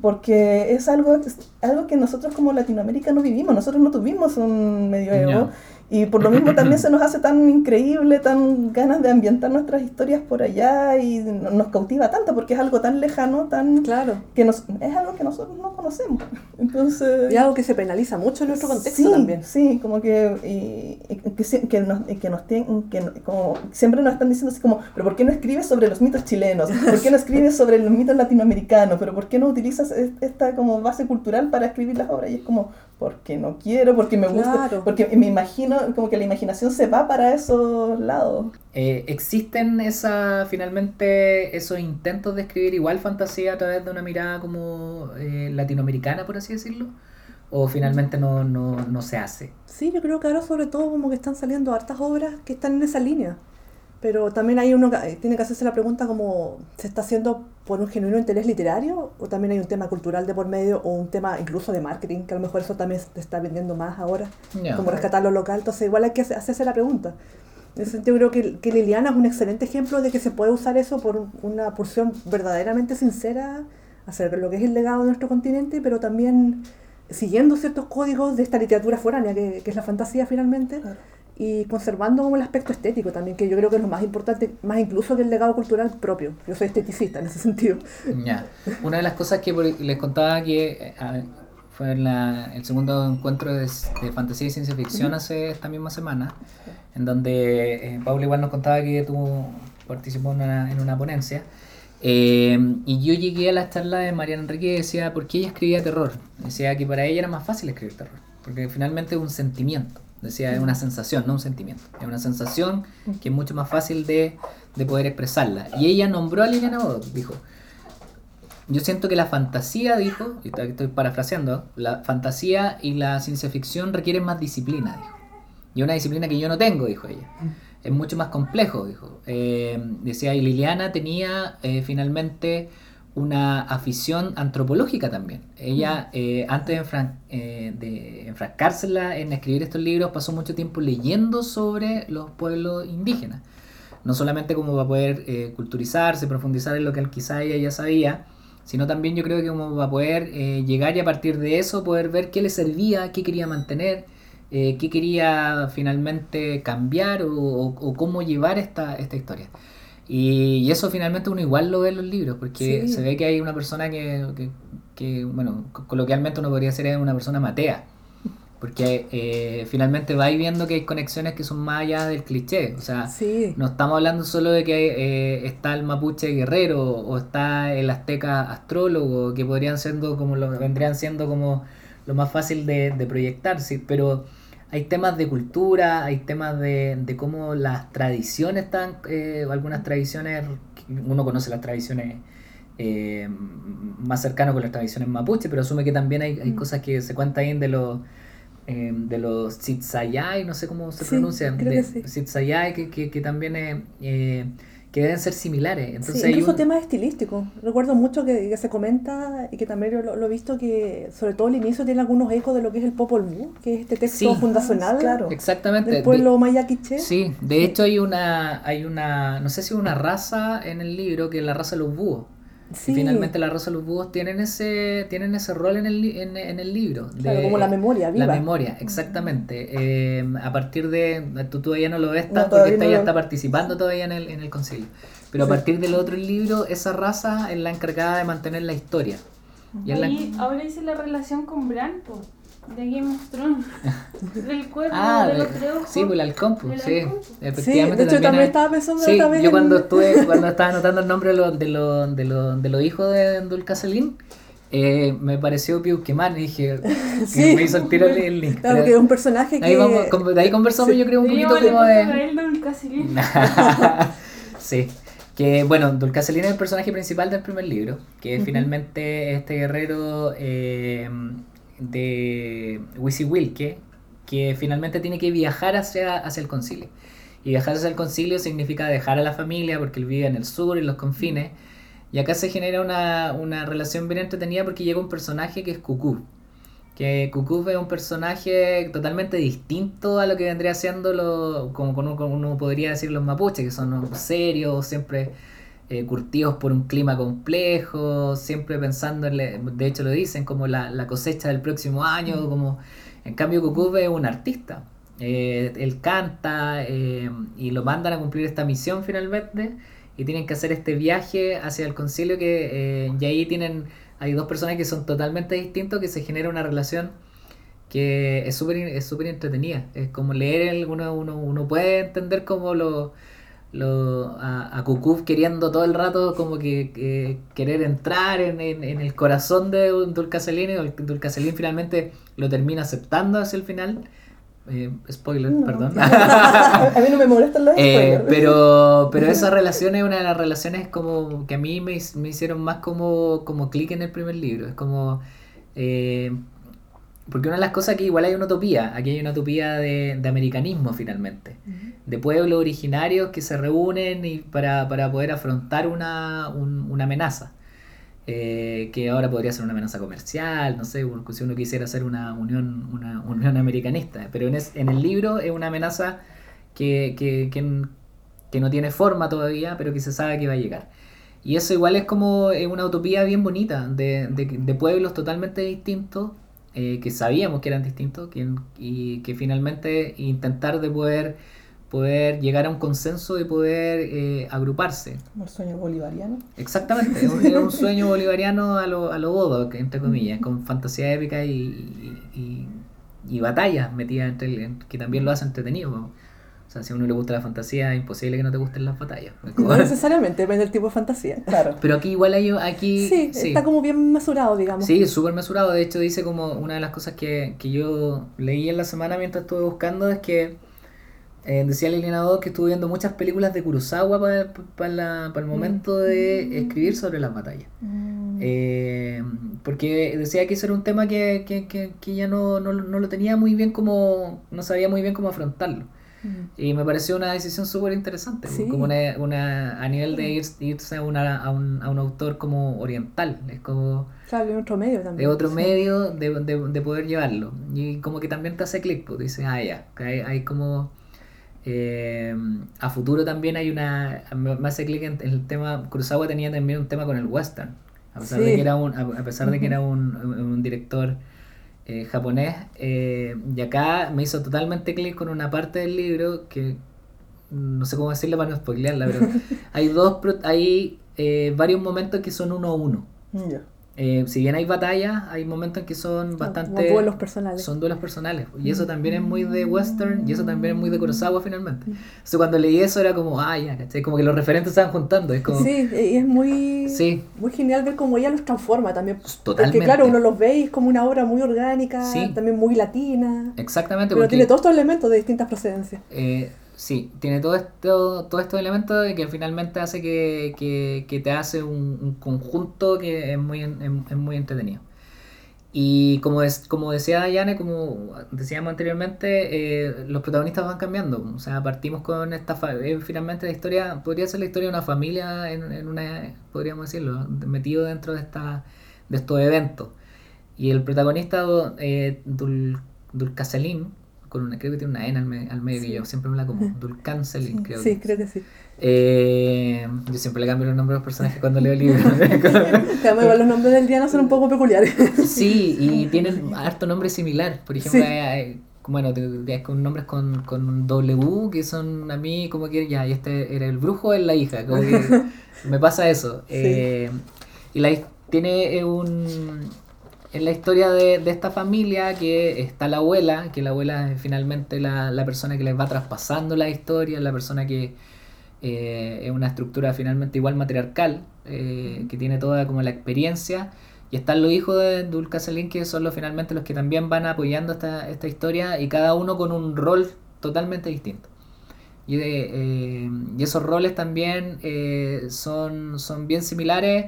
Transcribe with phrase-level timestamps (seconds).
[0.01, 1.19] porque es algo,
[1.61, 5.31] algo que nosotros como Latinoamérica no vivimos, nosotros no tuvimos un medioevo.
[5.31, 5.49] No.
[5.87, 9.83] Y por lo mismo también se nos hace tan increíble, tan ganas de ambientar nuestras
[9.83, 14.15] historias por allá y no- nos cautiva tanto porque es algo tan lejano, tan Claro.
[14.33, 16.23] que nos, es algo que nosotros no conocemos.
[16.57, 19.43] Entonces, Y algo que se penaliza mucho en nuestro contexto sí, también.
[19.43, 24.13] Sí, como que, y- y que, que nos, que nos tien- que como siempre nos
[24.13, 26.71] están diciendo así como, pero ¿por qué no escribes sobre los mitos chilenos?
[26.71, 28.97] ¿Por qué no escribes sobre los mitos latinoamericanos?
[28.99, 32.31] ¿Pero por qué no utilizas es- esta como base cultural para escribir las obras?
[32.31, 34.83] Y es como, porque no quiero, porque me gusta, Claro.
[34.85, 38.47] porque me imagino, como que la imaginación se va para esos lados.
[38.73, 44.39] Eh, ¿Existen esa, finalmente esos intentos de escribir igual fantasía a través de una mirada
[44.39, 46.87] como eh, latinoamericana, por así decirlo?
[47.51, 49.51] ¿O finalmente no, no, no se hace?
[49.65, 52.75] Sí, yo creo que ahora sobre todo como que están saliendo hartas obras que están
[52.75, 53.37] en esa línea.
[54.01, 57.43] Pero también hay uno que eh, tiene que hacerse la pregunta como, ¿se está haciendo
[57.65, 59.11] por un genuino interés literario?
[59.19, 60.81] ¿O también hay un tema cultural de por medio?
[60.83, 62.23] ¿O un tema incluso de marketing?
[62.25, 64.27] Que a lo mejor eso también se está vendiendo más ahora.
[64.75, 65.59] Como rescatar lo local.
[65.59, 67.15] Entonces igual hay que hace- hacerse la pregunta.
[67.75, 70.51] En ese sentido creo que, que Liliana es un excelente ejemplo de que se puede
[70.51, 73.63] usar eso por un- una porción verdaderamente sincera
[74.05, 76.63] acerca de lo que es el legado de nuestro continente, pero también
[77.09, 80.97] siguiendo ciertos códigos de esta literatura foránea, que, que es la fantasía finalmente, Claro.
[81.37, 84.51] Y conservando como el aspecto estético también, que yo creo que es lo más importante,
[84.63, 86.33] más incluso que el legado cultural propio.
[86.47, 87.77] Yo soy esteticista en ese sentido.
[88.83, 91.21] Una de las cosas que les contaba que eh, a-
[91.71, 93.69] fue en la- el segundo encuentro de,
[94.01, 96.33] de fantasía y ciencia ficción hace esta misma semana,
[96.95, 99.43] en donde eh, Paula igual nos contaba que tú
[99.87, 101.43] participó en una, en una ponencia.
[102.01, 105.47] Eh, y yo llegué a la charla de Mariana Enrique y decía, ¿por qué ella
[105.47, 106.13] escribía terror?
[106.37, 109.99] Decía que para ella era más fácil escribir terror, porque finalmente es un sentimiento.
[110.25, 111.83] Decía, es una sensación, no un sentimiento.
[111.99, 112.83] Es una sensación
[113.21, 114.37] que es mucho más fácil de,
[114.75, 115.69] de poder expresarla.
[115.79, 117.35] Y ella nombró a Liliana Bodoc, dijo,
[118.67, 123.49] yo siento que la fantasía, dijo, y estoy estoy parafraseando, la fantasía y la ciencia
[123.49, 125.15] ficción requieren más disciplina, dijo.
[125.75, 127.29] Y una disciplina que yo no tengo, dijo ella.
[127.83, 129.19] Es mucho más complejo, dijo.
[129.27, 132.69] Eh, decía, y Liliana tenía eh, finalmente
[133.15, 135.41] una afición antropológica también.
[135.57, 140.81] Ella, eh, antes de, enfran- eh, de enfrascársela en escribir estos libros, pasó mucho tiempo
[140.81, 143.41] leyendo sobre los pueblos indígenas.
[144.03, 148.25] No solamente como para poder eh, culturizarse, profundizar en lo que quizá ella ya sabía,
[148.63, 150.31] sino también yo creo que como para poder
[150.65, 154.05] llegar y a partir de eso poder ver qué le servía, qué quería mantener,
[154.51, 159.47] qué quería finalmente cambiar o, o- o cómo llevar esta, esta historia.
[160.07, 162.87] Y, y eso finalmente uno igual lo ve en los libros, porque Sí.
[162.93, 164.49] se ve que hay una persona que, que-
[164.95, 167.85] que, bueno, co- coloquialmente uno podría es una persona matea.
[168.59, 172.73] Porque eh, finalmente vais viendo que hay conexiones que son más allá del cliché.
[172.77, 173.53] O sea, Sí.
[173.57, 174.87] no estamos hablando solo de que
[175.43, 180.49] eh, está el mapuche guerrero o está el azteca astrólogo, que podrían siendo como lo,
[180.57, 181.63] vendrían siendo como
[182.07, 184.25] lo más fácil de, de proyectar, sí, pero
[184.75, 190.45] hay temas de cultura, hay temas de, de cómo las tradiciones están, eh, algunas tradiciones,
[191.05, 192.17] uno conoce las tradiciones
[192.77, 196.55] eh, más cercanas con las tradiciones mapuche, pero asume que también hay, hay Mm.
[196.55, 197.99] cosas que se cuentan ahí de los
[198.67, 202.73] eh, de los Tsitzayay, no sé cómo se Sí, pronuncian, creo de que sí.
[202.75, 204.45] Que, que, que también eh, eh,
[204.95, 205.89] que deben ser similares.
[205.89, 207.43] Entonces sí, hay incluso un- temas estilísticos.
[207.61, 211.33] Recuerdo mucho que, que se comenta y que también lo, lo he visto que sobre
[211.33, 213.81] todo el inicio tiene algunos ecos de lo que es el Popol Vuh, que es
[213.81, 214.39] este texto Sí.
[214.39, 215.29] fundacional Claro.
[215.31, 215.91] Exactamente.
[215.91, 216.99] del de- pueblo maya quiché.
[216.99, 221.29] Sí, de hecho hay una, hay una, no sé si una raza en el libro
[221.29, 222.27] que es la raza de los búhos.
[222.73, 222.91] Sí.
[222.91, 226.19] Y finalmente la raza de los búhos tienen ese, tienen ese rol en el, li-
[226.19, 227.09] en, en el libro.
[227.21, 228.25] Claro, como la memoria viva.
[228.25, 229.69] La memoria, exactamente.
[230.19, 233.01] Eh, a partir de, tú todavía no lo ves No, porque esta no ya lo-
[233.03, 234.87] está participando todavía en el, en el concilio.
[235.31, 239.17] Pero a partir del otro libro, esa raza es la encargada de mantener la historia.
[239.85, 242.19] Y la- ahora hice la relación con Bran, po,
[242.75, 243.65] de Game of Thrones.
[244.47, 245.89] del cuerpo, Ah, de de- los tres ojos.
[245.89, 246.99] sí, pues el halcón, pues, sí.
[247.01, 247.19] halcón.
[247.41, 248.03] Efectivamente.
[248.03, 250.47] Sí, de hecho, también hay- estaba pensando Sí, otra vez yo en- cuando estuve, cuando
[250.47, 254.17] estaba anotando el nombre de los de los de los de los hijos de Dulcaselín,
[254.71, 256.79] eh, me pareció Piuquemán y dije,
[257.27, 257.55] Sí.
[257.55, 258.59] me hizo el tiro el, el link.
[258.61, 259.65] Claro, Pero que es un personaje que...
[259.65, 260.97] ahí vamos, con- de ahí conversamos Sí.
[260.97, 262.03] yo creo un poquito como a de...
[264.59, 264.87] sí.
[265.35, 271.09] Que bueno, Dulcaselín es el personaje principal del primer libro, que finalmente este guerrero eh,
[271.79, 273.77] de Wisiwilke,
[274.25, 276.89] que finalmente tiene que viajar hacia, hacia el concilio.
[277.43, 280.45] Y viajar hacia el concilio significa dejar a la familia, porque él vive en el
[280.45, 281.51] sur, en los confines.
[282.11, 285.77] Y acá se genera una, una relación bien entretenida porque llega un personaje que es
[285.79, 286.23] Cucú.
[286.95, 292.33] Que Cucú es un personaje totalmente distinto a lo que vendría siendo lo, como, como
[292.35, 295.31] uno podría decir los mapuches, que son serios, siempre
[295.89, 300.67] eh, curtidos por un clima complejo, siempre pensando, en, le- de hecho lo dicen, como
[300.67, 302.79] la, la cosecha del próximo año, como
[303.23, 304.83] en cambio Cucú es un artista.
[305.19, 309.77] Eh, él canta eh, y lo mandan a cumplir esta misión finalmente
[310.17, 313.85] y tienen que hacer este viaje hacia el concilio que eh, y ahí tienen
[314.19, 317.11] hay dos personas que son totalmente distintos que se genera una relación
[317.89, 322.43] que es súper es súper entretenida es como leer el, uno, uno, uno puede entender
[322.45, 323.13] como lo,
[323.75, 328.83] lo a, a Cucú queriendo todo el rato como que, que querer entrar en, en,
[328.83, 333.63] en el corazón de un Dulcaselín y el Dulcaselín finalmente lo termina aceptando hacia el
[333.63, 334.03] final
[334.67, 335.65] Eh, spoiler, No.
[335.65, 340.23] perdón A mí no me molestan los Eh, pero, pero esa relación es una de
[340.23, 344.11] las relaciones como que a mí me, me hicieron más como, como clic en el
[344.11, 344.67] primer libro.
[344.67, 345.21] Es como...
[345.75, 346.31] eh,
[347.29, 350.17] porque una de las cosas que igual hay una utopía, aquí hay una utopía de,
[350.21, 351.55] de americanismo finalmente,
[352.05, 357.53] de pueblos originarios que se reúnen y para, para poder afrontar una, un- una amenaza.
[358.27, 362.33] Eh, que ahora podría ser una amenaza comercial, no sé, si uno quisiera hacer una
[362.33, 366.21] unión, una unión americanista, pero en, es- en el libro es una amenaza
[366.73, 367.83] que, que, que,
[368.51, 370.89] que no tiene forma todavía, pero que se sabe que va a llegar.
[371.43, 376.31] Y eso igual es como una utopía bien bonita, de, de, de pueblos totalmente distintos,
[376.75, 378.47] eh, que sabíamos que eran distintos, que,
[378.77, 381.37] y que finalmente intentar de poder,
[381.89, 385.17] poder llegar a un consenso y poder eh, agruparse.
[385.33, 386.37] Como el sueño bolivariano.
[386.57, 390.65] Exactamente, es un, es un sueño bolivariano a lo, a lo Bodo, entre comillas, con
[390.65, 392.67] fantasía épica y, y, y-
[393.27, 395.89] y batallas metidas entre el- que también lo hace entretenido.
[395.91, 396.09] po.
[396.75, 398.83] O sea, si a uno le gusta la fantasía, es imposible que no te gusten
[398.83, 399.33] las batallas.
[399.57, 401.37] No necesariamente, depende del tipo de fantasía.
[401.45, 401.77] Claro.
[401.81, 403.07] Pero aquí igual hay aquí...
[403.07, 403.47] Sí, sí.
[403.47, 404.85] está como bien mesurado, digamos.
[404.85, 405.71] Sí, súper mesurado.
[405.71, 409.17] De hecho, dice como una de las cosas que, que yo leí en la semana
[409.17, 410.57] mientras estuve buscando es que
[411.45, 415.97] eh, decía Liliana Dodd que estuvo viendo muchas películas de Kurosawa para, para el momento
[415.97, 417.69] de escribir sobre las batallas.
[417.79, 418.39] Mm.
[418.41, 419.23] Eh,
[419.63, 422.99] porque decía que eso era un tema que, que, que, que ya no, no, no
[422.99, 425.85] lo tenía muy bien como, no sabía muy bien cómo afrontarlo.
[426.25, 426.49] Mm.
[426.57, 428.67] Y me pareció una decisión súper interesante, Sí.
[428.67, 432.37] como una, una, a nivel de ir- irse a, una, a, un, a un autor
[432.37, 435.17] como oriental, es como Claro, en otro medio también.
[435.17, 435.55] de otro sí.
[435.55, 437.53] medio de, de, de poder llevarlo.
[437.73, 440.91] Y como que también te hace clic, pues dices, ah, ya, hay, hay como...
[441.65, 442.35] eh,
[442.79, 444.23] a futuro también hay una...
[444.35, 445.87] Me hace clic en, el tema...
[445.89, 447.75] Kurosawa tenía también un tema con el western.
[448.13, 451.17] A pesar de que era un, a pesar de que era un- un director
[451.85, 452.55] eh, japonés.
[452.75, 456.77] eh, y acá me hizo totalmente clic con una parte del libro que...
[457.51, 459.27] No sé cómo decirla para no spoilearla, pero
[459.73, 460.19] hay dos...
[460.43, 463.05] Hay eh, varios momentos que son uno a uno.
[463.97, 466.91] Eh, si bien hay batallas, hay momentos en que son Como bastante...
[466.91, 467.61] duelos personales.
[467.63, 468.45] Son duelos personales.
[468.61, 471.85] Y eso también es muy de western y eso también es muy de Kurosawa finalmente.
[471.87, 474.01] Entonces cuando leí eso era como, ah, ya, ¿cachai?
[474.01, 475.33] Como que los referentes van juntando.
[475.33, 477.23] Es como, Sí, y es muy, Sí.
[477.39, 479.17] muy genial ver cómo ella los transforma también.
[479.43, 479.77] Totalmente.
[479.77, 482.31] Porque claro, uno los ve y es como una obra muy orgánica, Sí.
[482.35, 483.53] también muy latina.
[483.55, 484.13] Exactamente.
[484.13, 486.01] Pero porque, tiene todos estos elementos de distintas procedencias.
[486.11, 491.31] eh, sí, tiene todo esto, todos estos elementos que finalmente hace que, que, que te
[491.31, 493.69] hace un, un conjunto que es muy, es,
[494.09, 494.81] es muy entretenido.
[495.77, 501.33] Y como, es, como decía Yane, como decíamos anteriormente, eh, los protagonistas van cambiando.
[501.35, 502.57] O sea, partimos con esta...
[502.81, 506.85] eh, finalmente la historia, podría ser la historia de una familia, en, en una, podríamos
[506.85, 508.63] decirlo, metido dentro de, esta,
[509.09, 509.89] de estos eventos.
[510.57, 511.45] Y el protagonista,
[511.79, 512.79] eh, Dul,
[514.35, 515.93] con una, creo que tiene una N al, me- al medio que Sí.
[515.93, 517.99] yo siempre me la como, Dulcanselim, creo Sí, que.
[518.01, 518.43] creo que sí.
[518.77, 522.01] Eh, yo siempre le cambio los nombres a los personajes cuando leo libros.
[522.13, 524.93] Además, igual los nombres del día son un poco peculiares.
[525.27, 527.61] Sí, y tienen harto nombre similar.
[527.65, 528.05] Por ejemplo, Sí.
[528.07, 529.11] hay- hay- bueno,
[529.63, 533.55] con nombres con, con un W que son a mí como que ya, y este
[533.55, 534.65] era el brujo, es la hija.
[534.65, 535.01] Como que
[535.67, 536.41] me pasa eso.
[536.47, 536.53] Sí.
[536.55, 537.09] Eh,
[537.73, 537.89] y la,
[538.29, 539.25] tiene eh, un.
[540.35, 544.81] Es la historia de, esta familia que está la abuela, que la abuela es finalmente
[544.81, 547.95] la, la persona que les va traspasando la historia, la persona que
[548.61, 553.71] eh, es una estructura finalmente igual matriarcal, eh, que tiene toda como la experiencia.
[554.11, 557.25] Y están los hijos de Dulca Selin, que son los finalmente los que también van
[557.27, 560.11] apoyando esta, esta historia y cada uno con un rol
[560.41, 561.29] totalmente distinto.
[562.07, 564.59] Y, de, eh, y esos roles también
[565.29, 567.05] son, son bien similares,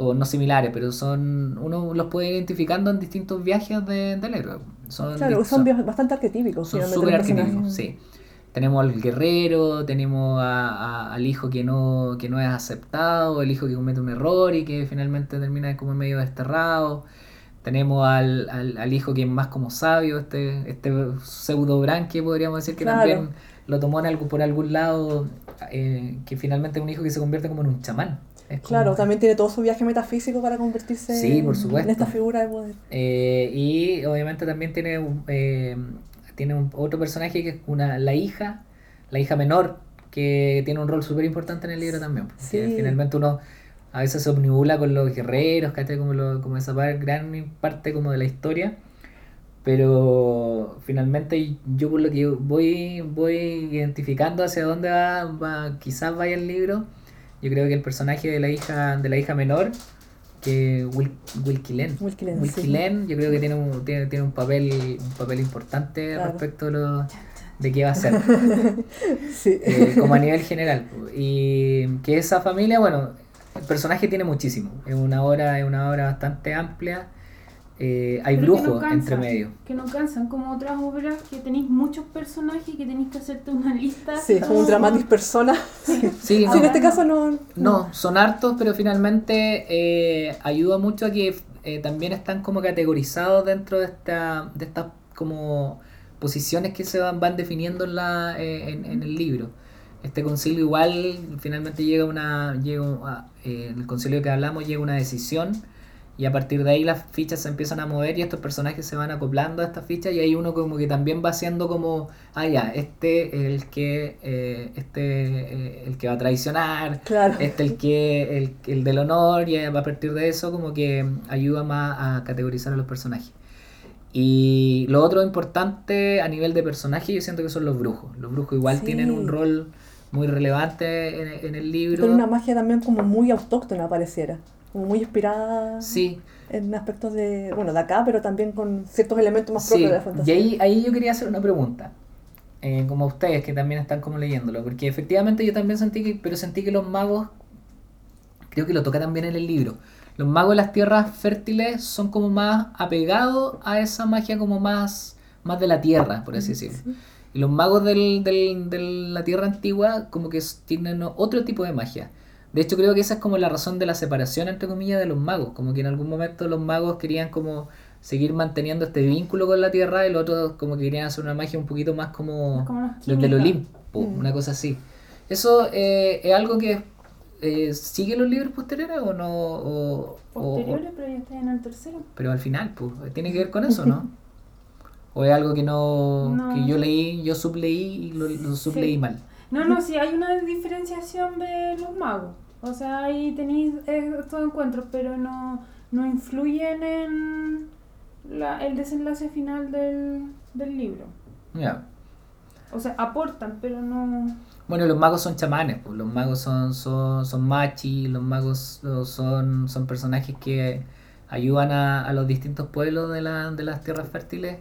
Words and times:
o 0.00 0.14
no 0.14 0.24
similares, 0.24 0.70
pero 0.72 0.92
son 0.92 1.58
uno 1.60 1.92
los 1.92 2.06
puede 2.06 2.28
ir 2.28 2.34
identificando 2.36 2.90
en 2.90 3.00
distintos 3.00 3.42
viajes 3.42 3.84
de, 3.84 4.16
del 4.16 4.34
héroe. 4.34 4.58
Son, 4.88 5.16
Claro, 5.16 5.44
son 5.44 5.64
bien- 5.64 5.84
bastante 5.84 6.14
arquetípicos. 6.14 6.68
son 6.68 6.82
súper 6.88 7.16
arquetípicos, 7.16 7.74
sí. 7.74 7.98
Tenemos 8.52 8.82
al 8.82 9.00
guerrero, 9.00 9.84
tenemos 9.84 10.40
a- 10.40 10.68
a- 10.70 11.14
al 11.14 11.26
hijo 11.26 11.50
que 11.50 11.62
no, 11.64 12.16
que 12.18 12.28
no 12.28 12.40
es 12.40 12.46
aceptado, 12.48 13.42
el 13.42 13.50
hijo 13.50 13.66
que 13.66 13.74
comete 13.74 14.00
un 14.00 14.08
error 14.08 14.54
y 14.54 14.64
que 14.64 14.86
finalmente 14.86 15.38
termina 15.38 15.76
como 15.76 15.94
medio 15.94 16.18
desterrado. 16.18 17.04
Tenemos 17.62 18.06
al, 18.06 18.48
al, 18.50 18.78
al 18.78 18.92
hijo 18.92 19.12
que 19.14 19.22
es 19.22 19.28
más 19.28 19.48
como 19.48 19.68
sabio, 19.70 20.18
este, 20.18 20.70
este 20.70 20.90
pseudo 21.22 21.80
branque 21.80 22.22
podríamos 22.22 22.60
decir 22.60 22.76
que 22.76 22.84
Claro. 22.84 22.98
también 23.00 23.28
lo 23.66 23.78
tomó 23.80 24.00
en 24.00 24.06
algo, 24.06 24.28
por 24.28 24.40
algún 24.40 24.72
lado, 24.72 25.26
eh, 25.70 26.18
que 26.24 26.36
finalmente 26.38 26.78
es 26.78 26.82
un 26.82 26.88
hijo 26.88 27.02
que 27.02 27.10
se 27.10 27.20
convierte 27.20 27.48
como 27.48 27.60
en 27.62 27.68
un 27.68 27.82
chamán. 27.82 28.20
Es 28.48 28.60
Claro, 28.62 28.94
también 28.94 29.20
tiene 29.20 29.34
todo 29.34 29.50
su 29.50 29.60
viaje 29.60 29.84
metafísico 29.84 30.40
para 30.40 30.56
convertirse 30.56 31.20
Sí, 31.20 31.42
por 31.42 31.54
en- 31.54 31.60
supuesto. 31.60 31.88
en 31.88 31.90
esta 31.90 32.06
figura 32.06 32.40
de 32.42 32.48
poder. 32.48 32.74
Eh, 32.90 33.50
y 33.54 34.04
obviamente 34.06 34.46
también 34.46 34.72
tiene, 34.72 34.98
un- 34.98 35.22
eh, 35.28 35.76
tiene 36.34 36.54
un, 36.54 36.70
otro 36.74 36.98
personaje 36.98 37.42
que 37.42 37.48
es 37.50 37.56
una, 37.66 37.98
la 37.98 38.14
hija, 38.14 38.62
la 39.10 39.18
hija 39.18 39.36
menor, 39.36 39.78
que 40.10 40.62
tiene 40.64 40.80
un 40.80 40.88
rol 40.88 41.02
súper 41.02 41.24
importante 41.26 41.66
en 41.66 41.74
el 41.74 41.80
libro 41.80 42.00
también. 42.00 42.28
Porque 42.28 42.42
Sí. 42.68 42.72
finalmente 42.76 43.16
uno 43.18 43.38
a 43.92 44.00
veces 44.00 44.22
se 44.22 44.30
omnibula 44.30 44.78
con 44.78 44.94
los 44.94 45.14
guerreros. 45.14 45.72
Como, 45.98 46.14
lo- 46.14 46.40
como 46.40 46.56
esa 46.56 46.72
gran 46.72 47.52
parte 47.60 47.92
como 47.92 48.12
de 48.12 48.18
la 48.18 48.24
historia. 48.24 48.76
Pero 49.64 50.78
finalmente 50.84 51.56
yo 51.76 51.90
por 51.90 52.00
lo 52.00 52.10
que 52.10 52.26
voy, 52.26 53.02
voy 53.02 53.36
identificando 53.72 54.42
hacia 54.42 54.64
dónde 54.64 54.88
va, 54.88 55.24
va 55.24 55.78
quizás 55.78 56.16
vaya 56.16 56.34
el 56.36 56.46
libro, 56.46 56.84
yo 57.42 57.50
creo 57.50 57.66
que 57.68 57.74
el 57.74 57.82
personaje 57.82 58.30
de 58.30 58.40
la 58.40 58.48
hija, 58.48 58.96
de 58.96 59.08
la 59.08 59.16
hija 59.16 59.34
menor, 59.34 59.70
que 60.42 60.86
Wil, 60.92 61.10
Wilkilen, 61.44 61.96
Wilkilen, 62.00 62.40
Wilkilen, 62.40 63.08
yo 63.08 63.16
creo 63.16 63.30
que 63.30 63.40
tiene 63.40 63.54
un, 63.56 63.84
tiene, 63.84 64.06
tiene 64.06 64.24
un 64.24 64.32
papel, 64.32 64.98
un 65.00 65.10
papel 65.12 65.40
importante 65.40 66.14
Claro. 66.14 66.30
respecto 66.30 66.66
de, 66.66 66.70
lo, 66.72 67.06
de 67.58 67.72
qué 67.72 67.84
va 67.84 67.90
a 67.90 67.94
ser, 67.96 68.14
Sí. 69.34 69.58
eh, 69.62 69.96
como 69.98 70.14
a 70.14 70.18
nivel 70.18 70.40
general. 70.42 70.86
Y 71.14 71.88
que 72.04 72.18
esa 72.18 72.40
familia, 72.40 72.78
bueno, 72.78 73.10
el 73.56 73.62
personaje 73.62 74.06
tiene 74.06 74.22
muchísimo, 74.24 74.70
es 74.86 74.94
una 74.94 75.22
obra, 75.24 75.58
es 75.58 75.64
una 75.64 75.90
obra 75.90 76.04
bastante 76.04 76.54
amplia. 76.54 77.08
Eh, 77.80 78.20
hay 78.24 78.36
Pero 78.36 78.54
que 78.54 78.60
no 78.60 78.62
brujos 78.64 78.80
cansan, 78.80 78.98
entre 78.98 79.16
medio. 79.16 79.48
Que 79.64 79.74
no 79.74 79.84
cansan, 79.84 80.28
como 80.28 80.52
otras 80.52 80.80
obras 80.82 81.14
que 81.30 81.36
tenéis 81.36 81.70
muchos 81.70 82.04
personajes 82.06 82.68
y 82.68 82.72
que 82.76 82.86
tenéis 82.86 83.08
que 83.12 83.18
hacerte 83.18 83.50
una 83.52 83.72
lista. 83.74 84.16
Sí, 84.16 84.40
como 84.40 84.58
un 84.60 84.66
dramatis 84.66 85.04
persona. 85.04 85.54
Sí, 85.84 86.10
Sí, 86.20 86.44
no, 86.46 86.54
en 86.56 86.64
este 86.64 86.80
caso 86.80 87.04
no. 87.04 87.38
no, 87.54 87.88
son 87.94 88.16
hartos, 88.16 88.56
pero 88.58 88.74
finalmente 88.74 89.66
eh, 89.68 90.36
ayuda 90.42 90.78
mucho 90.78 91.06
a 91.06 91.10
que 91.12 91.36
eh, 91.62 91.78
también 91.78 92.12
están 92.12 92.42
como 92.42 92.60
categorizados 92.62 93.44
dentro 93.44 93.78
de 93.78 93.84
esta, 93.86 94.50
de 94.54 94.64
estas 94.64 94.86
como 95.14 95.80
posiciones 96.18 96.72
que 96.74 96.84
se 96.84 96.98
van, 96.98 97.20
van 97.20 97.36
definiendo 97.36 97.84
en, 97.84 97.94
la, 97.94 98.34
eh, 98.40 98.70
en, 98.72 98.84
en 98.86 99.02
el 99.04 99.14
libro. 99.14 99.50
Este 100.02 100.22
concilio 100.24 100.60
igual 100.60 101.16
finalmente 101.38 101.84
llega 101.84 102.04
una, 102.04 102.54
llega 102.60 102.84
a- 103.04 103.26
eh, 103.44 103.68
en 103.70 103.80
el 103.80 103.86
concilio 103.86 104.20
que 104.22 104.30
hablamos 104.30 104.66
llega 104.66 104.80
una 104.80 104.94
decisión 104.94 105.52
y 106.18 106.26
a 106.26 106.32
partir 106.32 106.64
de 106.64 106.70
ahí 106.72 106.82
las 106.84 107.04
fichas 107.12 107.40
se 107.40 107.48
empiezan 107.48 107.78
a 107.80 107.86
mover 107.86 108.18
y 108.18 108.22
estos 108.22 108.40
personajes 108.40 108.84
se 108.84 108.96
van 108.96 109.10
acoplando 109.12 109.62
a 109.62 109.66
estas 109.66 109.86
fichas 109.86 110.12
y 110.12 110.18
hay 110.20 110.34
uno 110.34 110.52
como 110.52 110.76
que 110.76 110.86
también 110.88 111.22
va 111.24 111.30
haciendo 111.30 111.68
como, 111.68 112.08
ah 112.34 112.46
ya, 112.46 112.72
este 112.74 113.28
es 113.28 113.44
el 113.62 113.70
que, 113.70 114.16
eh, 114.22 114.72
este 114.74 115.00
eh, 115.02 115.84
el 115.86 115.96
que 115.96 116.08
va 116.08 116.14
a 116.14 116.18
traicionar, 116.18 117.00
Claro. 117.04 117.34
este 117.38 117.62
el 117.62 117.76
que 117.76 118.36
el, 118.36 118.56
el 118.66 118.82
del 118.84 118.98
honor 118.98 119.48
y 119.48 119.56
a 119.64 119.72
partir 119.72 120.12
de 120.12 120.28
eso 120.28 120.50
como 120.50 120.74
que 120.74 121.08
ayuda 121.28 121.62
más 121.62 121.96
a 122.00 122.24
categorizar 122.24 122.72
a 122.72 122.76
los 122.76 122.86
personajes. 122.86 123.32
Y 124.12 124.86
lo 124.88 125.04
otro 125.04 125.22
importante 125.22 126.20
a 126.22 126.28
nivel 126.28 126.54
de 126.54 126.62
personaje 126.62 127.12
yo 127.12 127.20
siento 127.20 127.42
que 127.42 127.50
son 127.50 127.64
los 127.64 127.78
brujos. 127.78 128.16
Los 128.18 128.32
brujos 128.32 128.54
igual 128.58 128.78
Sí. 128.78 128.86
tienen 128.86 129.10
un 129.10 129.28
rol 129.28 129.68
muy 130.10 130.26
relevante 130.26 131.20
en, 131.20 131.46
en 131.46 131.54
el 131.54 131.70
libro. 131.70 132.00
Con 132.06 132.14
una 132.14 132.26
magia 132.26 132.54
también 132.54 132.80
como 132.80 133.02
muy 133.02 133.30
autóctona 133.30 133.88
pareciera. 133.88 134.38
Como 134.78 134.86
muy 134.88 135.00
inspirada 135.00 135.80
Sí, 135.80 136.20
en 136.50 136.74
aspectos 136.74 137.12
de, 137.12 137.52
bueno, 137.54 137.72
de 137.72 137.80
acá, 137.80 138.02
pero 138.04 138.22
también 138.22 138.52
con 138.52 138.86
ciertos 138.88 139.18
elementos 139.18 139.54
más 139.54 139.64
sí. 139.64 139.80
propios 139.80 139.90
de 139.92 139.96
la 139.98 140.02
Y 140.04 140.04
fantasía. 140.04 140.34
ahí, 140.36 140.58
ahí 140.60 140.84
yo 140.84 140.92
quería 140.92 141.12
hacer 141.12 141.28
una 141.28 141.40
pregunta. 141.40 141.92
eh, 142.62 142.86
como 142.88 143.04
a 143.06 143.08
ustedes 143.08 143.44
que 143.44 143.52
también 143.54 143.80
están 143.80 144.00
como 144.00 144.18
leyéndolo. 144.18 144.64
Porque 144.64 144.88
efectivamente 144.88 145.44
yo 145.46 145.52
también 145.52 145.78
sentí 145.78 146.02
que, 146.04 146.18
pero 146.22 146.36
sentí 146.36 146.64
que 146.64 146.72
los 146.72 146.88
magos, 146.88 147.28
creo 148.50 148.66
que 148.66 148.72
lo 148.72 148.82
toca 148.82 149.00
también 149.00 149.26
en 149.26 149.36
el 149.36 149.46
libro. 149.46 149.78
Los 150.16 150.28
magos 150.28 150.50
de 150.50 150.56
las 150.56 150.72
tierras 150.72 151.16
fértiles 151.16 151.84
son 151.84 152.10
como 152.10 152.28
más 152.28 152.68
apegados 152.74 153.56
a 153.62 153.80
esa 153.80 154.06
magia 154.06 154.36
como 154.38 154.58
más, 154.58 155.16
más 155.44 155.60
de 155.60 155.66
la 155.68 155.80
tierra, 155.80 156.24
por 156.24 156.36
así 156.36 156.50
decirlo. 156.50 156.78
Y 157.34 157.38
los 157.38 157.50
magos 157.50 157.84
del, 157.84 158.24
del- 158.24 158.70
de 158.70 158.78
la 158.80 159.22
tierra 159.24 159.46
antigua 159.46 160.06
como 160.10 160.28
que 160.28 160.42
tienen 160.64 161.02
otro 161.02 161.44
tipo 161.44 161.62
de 161.64 161.72
magia. 161.72 162.10
De 162.52 162.62
hecho 162.62 162.76
creo 162.76 162.94
que 162.94 163.00
esa 163.00 163.14
es 163.14 163.20
como 163.20 163.36
la 163.38 163.48
razón 163.48 163.78
de 163.78 163.86
la 163.86 163.94
separación 163.94 164.48
entre 164.48 164.68
comillas 164.68 164.98
de 164.98 165.06
los 165.06 165.18
magos. 165.18 165.50
Como 165.54 165.74
que 165.74 165.80
en 165.80 165.86
algún 165.86 166.08
momento 166.08 166.48
los 166.48 166.60
magos 166.60 166.96
querían 166.96 167.28
como 167.28 167.68
seguir 168.00 168.32
manteniendo 168.32 168.84
este 168.86 169.02
vínculo 169.02 169.46
con 169.46 169.60
la 169.60 169.70
tierra 169.70 170.06
y 170.06 170.12
los 170.12 170.22
otros 170.22 170.52
como 170.52 170.76
que 170.76 170.84
querían 170.84 171.06
hacer 171.06 171.24
una 171.24 171.34
magia 171.34 171.58
un 171.58 171.66
poquito 171.66 171.94
más 171.94 172.08
como 172.08 172.64
Como 172.64 172.94
los 173.06 173.20
del. 173.20 173.34
Olimpo, 173.34 173.78
Mm. 173.92 174.18
una 174.18 174.32
cosa 174.32 174.52
así. 174.52 174.76
¿Eso 175.28 175.68
eh, 175.72 176.20
es 176.24 176.34
algo 176.34 176.58
que 176.58 176.82
eh, 177.40 177.72
sigue 177.74 178.16
los 178.16 178.28
libros 178.28 178.52
posteriores 178.52 178.98
o 178.98 179.12
no? 179.14 179.28
O, 179.30 180.18
Posteriores, 180.34 180.90
pero 180.96 181.08
ya 181.08 181.16
está 181.18 181.38
en 181.40 181.48
el 181.48 181.60
tercero. 181.62 182.02
pero 182.14 182.30
al 182.32 182.38
final, 182.38 182.72
pues, 182.76 182.92
tiene 183.14 183.32
que 183.32 183.38
ver 183.38 183.50
con 183.50 183.64
eso, 183.64 183.84
¿no? 183.86 184.08
¿O 185.14 185.24
es 185.24 185.32
algo 185.32 185.52
que 185.54 185.62
no, 185.62 186.28
No. 186.36 186.54
que 186.54 186.66
yo 186.66 186.78
leí, 186.78 187.22
yo 187.22 187.34
subleí 187.34 188.06
y 188.08 188.12
lo, 188.12 188.28
lo 188.28 188.54
subleí 188.56 188.92
Sí. 188.92 188.98
mal? 188.98 189.18
No, 189.50 189.64
no, 189.64 189.80
sí, 189.80 189.96
hay 189.96 190.14
una 190.14 190.36
diferenciación 190.40 191.38
de 191.38 191.76
los 191.78 191.96
magos. 191.96 192.32
O 192.60 192.72
sea, 192.74 193.04
ahí 193.04 193.32
tenéis 193.34 193.74
estos 193.86 194.44
encuentros, 194.44 194.86
pero 194.90 195.16
no, 195.16 195.62
no 195.90 196.06
influyen 196.06 196.82
en 196.82 197.68
la, 198.28 198.64
el 198.66 198.76
desenlace 198.76 199.28
final 199.30 199.70
del, 199.70 200.32
del 200.54 200.76
libro. 200.76 201.06
Ya. 201.54 201.86
O 202.72 202.80
sea, 202.80 202.94
aportan, 202.98 203.58
pero 203.62 203.80
no... 203.80 204.26
Bueno, 204.66 204.84
los 204.86 204.98
magos 204.98 205.22
son 205.22 205.36
chamanes, 205.36 205.78
pues, 205.82 205.96
los 205.96 206.06
magos 206.06 206.40
son, 206.40 206.74
son, 206.74 207.24
son 207.24 207.48
machi, 207.48 208.08
los 208.08 208.22
magos 208.22 208.82
son, 209.04 209.68
son 209.68 209.86
personajes 209.86 210.36
que 210.38 210.82
ayudan 211.28 211.72
a, 211.72 212.04
a 212.04 212.12
los 212.12 212.26
distintos 212.26 212.66
pueblos 212.68 213.10
de, 213.10 213.22
la, 213.22 213.50
de 213.52 213.62
las 213.62 213.82
tierras 213.82 214.08
fértiles. 214.08 214.58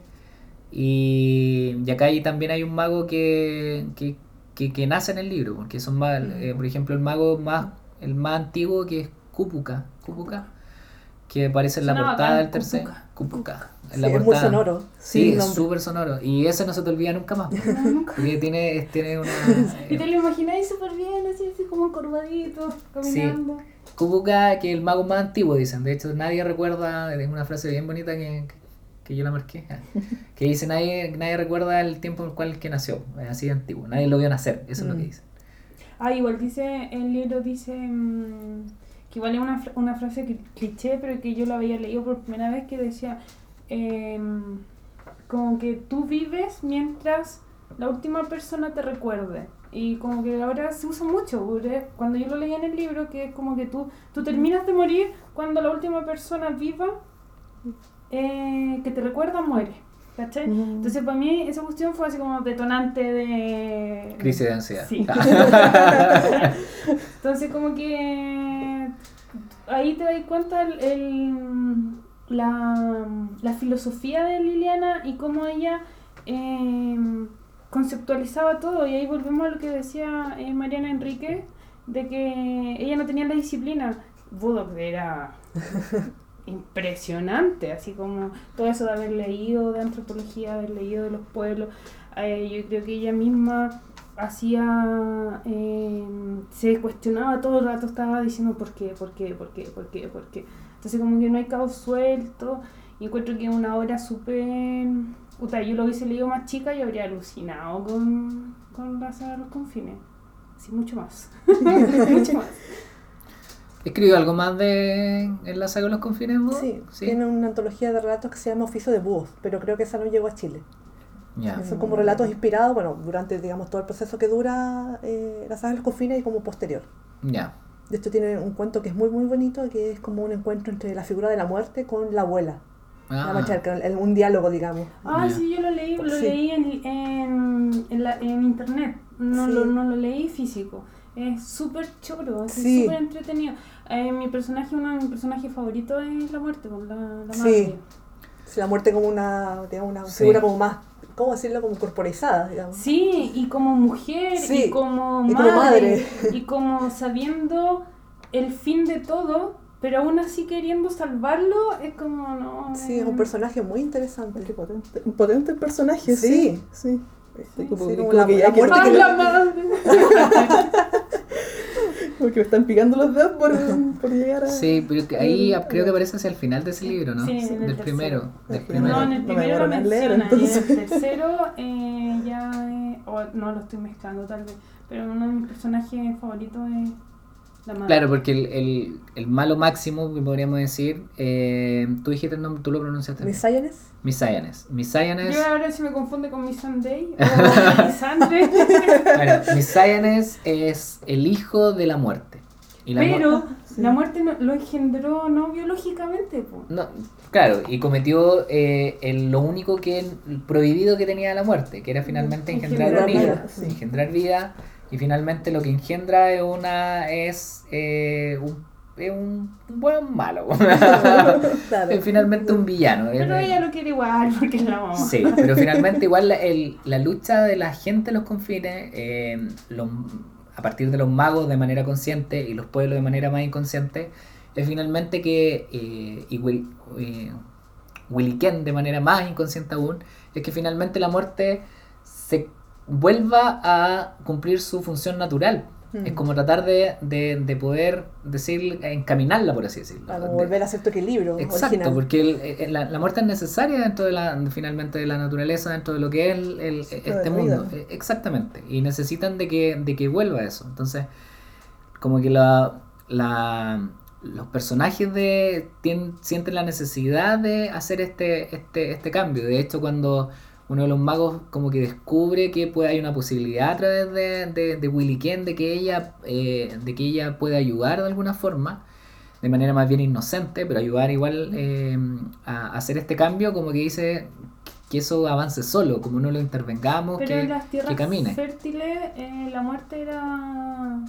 Y, 0.71 1.77
y 1.85 1.91
acá 1.91 2.05
hay, 2.05 2.21
también 2.21 2.51
hay 2.51 2.63
un 2.63 2.73
mago 2.75 3.07
que, 3.07 3.87
que, 3.95 4.15
que, 4.57 4.73
que 4.73 4.87
nace 4.87 5.11
en 5.11 5.19
el 5.19 5.29
libro, 5.29 5.55
porque 5.55 5.79
son 5.79 5.99
más, 5.99 6.19
eh, 6.19 6.53
por 6.55 6.65
ejemplo, 6.65 6.95
el 6.95 6.99
mago 7.01 7.37
más, 7.37 7.67
el 8.01 8.15
más 8.15 8.39
antiguo 8.41 8.87
que 8.87 9.01
es 9.01 9.09
Kupuka, 9.31 9.85
Kupuka, 10.03 10.47
que 11.27 11.45
aparece 11.45 11.79
en 11.81 11.85
la 11.85 11.95
portada 11.95 12.37
del 12.37 12.49
tercer. 12.49 12.81
Cupuca. 12.81 13.03
Cupuca. 13.13 13.71
En 13.91 13.95
Sí, 13.95 14.01
la 14.01 14.07
es 14.07 14.13
muy 14.13 14.23
portada. 14.23 14.43
sonoro. 14.49 14.79
Sí, 14.99 15.31
Sí, 15.31 15.33
es 15.37 15.45
súper 15.45 15.79
sonoro. 15.79 16.19
Y 16.23 16.47
ese 16.47 16.65
no 16.65 16.73
se 16.73 16.81
te 16.81 16.89
olvida 16.89 17.13
nunca 17.13 17.35
más. 17.35 17.49
Porque 18.15 18.37
tiene, 18.37 18.77
es- 18.77 18.89
tiene 18.91 19.19
una. 19.19 19.29
Y 19.89 19.97
te 19.97 20.07
lo 20.07 20.17
imagináis 20.17 20.67
súper 20.67 20.91
bien, 20.95 21.25
así, 21.33 21.51
así 21.53 21.63
como 21.69 21.85
encorvadito, 21.87 22.67
caminando. 22.93 23.57
Kubuka, 23.95 24.57
que 24.59 24.71
el 24.71 24.81
mago 24.81 25.03
más 25.03 25.19
antiguo, 25.19 25.55
dicen. 25.55 25.83
De 25.83 25.91
hecho, 25.93 26.13
nadie 26.15 26.43
recuerda, 26.43 27.13
es 27.13 27.27
una 27.29 27.45
frase 27.45 27.69
bien 27.69 27.85
bonita 27.85 28.15
que, 28.15 28.47
que 29.07 29.15
yo 29.15 29.23
la 29.23 29.31
marqué, 29.31 29.65
que 30.35 30.45
dice, 30.45 30.67
nadie, 30.67 31.15
nadie 31.17 31.37
recuerda 31.37 31.79
el 31.81 31.99
tiempo 32.01 32.23
en 32.23 32.29
el 32.29 32.35
cual 32.35 32.59
que 32.59 32.69
nació, 32.69 33.03
es 33.21 33.29
así 33.29 33.45
de 33.45 33.53
antiguo, 33.53 33.87
nadie 33.87 34.07
lo 34.07 34.17
vio 34.17 34.29
nacer, 34.29 34.65
eso 34.67 34.81
es 34.83 34.87
lo 34.89 34.95
que 34.97 35.03
Mm. 35.03 35.05
dice. 35.05 35.21
Ah, 35.99 36.11
igual 36.13 36.37
dice, 36.37 36.89
el 36.91 37.13
libro 37.13 37.41
dice 37.41 37.73
mm, 37.75 38.67
que 39.09 39.19
igual 39.19 39.33
es 39.35 39.41
una, 39.41 39.63
una 39.75 39.95
frase 39.95 40.27
cli- 40.27 40.39
cliché, 40.55 40.97
pero 41.01 41.19
que 41.21 41.33
yo 41.33 41.45
la 41.45 41.55
había 41.55 41.79
leído 41.79 42.03
por 42.03 42.17
primera 42.19 42.51
vez 42.51 42.67
que 42.67 42.77
decía, 42.77 43.19
em, 43.69 44.59
como 45.27 45.57
que 45.57 45.73
tú 45.73 46.05
vives 46.05 46.63
mientras 46.63 47.41
la 47.77 47.89
última 47.89 48.23
persona 48.25 48.73
te 48.73 48.81
recuerde. 48.81 49.47
Y 49.71 49.95
como 49.97 50.23
que 50.23 50.41
ahora 50.41 50.71
se 50.71 50.87
usa 50.87 51.05
mucho, 51.05 51.45
porque 51.45 51.87
cuando 51.97 52.17
yo 52.17 52.27
lo 52.27 52.37
leí 52.37 52.53
en 52.53 52.63
el 52.63 52.75
libro, 52.75 53.09
que 53.09 53.25
es 53.25 53.33
como 53.33 53.55
que 53.55 53.65
tú, 53.65 53.89
tú 54.13 54.23
terminas 54.23 54.65
de 54.65 54.73
morir 54.73 55.07
cuando 55.33 55.61
la 55.61 55.71
última 55.71 56.05
persona 56.05 56.49
viva 56.49 56.87
eh, 58.11 58.81
que 58.83 58.91
te 58.91 59.01
recuerda 59.01 59.41
muere. 59.41 59.71
¿Cachai? 60.15 60.47
Mm. 60.47 60.77
Entonces 60.77 61.03
para 61.03 61.15
mí 61.15 61.43
esa 61.47 61.61
cuestión 61.61 61.93
fue 61.93 62.07
así 62.07 62.17
como 62.17 62.41
detonante 62.41 63.03
de... 63.03 64.15
Crisis 64.17 64.47
de 64.47 64.53
ansiedad. 64.53 64.85
Sí. 64.87 65.05
Entonces 67.17 67.51
como 67.51 67.75
que 67.75 68.89
ahí 69.67 69.93
te 69.95 70.03
das 70.03 70.21
cuenta 70.27 70.63
el, 70.63 70.79
el- 70.79 71.91
la, 72.29 73.05
la 73.41 73.53
filosofía 73.53 74.23
de 74.25 74.39
Liliana 74.41 75.01
y 75.05 75.15
cómo 75.17 75.45
ella 75.45 75.81
eh, 76.25 76.97
conceptualizaba 77.69 78.59
todo. 78.59 78.85
Y 78.87 78.95
ahí 78.95 79.05
volvemos 79.07 79.47
a 79.47 79.51
lo 79.51 79.59
que 79.59 79.69
decía 79.69 80.35
eh, 80.37 80.53
Mariana 80.53 80.89
Enrique, 80.89 81.45
de 81.85 82.07
que 82.09 82.75
ella 82.79 82.97
no 82.97 83.05
tenía 83.05 83.25
la 83.27 83.35
disciplina. 83.35 83.99
Budok 84.31 84.75
era 84.77 85.31
impresionante, 86.47 87.71
así 87.71 87.91
como 87.91 88.31
todo 88.55 88.67
eso 88.67 88.85
de 88.85 88.91
haber 88.91 89.11
leído 89.11 89.71
de 89.73 89.81
antropología, 89.81 90.55
haber 90.55 90.71
leído 90.71 91.03
de 91.03 91.11
los 91.11 91.21
pueblos. 91.33 91.69
Eh, 92.15 92.49
yo 92.49 92.67
creo 92.67 92.83
que 92.83 92.93
ella 92.93 93.11
misma 93.11 93.81
hacía, 94.17 95.41
eh, 95.45 96.03
se 96.49 96.81
cuestionaba 96.81 97.39
todo 97.41 97.59
el 97.59 97.65
rato, 97.65 97.85
estaba 97.85 98.21
diciendo 98.21 98.57
por 98.57 98.71
qué, 98.71 98.95
por 98.97 99.11
qué, 99.11 99.35
por 99.35 99.49
qué, 99.51 99.63
por 99.65 99.87
qué, 99.89 100.07
por 100.07 100.23
qué. 100.27 100.45
Entonces 100.75 100.99
como 100.99 101.19
que 101.19 101.29
no 101.29 101.37
hay 101.37 101.45
cabos 101.45 101.75
suelto 101.75 102.61
y 102.99 103.05
encuentro 103.05 103.37
que 103.37 103.49
una 103.49 103.75
obra 103.75 103.99
súper... 103.99 104.87
Puta, 105.39 105.61
yo 105.61 105.75
lo 105.75 105.83
hubiese 105.83 106.07
leído 106.07 106.27
más 106.27 106.45
chica 106.45 106.73
y 106.73 106.81
habría 106.81 107.03
alucinado 107.03 107.83
con, 107.83 108.55
con 108.75 108.99
la 108.99 109.13
saga 109.13 109.33
de 109.33 109.37
los 109.37 109.49
confines. 109.49 109.97
Más. 110.57 110.69
mucho 110.71 110.95
más. 110.95 111.29
¿Escribió 113.85 114.17
algo 114.17 114.33
más 114.33 114.57
de 114.57 115.23
en 115.23 115.59
la 115.59 115.67
saga 115.67 115.85
de 115.85 115.91
los 115.91 115.99
confines? 115.99 116.39
vos? 116.41 116.57
Sí, 116.59 116.83
tiene 116.99 117.25
una 117.25 117.47
antología 117.47 117.93
de 117.93 118.01
relatos 118.01 118.31
que 118.31 118.37
se 118.37 118.49
llama 118.49 118.65
Oficio 118.65 118.91
de 118.91 118.99
Búhos, 118.99 119.29
pero 119.41 119.59
creo 119.59 119.77
que 119.77 119.83
esa 119.83 119.97
no 119.97 120.05
llegó 120.05 120.27
a 120.27 120.35
Chile. 120.35 120.61
Ya. 121.37 121.63
Son 121.63 121.77
como 121.77 121.95
relatos 121.95 122.27
inspirados, 122.27 122.73
bueno, 122.73 122.97
durante, 123.05 123.39
digamos, 123.39 123.69
todo 123.69 123.79
el 123.81 123.85
proceso 123.85 124.17
que 124.17 124.27
dura 124.27 124.99
eh, 125.03 125.45
la 125.47 125.55
saga 125.55 125.69
de 125.69 125.75
los 125.75 125.83
confines 125.83 126.19
y 126.19 126.23
como 126.23 126.41
posterior. 126.41 126.81
Ya. 127.21 127.53
De 127.89 127.97
hecho, 127.97 128.09
tiene 128.11 128.37
un 128.39 128.51
cuento 128.53 128.81
que 128.81 128.89
es 128.89 128.95
muy, 128.95 129.09
muy 129.09 129.25
bonito, 129.25 129.69
que 129.69 129.91
es 129.91 129.99
como 129.99 130.23
un 130.23 130.31
encuentro 130.31 130.73
entre 130.73 130.93
la 130.95 131.03
figura 131.03 131.29
de 131.29 131.37
la 131.37 131.45
muerte 131.45 131.85
con 131.85 132.13
la 132.13 132.21
abuela. 132.21 132.57
La 133.09 133.29
Ah, 133.29 133.33
matriarca, 133.33 133.77
el- 133.77 133.95
un 133.95 134.13
diálogo, 134.15 134.49
digamos. 134.49 134.87
Ah, 135.05 135.29
sí, 135.29 135.55
yo 135.55 135.61
lo 135.61 135.69
leí, 135.69 135.95
lo 135.95 136.09
Sí. 136.09 136.23
leí 136.23 136.51
en, 136.51 136.65
en, 136.85 137.85
en, 137.89 138.03
la- 138.03 138.17
en 138.19 138.43
internet, 138.43 138.97
no, 139.19 139.45
Sí. 139.45 139.53
lo, 139.53 139.63
no 139.65 139.83
lo 139.85 139.95
leí 139.95 140.27
físico. 140.27 140.83
Es 141.17 141.47
súper 141.47 141.87
choro, 142.01 142.45
es 142.45 142.51
Sí. 142.53 142.83
súper 142.83 142.97
entretenido. 143.01 143.55
Eh, 143.89 144.11
mi 144.11 144.27
personaje, 144.27 144.75
uno 144.75 144.89
de 144.91 144.95
mis 144.97 145.05
personajes 145.05 145.51
favoritos 145.51 146.03
es 146.03 146.31
la 146.31 146.39
muerte, 146.39 146.69
con 146.69 146.87
la, 146.87 146.95
la 146.95 147.33
Sí. 147.33 147.39
madre. 147.39 147.79
Sí, 148.45 148.59
La 148.59 148.67
muerte 148.67 148.91
como 148.93 149.07
una, 149.07 149.63
digamos, 149.69 149.91
una 149.91 150.05
Sí. 150.05 150.19
figura 150.19 150.41
como 150.41 150.57
más, 150.57 150.77
¿cómo 151.15 151.31
decirlo? 151.33 151.61
Como 151.61 151.75
corporizada, 151.77 152.47
digamos. 152.49 152.77
Sí, 152.77 153.31
y 153.33 153.47
como 153.49 153.75
mujer, 153.75 154.37
Sí, 154.37 154.65
y 154.65 154.69
como 154.69 155.25
y 155.27 155.33
madre, 155.33 155.49
como 155.49 155.61
madre. 155.63 156.05
y 156.33 156.41
como 156.43 156.89
sabiendo 156.91 157.83
el 158.31 158.51
fin 158.53 158.85
de 158.85 158.99
todo, 158.99 159.55
pero 159.81 159.99
aún 159.99 160.19
así 160.19 160.45
queriendo 160.45 160.89
salvarlo, 160.91 161.73
es 161.81 161.95
como, 161.95 162.27
no... 162.35 162.73
Sí, 162.75 162.99
es 162.99 163.03
eh, 163.03 163.09
un 163.09 163.17
personaje 163.17 163.61
muy 163.63 163.81
interesante. 163.81 164.41
Qué 164.41 164.53
potente, 164.53 164.99
potente 165.01 165.51
el 165.51 165.57
personaje, 165.57 166.15
Sí. 166.15 166.27
sí. 166.27 166.63
sí. 166.71 167.01
Sí, 167.55 167.65
como, 167.67 167.87
sí, 167.87 167.95
como 167.95 168.09
como 168.09 168.13
la- 168.13 168.25
que 168.25 168.33
la 168.33 168.39
ya 168.39 168.51
que- 168.53 168.59
muerte 168.59 168.79
¡Ay, 168.81 168.91
que 168.91 168.97
la 172.19 172.25
lo- 172.25 172.29
madre! 172.29 172.29
como 172.29 172.29
que 172.31 172.39
me 172.39 172.41
están 172.43 172.65
picando 172.65 172.97
los 172.97 173.13
dedos 173.15 173.31
por, 173.33 173.51
por 174.01 174.11
llegar 174.11 174.43
a... 174.43 174.47
Sí, 174.47 174.85
pero 174.87 175.07
que 175.07 175.17
ahí 175.17 175.53
creo 175.69 175.83
que 175.83 175.89
aparece 175.91 176.17
hacia 176.17 176.29
el 176.29 176.35
final 176.35 176.63
de 176.63 176.71
ese 176.71 176.85
libro, 176.85 177.15
¿no? 177.15 177.25
Sí, 177.25 177.37
el 177.37 177.59
del 177.67 177.75
primero. 177.77 178.29
Del 178.47 178.61
No, 178.61 178.67
primero. 178.67 178.95
No, 178.95 179.03
en 179.03 179.13
el 179.13 179.21
No 179.21 179.27
me 179.27 179.33
primero 179.35 179.67
lo 179.67 179.67
leer, 179.83 180.17
menciona, 180.17 180.29
y 180.31 180.45
en 180.45 180.79
el 180.79 180.87
tercero 180.89 181.37
eh, 181.57 182.21
ya... 182.25 182.51
eh, 182.71 182.99
o 183.05 183.23
no, 183.33 183.51
lo 183.51 183.59
estoy 183.61 183.79
mezclando 183.79 184.23
tal 184.23 184.43
vez, 184.43 184.55
pero 184.89 185.11
uno 185.11 185.27
de 185.27 185.33
mis 185.33 185.47
personajes 185.47 186.19
favoritos 186.19 186.61
es. 186.83 186.89
Claro, 187.87 188.07
porque 188.09 188.31
el, 188.31 188.45
el, 188.47 188.99
el 189.15 189.27
malo 189.27 189.57
máximo, 189.57 190.13
que 190.13 190.21
podríamos 190.21 190.59
decir, 190.59 191.03
eh, 191.17 191.87
tú 192.03 192.11
dijiste 192.11 192.35
el 192.35 192.41
nombre, 192.41 192.63
tú 192.63 192.71
lo 192.71 192.79
pronunciaste. 192.79 193.25
Misayanes. 193.25 193.75
Misayanes. 194.03 194.67
Misayanes, 194.69 195.35
Yo 195.35 195.45
ahora 195.45 195.69
se 195.71 195.83
me 195.83 195.91
confunde 195.91 196.29
con 196.29 196.45
mi 196.45 196.53
Sunday 196.53 197.07
o 197.19 197.83
mi 197.85 197.91
Sandre, 197.91 198.47
bueno, 199.15 199.33
Misayanes 199.55 200.39
es 200.45 200.99
el 201.07 201.27
hijo 201.27 201.73
de 201.73 201.87
la 201.87 201.97
muerte. 201.97 202.39
Y 202.85 202.93
la 202.93 203.01
mu- 203.01 203.13
pero 203.17 203.43
Sí. 203.65 203.81
la 203.81 203.91
muerte 203.91 204.23
no- 204.23 204.37
lo 204.39 204.53
engendró 204.53 205.27
no 205.27 205.51
biológicamente. 205.51 206.41
po. 206.43 206.63
No, 206.69 206.87
claro, 207.31 207.63
y 207.67 207.79
cometió 207.79 208.45
eh, 208.49 208.97
el- 209.01 209.29
lo 209.29 209.41
único 209.41 209.75
que 209.75 210.05
prohibido 210.47 210.97
que 210.97 211.05
tenía 211.05 211.33
la 211.33 211.43
muerte, 211.43 211.83
que 211.83 211.91
era 211.91 212.01
finalmente 212.01 212.53
engendrar 212.53 212.93
Engendrar 212.93 213.09
hijo, 213.09 213.19
vida, 213.19 213.45
sí. 213.49 213.65
engendrar 213.65 214.11
vida, 214.11 214.55
y 214.91 214.97
finalmente 214.97 215.51
lo 215.51 215.61
que 215.61 215.69
engendra 215.69 216.31
es 216.31 216.41
una 216.41 217.09
es, 217.11 217.65
eh, 217.71 218.37
un, 218.41 218.65
es 218.97 219.11
un 219.11 219.57
buen 219.67 220.15
malo, 220.15 220.47
Claro. 221.69 221.91
es 221.91 222.03
finalmente 222.03 222.51
un 222.53 222.65
villano. 222.65 223.09
Pero 223.11 223.35
es- 223.35 223.45
ella 223.45 223.59
lo 223.59 223.69
quiere 223.71 223.89
igual 223.89 224.33
porque 224.39 224.57
es 224.57 224.63
la 224.63 224.79
mamá. 224.79 224.95
Sí, 224.95 225.23
pero 225.35 225.55
finalmente 225.55 226.05
igual 226.05 226.29
la, 226.29 226.35
el- 226.35 226.77
la 226.85 226.97
lucha 226.99 227.43
de 227.43 227.55
la 227.57 227.73
gente 227.73 228.09
en 228.11 228.15
los 228.15 228.23
confines, 228.23 228.91
eh, 228.93 229.47
los- 229.69 229.89
a 230.55 230.61
partir 230.61 230.89
de 230.89 230.97
los 230.97 231.07
magos 231.09 231.47
de 231.47 231.57
manera 231.57 231.83
consciente 231.83 232.41
y 232.41 232.53
los 232.55 232.65
pueblos 232.65 232.95
de 232.95 233.01
manera 233.01 233.29
más 233.29 233.41
inconsciente, 233.41 234.09
es 234.55 234.67
finalmente 234.67 235.21
que, 235.21 235.67
eh, 235.71 236.25
y 236.29 236.37
Will, 236.39 236.67
eh, 236.97 237.31
Williken 238.09 238.63
de 238.63 238.73
manera 238.73 238.99
más 238.99 239.29
inconsciente 239.29 239.75
aún, 239.75 239.97
es 240.33 240.41
que 240.41 240.51
finalmente 240.51 240.99
la 240.99 241.09
muerte 241.09 241.61
se 242.03 242.47
vuelva 242.87 243.59
a 243.63 244.15
cumplir 244.23 244.61
su 244.61 244.81
función 244.81 245.17
natural. 245.17 245.65
Mm. 245.93 246.05
Es 246.05 246.13
como 246.13 246.33
tratar 246.33 246.65
de, 246.65 246.95
de, 247.01 247.37
de 247.39 247.55
poder 247.55 248.05
decir, 248.25 248.79
encaminarla, 248.83 249.53
por 249.53 249.65
así 249.65 249.79
decirlo. 249.79 250.07
Para 250.07 250.19
De- 250.27 250.29
volver 250.29 250.61
a 250.61 250.67
cierto 250.67 250.89
equilibrio 250.89 251.39
Exacto, 251.39 251.67
original. 251.67 251.93
porque 251.93 252.19
el- 252.21 252.41
el- 252.41 252.73
la, 252.73 252.89
la 252.89 252.99
muerte 252.99 253.21
es 253.21 253.25
necesaria 253.27 253.79
dentro 253.79 254.03
de 254.05 254.11
la, 254.11 254.37
finalmente 254.51 254.99
de 254.99 255.05
la 255.05 255.17
naturaleza, 255.17 255.71
dentro 255.71 255.93
de 255.93 255.99
lo 256.01 256.09
que 256.09 256.31
es 256.31 256.37
el, 256.37 256.79
este 256.91 257.29
mundo. 257.29 257.63
vida. 257.63 257.77
Eh, 257.77 257.87
Exactamente. 257.89 258.63
Y 258.67 258.81
necesitan 258.81 259.37
de 259.37 259.47
que, 259.47 259.75
de 259.81 259.95
que 259.95 260.09
vuelva 260.09 260.43
eso. 260.43 260.65
Entonces, 260.67 261.05
como 262.01 262.19
que 262.21 262.29
la, 262.29 262.81
la- 263.07 263.89
los 264.23 264.47
personajes 264.47 265.13
de 265.13 265.69
sienten 266.21 266.55
la 266.55 266.63
necesidad 266.63 267.39
de 267.39 267.69
hacer 267.69 268.01
este, 268.01 268.53
este, 268.55 268.91
este 268.91 269.09
cambio. 269.09 269.45
De 269.45 269.57
hecho, 269.59 269.79
cuando 269.79 270.29
uno 270.69 270.81
de 270.83 270.87
los 270.87 270.99
magos 270.99 271.41
como 271.49 271.69
que 271.69 271.79
descubre 271.79 272.51
que 272.51 272.67
puede, 272.67 272.89
hay 272.89 272.99
una 272.99 273.13
posibilidad 273.13 273.71
a 273.71 273.77
través 273.77 274.11
de, 274.13 274.45
de, 274.47 274.77
de 274.77 274.87
Willy 274.87 275.17
Ken 275.17 275.45
de 275.45 275.55
que 275.55 275.73
ella 275.73 276.13
eh, 276.25 276.77
de 276.83 276.95
que 276.95 277.03
ella 277.05 277.37
puede 277.39 277.55
ayudar 277.55 278.01
de 278.01 278.07
alguna 278.07 278.33
forma 278.33 278.83
de 279.41 279.49
manera 279.49 279.71
más 279.73 279.87
bien 279.87 280.01
inocente 280.01 280.65
pero 280.65 280.79
ayudar 280.79 281.09
igual 281.11 281.51
eh, 281.53 281.97
a, 282.45 282.67
a 282.67 282.77
hacer 282.77 282.97
este 282.97 283.15
cambio 283.15 283.53
como 283.53 283.71
que 283.71 283.77
dice 283.79 284.27
que 284.89 284.97
eso 284.99 285.27
avance 285.27 285.63
solo 285.63 286.01
como 286.01 286.19
no 286.19 286.31
lo 286.31 286.39
intervengamos 286.39 287.17
Pero 287.19 287.27
que, 287.27 287.39
en 287.41 287.49
las 287.49 287.69
tierras 287.69 287.89
que 287.89 287.95
camine. 287.95 288.33
fértiles 288.33 289.11
eh, 289.15 289.49
la 289.51 289.61
muerte 289.61 290.01
era 290.01 290.99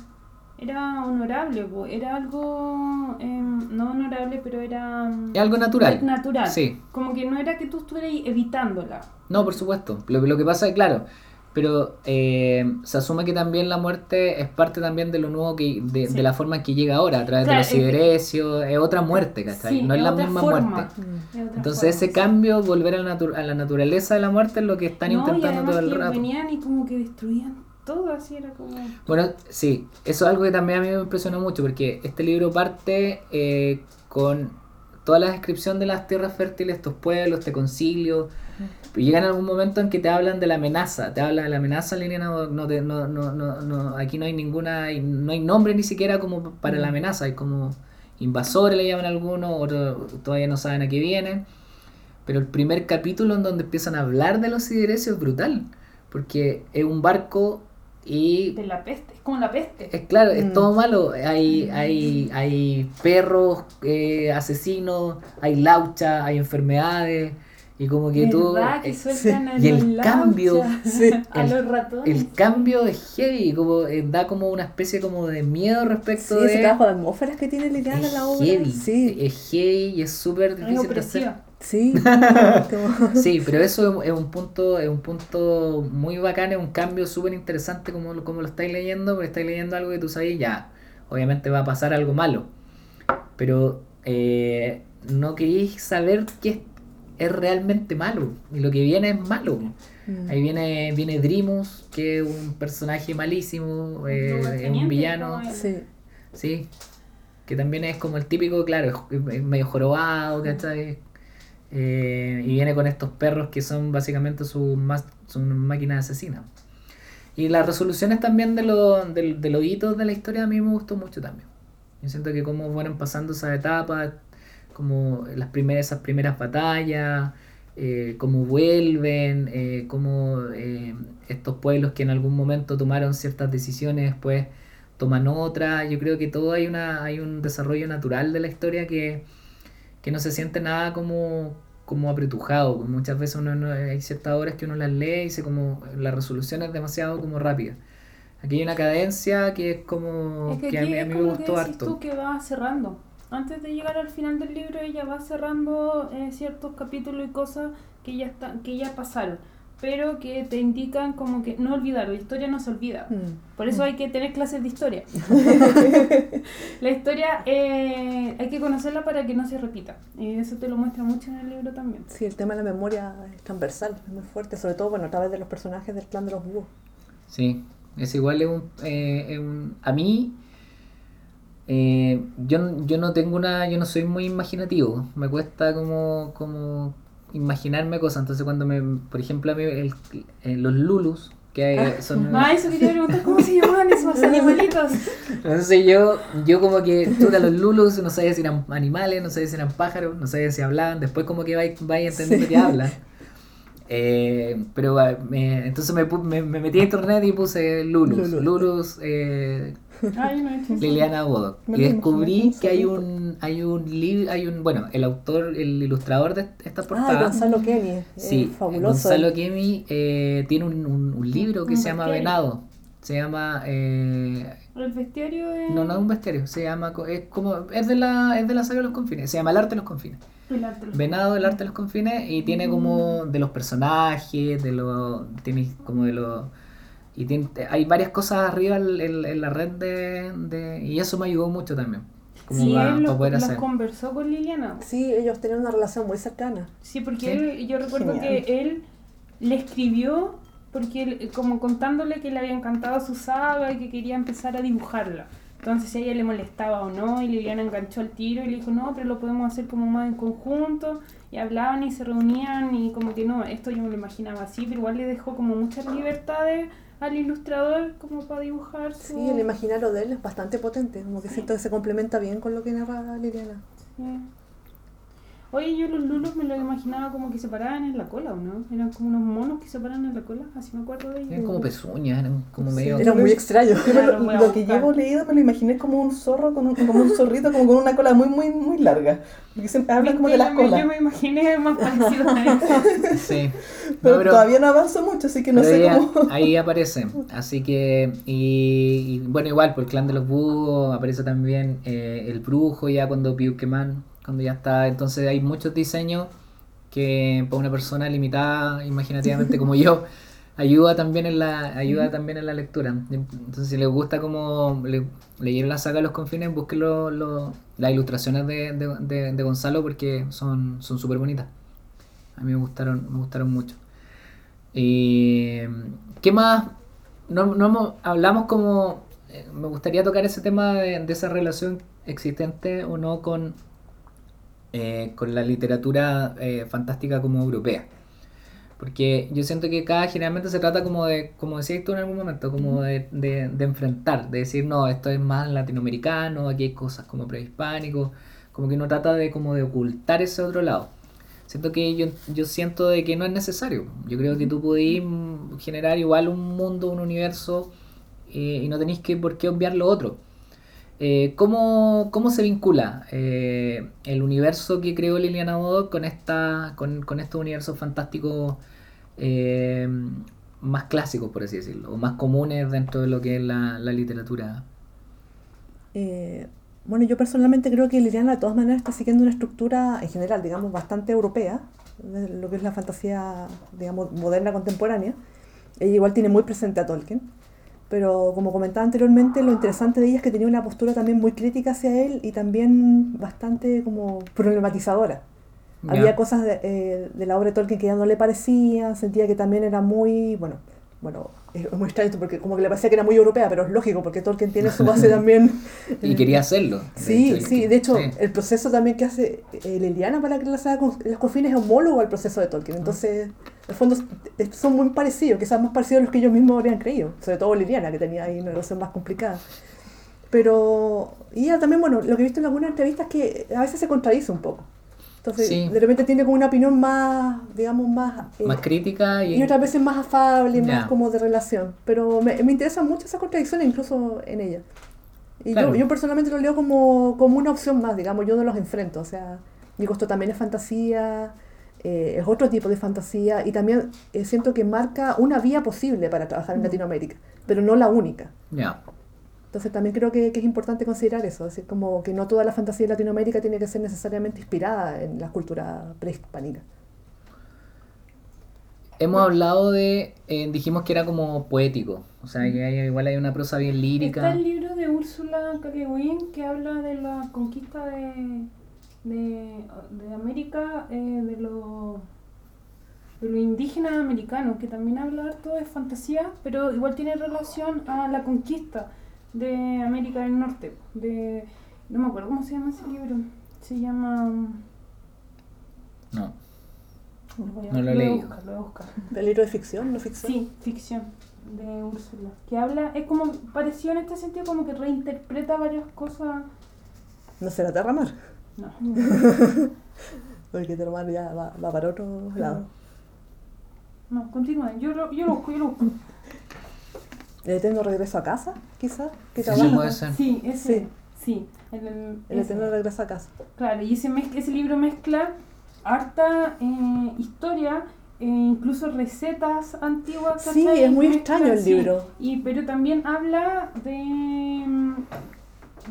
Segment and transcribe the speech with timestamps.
[0.61, 1.87] era honorable, po.
[1.87, 6.49] era algo em, no honorable, pero era em, es algo natural natural.
[6.49, 9.01] sí Como que no era que tú estuvieras evitándola.
[9.29, 9.99] No, por supuesto.
[10.09, 11.05] Lo, lo que pasa es, claro,
[11.53, 15.81] pero eh, se asume que también la muerte es parte también de lo nuevo que
[15.83, 16.15] de, Sí.
[16.15, 18.65] de la forma en que llega ahora, a través Claro, de los es que- siderecios,
[18.65, 19.79] es otra muerte, ¿cachai?
[19.81, 20.71] Sí, no es la otra misma forma.
[20.71, 21.01] muerte.
[21.03, 21.39] Mm.
[21.39, 22.21] Es Entonces ese forma, sí.
[22.21, 25.15] cambio, volver a la, a la naturaleza de la muerte es lo que están No,
[25.15, 26.11] y intentando además todo el que rato.
[26.13, 27.55] venían y como que destruían
[27.89, 28.77] todo, así era como...
[29.07, 32.53] Bueno, sí, eso es algo que también a mí me impresionó mucho, porque este libro
[32.53, 34.51] parte eh, con
[35.05, 38.29] toda la descripción de las tierras fértiles, estos pueblos, este concilio,
[38.95, 41.57] y llegan algún momento en que te hablan de la amenaza, te hablan de la
[41.57, 45.75] amenaza, Liliana, no, no, no, no, no, no, aquí no hay ninguna, no hay nombre
[45.75, 47.71] ni siquiera como para la amenaza, hay como
[48.21, 51.47] invasores le llaman algunos, otros todavía no saben a qué vienen,
[52.27, 55.63] pero el primer capítulo en donde empiezan a hablar de los siderecios es brutal,
[56.11, 57.63] porque es un barco
[58.05, 59.89] y De la peste, es como la peste.
[59.93, 60.53] es claro, es Mm.
[60.53, 61.11] todo malo.
[61.13, 67.33] Hay, hay, hay perros eh, asesinos, hay laucha, hay enfermedades.
[67.81, 68.27] Y como que a
[69.59, 72.09] y los el cambio, sí, a el- los ratones.
[72.17, 76.45] el cambio es heavy, como eh, da como una especie como de miedo Sí, respecto
[76.45, 76.61] ese de.
[76.61, 78.47] trabajo de atmósferas que tiene es la obra.
[78.47, 81.23] heavy, Sí, es heavy y es súper difícil de hacer.
[81.69, 81.95] Sí.
[83.15, 87.35] Sí, pero eso es un punto, es un punto muy bacán, es un cambio súper
[87.35, 90.71] interesante como, lo- como lo estáis leyendo, porque estáis leyendo algo que tú sabes ya,
[91.09, 92.47] obviamente va a pasar algo malo,
[93.37, 96.59] pero eh, no queréis saber qué es,
[97.19, 99.59] es realmente malo, y lo que viene es malo.
[100.07, 100.31] Mm.
[100.31, 105.77] Ahí viene, viene Drimus, que es un personaje malísimo, eh, es un villano, Sí.
[106.33, 106.69] sí,
[107.47, 110.99] que también es como el típico, claro, es es medio jorobado, ¿cachai?
[111.71, 116.43] Eh, y viene con estos perros que son básicamente sus más, son máquinas asesinas.
[117.37, 120.61] Y las resoluciones también de, los de, de los hitos de la historia a mí
[120.61, 121.47] me gustó mucho también.
[122.03, 124.13] Yo siento que cómo fueron pasando esas etapas,
[124.73, 127.33] como las primeras, esas primeras batallas,
[127.77, 130.95] eh, cómo vuelven, eh, cómo eh,
[131.29, 134.47] estos pueblos que en algún momento tomaron ciertas decisiones después
[134.97, 135.89] toman otras.
[135.91, 139.25] Yo creo que todo hay una hay un desarrollo natural de la historia que,
[140.09, 141.55] que no se siente nada como,
[141.85, 142.79] como apretujado.
[142.79, 146.11] Muchas veces uno no- hay ciertas obras que uno las lee y dice como la
[146.11, 147.77] resolución es demasiado como rápida.
[148.43, 151.23] Aquí hay una cadencia que es como Es que que, a mí, a mí me
[151.23, 151.85] como que gustó decís harto.
[151.85, 152.99] tú que va cerrando.
[153.31, 157.73] Antes de llegar al final del libro, ella va cerrando eh, ciertos capítulos y cosas
[158.03, 159.39] que ya están, que ya pasaron,
[159.81, 163.07] pero que te indican como que no olvidar, la historia no se olvida.
[163.11, 163.57] Mm.
[163.57, 165.05] Por eso hay que tener clases de historia.
[166.81, 169.97] la historia eh, hay que conocerla para que no se repita.
[170.19, 172.05] Y eso te lo muestra mucho en el libro también.
[172.09, 175.11] Sí, el tema de la memoria es transversal, es muy fuerte, sobre todo bueno, a
[175.11, 176.65] través de los personajes del clan de los búhos.
[177.29, 177.65] Sí,
[177.97, 180.35] es igual, es un, eh, es un- a mí,
[181.67, 186.33] eh, yo, n- yo no tengo una, yo no soy muy imaginativo, me cuesta como,
[186.35, 186.95] como
[187.33, 189.95] imaginarme cosas, entonces cuando me, por ejemplo, a mí el-
[190.43, 192.35] eh, los lulus, que son...
[192.37, 194.93] Ah, eso quería preguntar cómo se llamaban esos animalitos.
[195.31, 199.49] Entonces yo, yo como que, chuta, los lulus, no sabía si eran animales, no sabía
[199.49, 202.53] si eran pájaros, no sabía si hablaban, después como que vais vais entendiendo Sí.
[202.53, 202.91] que hablan.
[203.91, 208.45] Eh, pero ah, me- entonces me, me, me metí a internet y puse lulus, Lulus.
[208.45, 209.75] lulus, eh,
[210.17, 210.83] Ay, no he hecho eso.
[210.83, 211.59] Liliana Bodoc.
[211.67, 215.83] Me Y descubrí que hay un, hay un libro, hay un, bueno, el autor, el
[215.83, 217.23] ilustrador de esta Ah, portada.
[217.25, 218.87] Gonzalo Kenny, eh, Sí, fabuloso.
[218.87, 222.21] Gonzalo Kemi eh, tiene un, un- un libro que Un se llama bestiario.
[222.31, 222.63] Venado.
[223.03, 225.71] Se llama eh, El bestiario de...
[225.71, 228.55] no, no es un bestiario, se llama co- es como es de la es de
[228.55, 230.19] la saga de los confines, se llama El arte de los confines.
[230.51, 233.51] El arte de los- Venado, el arte de los confines y tiene como de los
[233.51, 236.47] personajes, de los tiene como de los
[237.21, 241.19] y tiene, hay varias cosas arriba en, en- en la red de, de- y eso
[241.19, 242.03] me ayudó mucho también.
[242.47, 243.57] Como Sí, para, él los, poder los hacer.
[243.57, 244.77] conversó con Liliana.
[244.81, 246.69] Sí, ellos tenían una relación muy cercana.
[246.81, 247.29] Sí, porque Sí.
[247.31, 248.45] él, yo recuerdo Genial.
[248.45, 248.83] que él
[249.41, 250.37] le escribió
[250.73, 254.63] porque él, como contándole que le había encantado su saga y que quería empezar a
[254.63, 255.27] dibujarla.
[255.59, 258.57] Entonces si a ella le molestaba o no, y Liliana enganchó el tiro y le
[258.59, 261.01] dijo, no, pero lo podemos hacer como más en conjunto.
[261.33, 264.65] Y hablaban y se reunían y como que no, esto yo me lo imaginaba así,
[264.67, 266.69] pero igual le dejó como muchas libertades
[267.01, 269.15] al ilustrador como para dibujar su...
[269.15, 272.41] Sí, el imaginario de él es bastante potente, como que siento que se complementa bien
[272.41, 273.61] con lo que narra Liliana.
[273.97, 274.21] Sí.
[275.51, 278.37] Oye, yo los lulos me los imaginaba como que se paraban en la cola, ¿o
[278.37, 278.65] no?
[278.71, 281.33] Eran como unos monos que se paran en la cola, así me acuerdo de ellos.
[281.33, 283.71] Eran como pezuñas, eran como Sí, medio Era muy extraño.
[284.41, 287.51] Lo, que llevo leído me lo imaginé como un zorro, con un, como un zorrito,
[287.51, 289.21] como con una cola muy, muy, muy larga.
[289.55, 290.81] Porque siempre hablan como de las yo me- colas.
[290.83, 292.67] Yo me imaginé más parecido a eso.
[293.17, 293.51] Sí.
[294.03, 296.13] Pero, No, pero- todavía no avanzo mucho, así que no sé ahí, cómo.
[296.31, 297.07] ahí aparece.
[297.33, 302.27] Así que, y, y, bueno, igual, por el clan de los búhos aparece también eh,
[302.29, 304.89] el brujo ya cuando Piuqueman, cuando ya está.
[304.89, 306.29] Entonces hay muchos diseños
[306.91, 310.05] que para una persona limitada imaginativamente como yo,
[310.59, 312.91] ayuda también en la ayuda también en la lectura.
[313.11, 315.07] Entonces, si les gusta como le,
[315.41, 319.43] leyeron la saga de los confines, busquen lo- lo- las ilustraciones de, de, de- de
[319.43, 321.47] Gonzalo porque son son súper bonitas.
[322.37, 323.77] A mí me gustaron me gustaron mucho.
[324.75, 325.61] Y
[326.23, 326.67] ¿qué más?
[327.29, 331.83] No, no hemos- hablamos como eh, me gustaría tocar ese tema de, de esa relación
[332.07, 333.55] existente o no con
[334.73, 337.87] eh, con la literatura eh, fantástica como europea.
[338.79, 342.17] Porque yo siento que cada generalmente se trata como de, como decías tú en algún
[342.17, 346.73] momento, como de, de, de enfrentar, de decir, no, esto es más latinoamericano, aquí hay
[346.75, 348.13] cosas como prehispánico,
[348.53, 350.91] como que uno trata de como de ocultar ese otro lado.
[351.47, 353.87] Siento que yo, yo siento de que no es necesario.
[354.07, 355.03] Yo creo que tú podés
[355.59, 357.73] generar igual un mundo, un universo,
[358.31, 360.19] eh, y no tenéis que por qué obviar lo otro.
[361.01, 367.03] Eh, ¿cómo, cómo se vincula eh, el universo que creó Liliana Bodo con, esta, con,
[367.03, 368.57] con estos universos fantásticos
[369.17, 369.89] eh,
[370.61, 373.93] más clásicos, por así decirlo, o más comunes dentro de lo que es la, la
[373.93, 374.65] literatura?
[376.89, 380.43] Bueno, yo personalmente creo que Liliana de todas maneras está siguiendo una estructura en general,
[380.43, 381.61] digamos, bastante europea,
[381.99, 383.47] de lo que es la fantasía,
[383.79, 385.13] digamos, moderna contemporánea.
[385.81, 387.21] Ella igual tiene muy presente a Tolkien,
[387.89, 391.33] pero como comentaba anteriormente, lo interesante de ella es que tenía una postura también muy
[391.33, 395.23] crítica hacia él y también bastante como problematizadora.
[395.87, 399.29] Había cosas de, eh, de la obra de Tolkien que ya no le parecían, sentía
[399.29, 400.57] que también era muy, bueno,
[401.01, 403.65] bueno, es muy extraño esto porque como que le parecía que era muy europea, pero
[403.65, 405.53] es lógico porque Tolkien tiene su base también.
[406.03, 406.81] Y quería hacerlo.
[406.81, 408.11] de Sí, hecho, sí, de hecho, sí.
[408.19, 411.59] el proceso también que hace eh, Liliana para crear la saga con los confines es
[411.59, 412.79] homólogo al proceso de Tolkien.
[412.79, 413.35] Entonces, en
[413.69, 413.97] el fondo,
[414.39, 417.13] eh, son muy parecidos, quizás más parecidos a los que ellos mismos habrían creído.
[417.21, 419.39] Sobre todo Liliana, que tenía ahí una relación más complicada.
[420.31, 423.63] Pero, y ella también, bueno, lo que he visto en algunas entrevistas es que a
[423.63, 424.65] veces se contradice un poco.
[425.19, 425.69] Entonces, Sí.
[425.69, 428.27] de repente tiene como una opinión más, digamos, más...
[428.39, 430.81] eh, Más crítica y, y otras veces más afable, Ya.
[430.81, 431.75] más como de relación.
[431.85, 434.61] Pero me, me interesa mucho esa contradicción incluso en ella.
[435.45, 435.71] Y Claro.
[435.71, 439.01] yo, yo personalmente lo leo como, como una opción más, digamos, yo no los enfrento.
[439.01, 439.39] O sea,
[439.77, 441.33] mi costo también es fantasía,
[441.85, 446.09] eh, es otro tipo de fantasía y también eh, siento que marca una vía posible
[446.09, 447.17] para trabajar en Latinoamérica,
[447.47, 448.31] pero no la única.
[448.51, 448.81] Ya.
[449.49, 452.45] Entonces también creo que, que es importante considerar eso, es decir, como que no toda
[452.45, 456.61] la fantasía de Latinoamérica tiene que ser necesariamente inspirada en la cultura prehispánica.
[459.01, 463.17] Hemos hablado de, eh, dijimos que era como poético, o sea, que hay- igual hay
[463.17, 464.33] una prosa bien Está lírica.
[464.33, 468.45] el libro de Úrsula Guin que habla de la conquista de,
[469.05, 472.01] de, de América, eh, de lo
[473.21, 478.07] de lo indígena americano, que también habla harto de fantasía, pero igual tiene relación a
[478.09, 478.93] la conquista
[479.33, 480.77] de América del Norte.
[480.95, 481.45] De,
[481.89, 483.17] no me acuerdo cómo se llama ese libro.
[483.61, 484.31] Se llama...
[486.13, 486.33] No.
[487.37, 488.17] voy a- No lo he voy a leído.
[488.27, 488.87] buscar, lo voy a buscar.
[489.15, 490.33] ¿El libro de ficción, no ficción?
[490.33, 491.03] Sí, ficción
[491.57, 492.31] de Úrsula.
[492.49, 496.45] Que habla, es como parecido en este sentido, como que reinterpreta varias cosas.
[497.41, 498.09] ¿No será Terramar?
[498.57, 498.69] No.
[500.53, 502.67] Porque Terramar ya va, va para otro lado.
[504.11, 504.81] No, continúen.
[504.81, 505.85] Yo lo, yo lo busco, yo lo busco.
[507.49, 509.09] ¿El eterno regreso a casa, quizás?
[509.35, 510.13] ¿Qué Sí, puede ser.
[510.13, 510.81] Sí, ese.
[510.81, 510.87] Sí.
[511.25, 511.47] Sí.
[511.73, 512.53] el, el- El ese.
[512.53, 513.31] eterno regreso a casa.
[513.57, 515.31] Claro, y ese, mez- ese libro mezcla
[515.83, 517.85] harta eh, historia,
[518.21, 520.43] e incluso recetas antiguas.
[520.43, 521.73] Sí, es muy Mezcla, extraño el sí.
[521.75, 522.05] libro.
[522.21, 524.65] Y, pero también habla de,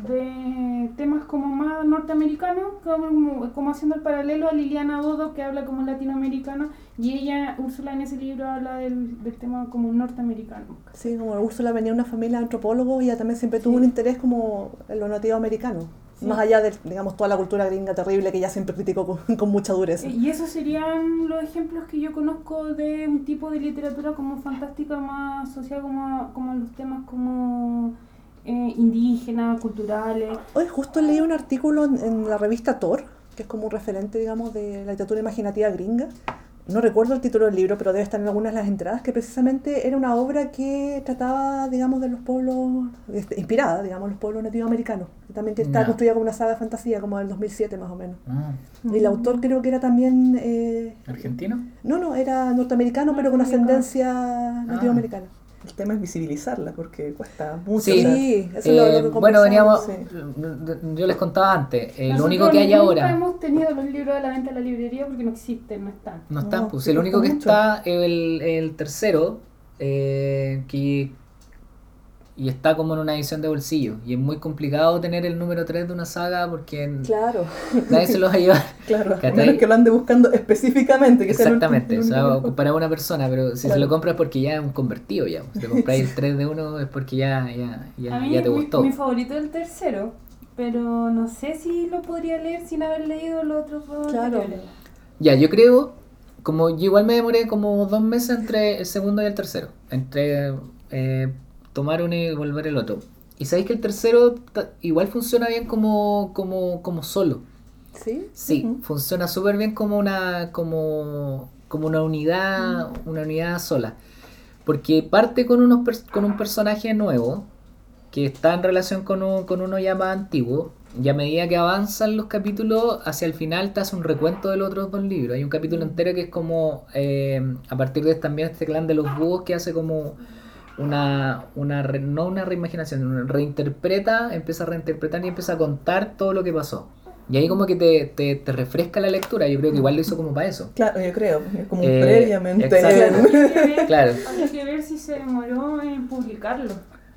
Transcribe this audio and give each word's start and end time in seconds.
de 0.02 0.90
temas 0.96 1.24
como 1.24 1.46
más 1.46 1.84
norteamericanos, 1.84 2.64
como, 2.84 3.52
como 3.52 3.70
haciendo 3.70 3.96
el 3.96 4.02
paralelo 4.02 4.48
a 4.48 4.52
Liliana 4.52 5.00
Dodo, 5.00 5.34
que 5.34 5.42
habla 5.42 5.64
como 5.64 5.82
latinoamericana, 5.82 6.68
y 6.98 7.12
ella, 7.12 7.54
Úrsula, 7.58 7.92
en 7.92 8.00
ese 8.02 8.16
libro 8.16 8.48
habla 8.48 8.76
del, 8.78 9.22
del 9.22 9.34
tema 9.34 9.66
como 9.70 9.92
norteamericano. 9.92 10.64
Sí, 10.92 11.16
como 11.16 11.32
Úrsula 11.40 11.72
venía 11.72 11.92
de 11.92 11.98
una 12.00 12.04
familia 12.04 12.38
de 12.38 12.44
antropólogos 12.44 13.02
y 13.02 13.06
ella 13.06 13.16
también 13.18 13.38
siempre 13.38 13.60
tuvo 13.60 13.74
Sí. 13.74 13.78
un 13.78 13.84
interés 13.84 14.18
como 14.18 14.70
en 14.88 15.00
lo 15.00 15.08
nativo 15.08 15.36
americano. 15.36 15.80
Sí. 16.18 16.26
Más 16.26 16.38
allá 16.40 16.60
de, 16.60 16.72
digamos, 16.82 17.16
toda 17.16 17.28
la 17.28 17.36
cultura 17.36 17.66
gringa 17.66 17.94
terrible 17.94 18.32
que 18.32 18.38
ella 18.38 18.48
siempre 18.48 18.74
criticó 18.74 19.06
con, 19.06 19.36
con 19.36 19.50
mucha 19.50 19.72
dureza. 19.72 20.08
Y 20.08 20.28
esos 20.28 20.50
serían 20.50 21.28
los 21.28 21.44
ejemplos 21.44 21.84
que 21.84 22.00
yo 22.00 22.12
conozco 22.12 22.64
de 22.74 23.06
un 23.06 23.24
tipo 23.24 23.50
de 23.50 23.60
literatura 23.60 24.12
como 24.14 24.38
fantástica 24.38 24.96
más 24.98 25.48
asociada 25.50 25.80
como 25.82 26.30
como 26.34 26.50
a 26.50 26.54
los 26.56 26.72
temas 26.72 27.04
como 27.06 27.92
eh, 28.48 28.74
indígenas, 28.76 29.60
culturales. 29.60 30.36
Hoy 30.54 30.66
justo 30.68 31.00
leí 31.00 31.20
un 31.20 31.32
artículo 31.32 31.84
en, 31.84 31.98
en 31.98 32.28
la 32.28 32.38
revista 32.38 32.78
Thor, 32.78 33.04
que 33.36 33.42
es 33.42 33.48
como 33.48 33.64
un 33.66 33.70
referente, 33.70 34.18
digamos, 34.18 34.52
de 34.54 34.84
la 34.84 34.92
literatura 34.92 35.20
imaginativa 35.20 35.68
gringa. 35.70 36.08
No 36.66 36.82
recuerdo 36.82 37.14
el 37.14 37.22
título 37.22 37.46
del 37.46 37.54
libro, 37.54 37.78
pero 37.78 37.92
debe 37.94 38.02
estar 38.02 38.20
en 38.20 38.26
algunas 38.26 38.52
de 38.52 38.58
las 38.58 38.68
entradas, 38.68 39.00
que 39.00 39.10
precisamente 39.10 39.86
era 39.88 39.96
una 39.96 40.14
obra 40.16 40.50
que 40.50 41.02
trataba, 41.06 41.66
digamos, 41.70 41.98
de 42.02 42.08
los 42.10 42.20
pueblos, 42.20 42.88
este, 43.10 43.38
inspirada, 43.40 43.82
digamos, 43.82 44.10
los 44.10 44.18
pueblos 44.18 44.42
nativoamericanos. 44.42 45.08
También 45.32 45.54
que 45.54 45.62
estaba 45.62 45.84
Ya. 45.84 45.86
construida 45.86 46.12
como 46.12 46.24
una 46.24 46.34
saga 46.34 46.50
de 46.50 46.56
fantasía, 46.58 47.00
como 47.00 47.16
del 47.18 47.28
2007 47.28 47.78
más 47.78 47.90
o 47.90 47.96
menos. 47.96 48.16
Ah, 48.28 48.52
Y 48.84 48.98
el 48.98 49.06
autor 49.06 49.40
creo 49.40 49.62
que 49.62 49.68
era 49.70 49.80
también... 49.80 50.38
eh, 50.42 50.94
¿Argentino? 51.06 51.58
no, 51.84 51.96
no, 51.96 52.14
era 52.14 52.52
norteamericano, 52.52 53.14
pero 53.16 53.30
con 53.30 53.40
ascendencia 53.40 54.12
nativoamericana. 54.66 55.24
El 55.68 55.74
tema 55.74 55.94
es 55.94 56.00
visibilizarla 56.00 56.72
porque 56.72 57.14
cuesta 57.14 57.56
mucho. 57.66 57.84
Sí. 57.84 57.98
o 57.98 58.02
sea, 58.02 58.14
Sí, 58.14 58.50
eso 58.54 58.70
es 58.70 58.76
lo, 58.76 58.86
lo 59.02 59.08
Eh, 59.08 59.12
que 59.12 59.18
bueno, 59.18 59.42
veníamos, 59.42 59.84
sí. 59.84 59.92
yo 60.94 61.06
les 61.06 61.16
contaba 61.16 61.52
antes, 61.52 61.92
eh, 61.98 62.14
lo 62.14 62.24
único 62.24 62.50
que 62.50 62.58
hay 62.58 62.74
nunca 62.74 62.78
ahora, 62.78 63.10
hemos 63.10 63.38
tenido 63.40 63.70
los 63.70 63.84
libros 63.86 64.14
a 64.16 64.20
la 64.20 64.30
venta 64.30 64.50
en 64.50 64.54
la 64.56 64.60
librería 64.62 65.06
porque 65.06 65.24
no 65.24 65.30
existen, 65.32 65.84
no 65.84 65.90
están. 65.90 66.22
no 66.28 66.40
está, 66.40 66.60
No, 66.60 66.68
pues 66.68 66.86
el 66.88 66.98
único 66.98 67.20
que 67.20 67.28
mucho. 67.28 67.38
está 67.50 67.78
es 67.84 68.02
el, 68.04 68.42
el 68.42 68.76
tercero, 68.76 69.40
eh, 69.78 70.64
que 70.68 71.17
y 72.38 72.48
está 72.48 72.76
como 72.76 72.94
en 72.94 73.00
una 73.00 73.14
edición 73.16 73.42
de 73.42 73.48
bolsillo. 73.48 73.96
Y 74.06 74.12
es 74.14 74.18
muy 74.18 74.36
complicado 74.36 75.00
tener 75.00 75.26
el 75.26 75.38
número 75.38 75.64
3 75.64 75.88
de 75.88 75.92
una 75.92 76.04
saga 76.06 76.48
porque 76.48 77.00
Claro. 77.04 77.44
nadie 77.90 78.06
se 78.06 78.18
los 78.18 78.30
va 78.30 78.34
a 78.34 78.38
llevar. 78.38 78.62
Claro, 78.86 79.16
a 79.22 79.30
menos 79.32 79.56
que 79.58 79.66
lo 79.66 79.74
ande 79.74 79.90
buscando 79.90 80.32
específicamente. 80.32 81.26
Que 81.26 81.34
sea 81.34 81.48
el 81.48 81.54
Exactamente, 81.54 81.96
o 81.98 82.00
último 82.00 82.40
sea, 82.42 82.54
para 82.54 82.72
una 82.72 82.88
persona, 82.88 83.28
pero 83.28 83.50
si 83.50 83.62
se 83.62 83.66
Claro. 83.68 83.80
lo 83.82 83.88
compras 83.88 84.14
porque 84.16 84.40
ya 84.40 84.54
es 84.54 84.60
un 84.60 84.70
convertido 84.70 85.26
ya. 85.26 85.42
Si 85.52 85.58
te 85.60 85.66
compras 85.68 85.98
el 85.98 86.14
3 86.14 86.38
de 86.38 86.46
uno 86.46 86.78
es 86.78 86.86
porque 86.86 87.16
ya, 87.16 87.46
ya, 87.54 87.86
ya, 87.98 88.16
a 88.16 88.20
mí 88.20 88.30
ya 88.32 88.42
te 88.42 88.48
mi, 88.48 88.54
gustó. 88.54 88.82
mi 88.82 88.92
favorito 88.92 89.34
es 89.34 89.42
el 89.44 89.50
tercero, 89.50 90.12
pero 90.56 91.10
no 91.10 91.28
sé 91.28 91.54
si 91.56 91.88
lo 91.88 92.00
podría 92.02 92.38
leer 92.38 92.66
sin 92.66 92.82
haber 92.82 93.06
leído 93.06 93.42
los 93.42 93.64
otros 93.64 93.86
dos 93.86 94.06
Claro. 94.12 94.44
Ya, 95.18 95.34
yo 95.34 95.50
creo, 95.50 95.92
como 96.44 96.70
yo 96.70 96.84
igual 96.84 97.04
me 97.04 97.14
demoré 97.14 97.46
como 97.48 97.84
dos 97.86 98.00
meses 98.00 98.38
entre 98.38 98.78
el 98.78 98.86
segundo 98.86 99.20
y 99.22 99.26
el 99.26 99.34
tercero. 99.34 99.68
Entre 99.90 100.54
eh, 100.90 101.32
tomar 101.72 102.02
uno 102.02 102.14
y 102.14 102.34
volver 102.34 102.66
el 102.66 102.76
otro. 102.76 102.98
Y 103.38 103.44
sabéis 103.46 103.66
que 103.68 103.72
el 103.74 103.80
tercero 103.80 104.34
igual 104.80 105.08
funciona 105.08 105.48
bien 105.48 105.66
como, 105.66 106.32
como, 106.34 106.82
como 106.82 107.02
solo. 107.02 107.40
¿Sí? 107.92 108.28
Sí, 108.32 108.78
funciona 108.82 109.28
súper 109.28 109.56
bien 109.56 109.74
como 109.74 109.98
una, 109.98 110.52
como, 110.52 111.50
como 111.68 111.86
una 111.86 112.02
unidad, 112.02 112.90
una 113.06 113.22
unidad 113.22 113.58
sola. 113.58 113.94
Porque 114.64 115.02
parte 115.02 115.46
con, 115.46 115.62
unos 115.62 115.86
con 116.10 116.24
un 116.24 116.36
personaje 116.36 116.94
nuevo 116.94 117.44
que 118.10 118.24
está 118.26 118.54
en 118.54 118.62
relación 118.62 119.02
con, 119.04 119.22
un- 119.22 119.44
con 119.44 119.60
uno 119.62 119.78
ya 119.78 119.94
más 119.94 120.16
antiguo. 120.16 120.72
Y 121.02 121.08
a 121.10 121.14
medida 121.14 121.46
que 121.48 121.56
avanzan 121.56 122.16
los 122.16 122.26
capítulos, 122.26 123.00
hacia 123.04 123.26
el 123.26 123.34
final 123.34 123.72
te 123.74 123.80
hace 123.80 123.94
un 123.94 124.02
recuento 124.04 124.48
de 124.50 124.56
los 124.56 124.68
otros 124.70 124.90
dos 124.90 125.02
libros. 125.02 125.36
Hay 125.36 125.44
un 125.44 125.50
capítulo 125.50 125.82
entero 125.84 126.14
que 126.14 126.22
es 126.22 126.30
como, 126.30 126.86
eh, 126.94 127.42
a 127.68 127.76
partir 127.76 128.04
de 128.04 128.14
también 128.14 128.50
este 128.50 128.66
clan 128.66 128.86
de 128.86 128.94
los 128.94 129.06
búhos 129.18 129.42
que 129.42 129.54
hace 129.54 129.72
como 129.74 130.16
una, 130.78 131.46
una 131.56 131.82
re- 131.82 132.00
no 132.00 132.26
una 132.26 132.44
reimaginación, 132.44 133.06
una- 133.06 133.24
reinterpreta, 133.30 134.34
empieza 134.34 134.64
a 134.64 134.66
reinterpretar 134.66 135.24
y 135.24 135.28
empieza 135.28 135.54
a 135.54 135.58
contar 135.58 136.14
todo 136.16 136.32
lo 136.32 136.42
que 136.44 136.52
pasó. 136.52 136.88
Y 137.30 137.36
ahí 137.36 137.46
como 137.46 137.66
que 137.66 137.76
te, 137.76 138.06
te, 138.14 138.36
te 138.36 138.52
refresca 138.52 139.00
la 139.00 139.10
lectura, 139.10 139.46
yo 139.48 139.58
creo 139.60 139.70
que 139.72 139.76
igual 139.78 139.94
lo 139.96 140.00
hizo 140.00 140.16
como 140.16 140.32
para 140.32 140.46
eso. 140.48 140.72
Claro, 140.74 140.98
yo 141.00 141.12
creo, 141.12 141.42
es 141.58 141.66
como 141.66 141.82
un 141.82 141.88
Eh, 141.88 142.00
previamente. 142.00 142.64
exacto. 142.66 143.18
Habría 143.18 143.52
que 143.52 143.58
ver- 143.76 143.86
Claro. 143.86 144.12
habría 144.28 144.50
que 144.50 144.64
ver 144.64 144.82
si 144.82 144.96
se 144.98 145.12
demoró 145.14 145.82
en 145.82 146.08
publicarlo. 146.08 146.72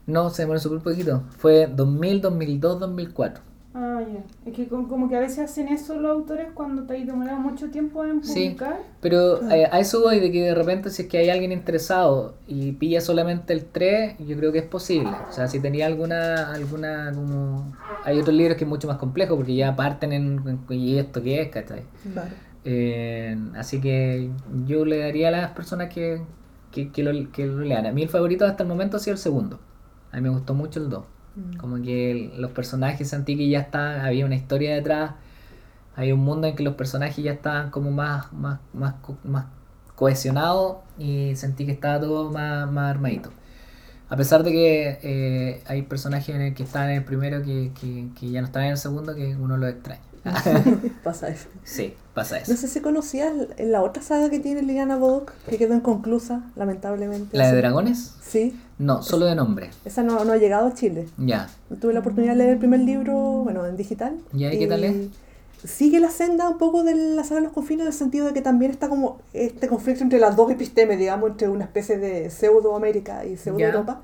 No, 0.08 0.30
se 0.30 0.42
demoró 0.42 0.60
súper 0.60 0.80
poquito. 0.80 1.24
Fue 1.38 1.68
2000, 1.68 2.20
2002, 2.22 2.80
2004. 2.80 3.42
Ah, 3.74 4.02
ya. 4.02 4.22
Es 4.46 4.54
que 4.54 4.68
como, 4.68 5.08
que 5.08 5.16
a 5.16 5.20
veces 5.22 5.40
hacen 5.40 5.70
eso 5.70 5.98
los 6.00 6.12
autores 6.12 6.48
cuando 6.54 6.84
te 6.84 7.06
demorado 7.06 7.40
mucho 7.40 7.70
tiempo 7.70 8.04
en 8.04 8.22
Sí. 8.22 8.34
publicar. 8.50 8.80
Pero 9.00 9.50
eh, 9.50 9.66
a 9.72 9.80
eso 9.80 10.02
voy, 10.02 10.20
de 10.20 10.30
que 10.30 10.42
de 10.44 10.54
repente 10.56 10.90
si 10.90 11.04
es 11.04 11.08
que 11.08 11.20
hay 11.20 11.30
alguien 11.30 11.54
interesado 11.54 12.36
y 12.48 12.74
pilla 12.74 13.00
solamente 13.00 13.54
el 13.54 13.64
3, 13.66 14.18
yo 14.20 14.36
creo 14.36 14.52
que 14.52 14.60
es 14.60 14.66
posible. 14.66 15.12
O 15.30 15.32
sea, 15.32 15.48
si 15.48 15.62
tenía 15.62 15.86
alguna, 15.86 16.52
alguna 16.52 17.12
como... 17.16 17.72
Hay 18.04 18.20
otros 18.20 18.36
libros 18.36 18.58
que 18.58 18.66
es 18.66 18.70
mucho 18.70 18.88
más 18.90 18.98
complejo 18.98 19.38
porque 19.38 19.56
ya 19.56 19.74
parten 19.76 20.12
en... 20.12 20.42
en- 20.48 20.60
¿Y 20.78 20.98
esto 20.98 21.22
qué 21.24 21.42
es? 21.42 21.48
¿cachai? 21.50 21.84
Vale. 22.14 22.32
Eh, 22.66 23.38
así 23.56 23.80
que 23.80 24.30
yo 24.66 24.84
le 24.86 25.00
daría 25.00 25.30
a 25.30 25.32
las 25.32 25.52
personas 25.52 25.88
que, 25.94 26.22
que, 26.72 26.92
que 26.92 27.04
lo, 27.04 27.32
que 27.32 27.46
lo 27.46 27.62
lean. 27.62 27.86
A 27.86 27.92
mí 27.94 28.04
el 28.04 28.10
favorito 28.10 28.46
hasta 28.46 28.64
el 28.64 28.70
momento 28.70 28.98
ha 28.98 29.00
sido 29.00 29.14
el 29.14 29.18
segundo. 29.20 29.60
A 30.12 30.18
mí 30.18 30.24
me 30.24 30.30
gustó 30.30 30.54
mucho 30.54 30.80
el 30.82 30.90
2. 30.90 31.06
Como 31.58 31.82
que 31.82 32.12
el- 32.12 32.42
los 32.42 32.52
personajes 32.52 33.08
sentí 33.10 33.38
que 33.38 33.48
ya 33.50 33.60
está, 33.60 34.06
había 34.06 34.26
una 34.26 34.36
historia 34.36 34.74
detrás, 34.76 35.12
había 35.96 36.14
un 36.14 36.22
mundo 36.22 36.48
en 36.48 36.56
que 36.56 36.64
los 36.64 36.76
personajes 36.76 37.24
ya 37.24 37.32
estaban 37.32 37.70
como 37.72 37.92
más, 37.92 38.32
más, 38.34 38.60
más, 38.74 38.96
más 39.24 39.46
cohesionados 39.96 40.78
y 40.98 41.36
sentí 41.36 41.66
que 41.66 41.72
estaba 41.72 42.00
todo 42.00 42.32
más, 42.32 42.70
más 42.72 42.90
armadito. 42.92 43.32
A 44.10 44.18
pesar 44.18 44.44
de 44.44 44.52
que 44.52 45.00
eh, 45.04 45.64
hay 45.68 45.84
personajes 45.84 46.36
en 46.36 46.42
el 46.42 46.54
que 46.54 46.64
están 46.64 46.90
en 46.90 46.98
el 46.98 47.04
primero 47.06 47.42
que, 47.44 47.72
que, 47.80 48.08
que 48.20 48.30
ya 48.30 48.42
no 48.42 48.48
están 48.48 48.64
en 48.64 48.72
el 48.72 48.78
segundo, 48.78 49.16
que 49.16 49.36
uno 49.38 49.56
los 49.58 49.70
extraña. 49.70 50.02
Pasa 51.04 51.30
eso. 51.30 51.48
sí, 51.64 51.96
pasa 52.14 52.38
eso. 52.38 52.52
No 52.52 52.58
sé 52.58 52.68
si 52.68 52.80
conocías 52.82 53.34
en 53.58 53.72
la 53.72 53.82
otra 53.82 54.04
saga 54.04 54.30
que 54.30 54.40
tiene 54.40 54.62
Liliana 54.62 54.96
Bodoc, 54.98 55.32
que 55.50 55.58
quedó 55.58 55.74
inconclusa, 55.74 56.44
lamentablemente. 56.56 57.36
¿La 57.36 57.52
de 57.52 57.58
dragones? 57.58 58.16
Sí, 58.22 58.56
No, 58.82 59.02
solo 59.04 59.26
de 59.28 59.36
nombre. 59.36 59.70
esa 59.86 60.02
no, 60.02 60.26
no 60.26 60.34
ha 60.34 60.38
llegado 60.38 60.68
a 60.68 60.74
Chile. 60.74 61.08
Ya. 61.18 61.48
Tuve 61.80 61.94
la 61.94 62.00
oportunidad 62.00 62.34
de 62.34 62.38
leer 62.40 62.50
el 62.52 62.58
primer 62.58 62.80
libro, 62.80 63.16
bueno, 63.44 63.66
en 63.66 63.78
digital. 63.78 64.18
¿Ya? 64.34 64.52
¿Y 64.52 64.58
qué 64.60 64.68
tal 64.68 64.84
es? 64.84 64.96
Sigue 65.64 66.00
la 66.00 66.10
senda 66.10 66.50
un 66.50 66.58
poco 66.58 66.84
de 66.84 66.96
la 66.96 67.24
saga 67.24 67.42
de 67.42 67.46
los 67.46 67.54
confines 67.54 67.82
en 67.84 67.88
el 67.88 67.94
sentido 67.94 68.26
de 68.26 68.34
que 68.34 68.42
también 68.42 68.72
está 68.72 68.90
como 68.90 69.20
este 69.34 69.68
conflicto 69.68 70.04
entre 70.04 70.20
las 70.20 70.36
dos 70.36 70.50
epistemes, 70.50 70.98
digamos, 70.98 71.30
entre 71.30 71.48
una 71.50 71.66
especie 71.66 72.00
de 72.00 72.32
pseudo-América 72.32 73.26
y 73.26 73.38
pseudo-Europa, 73.38 74.02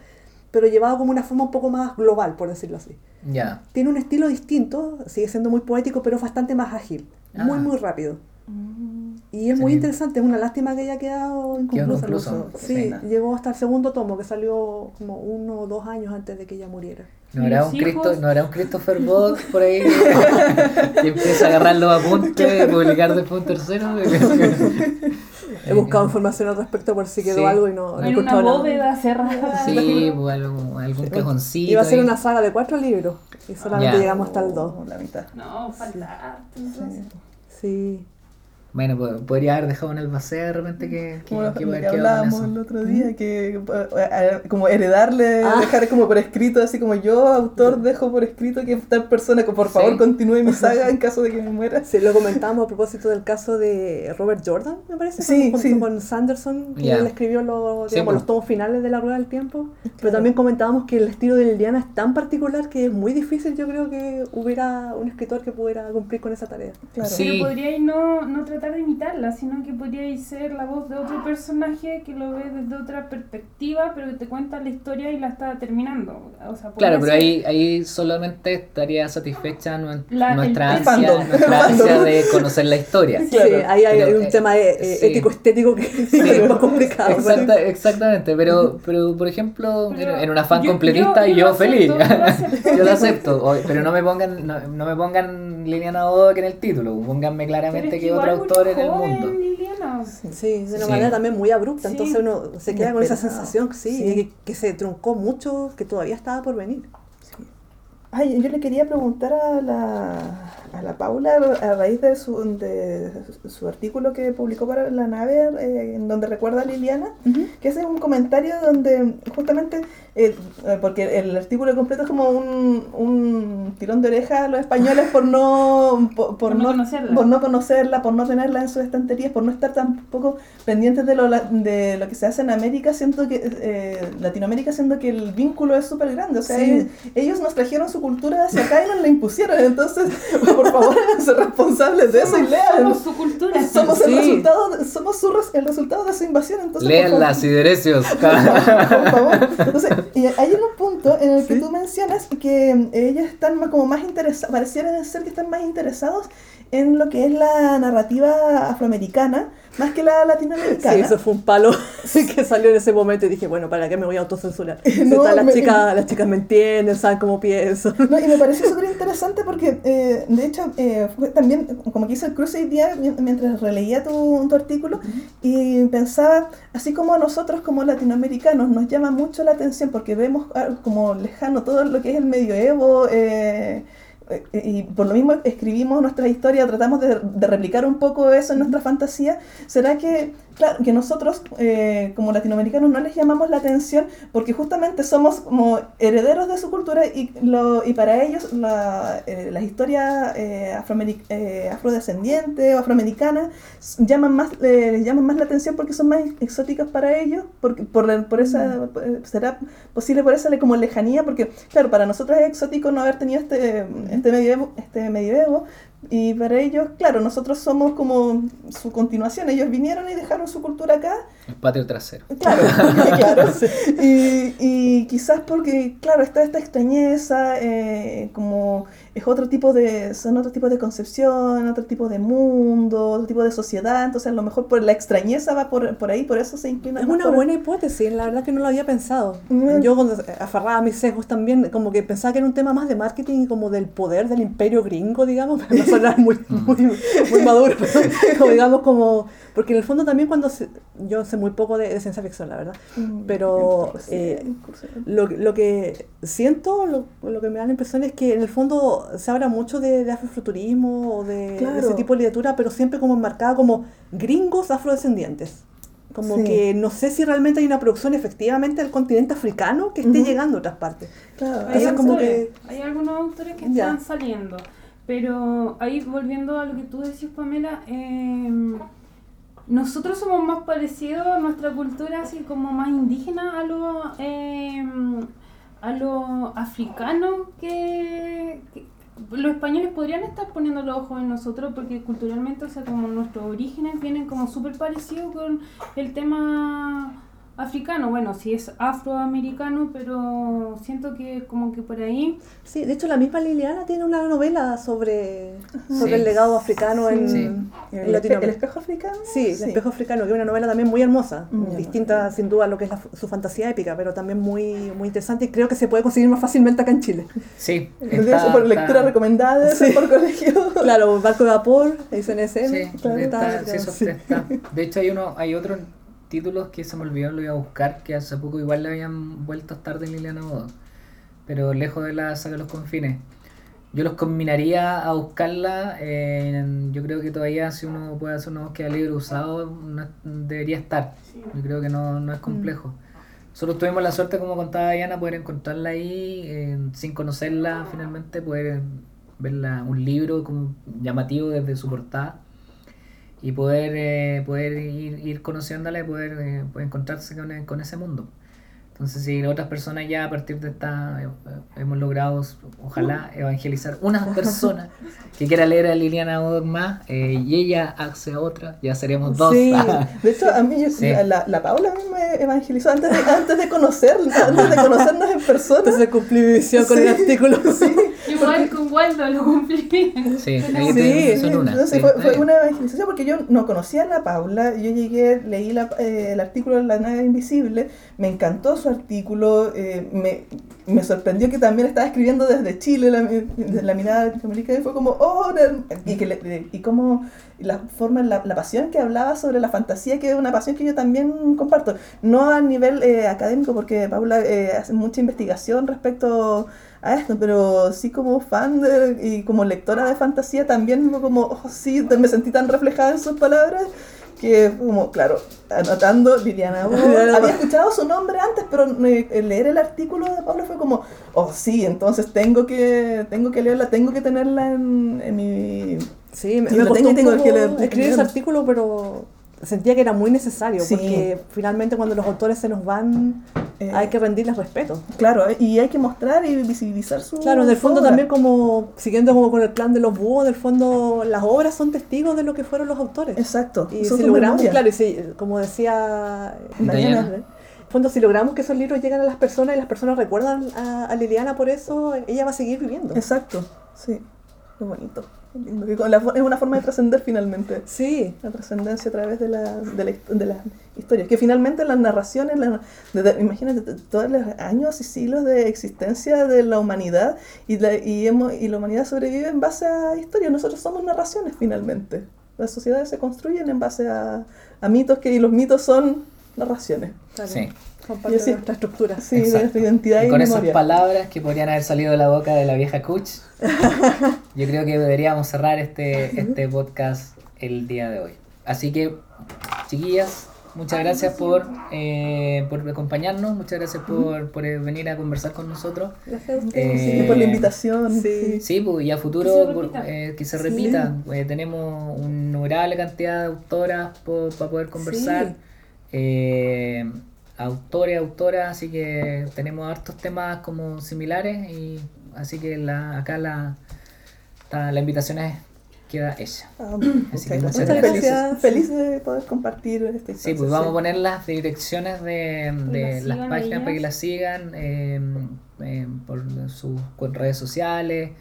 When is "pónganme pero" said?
97.01-97.59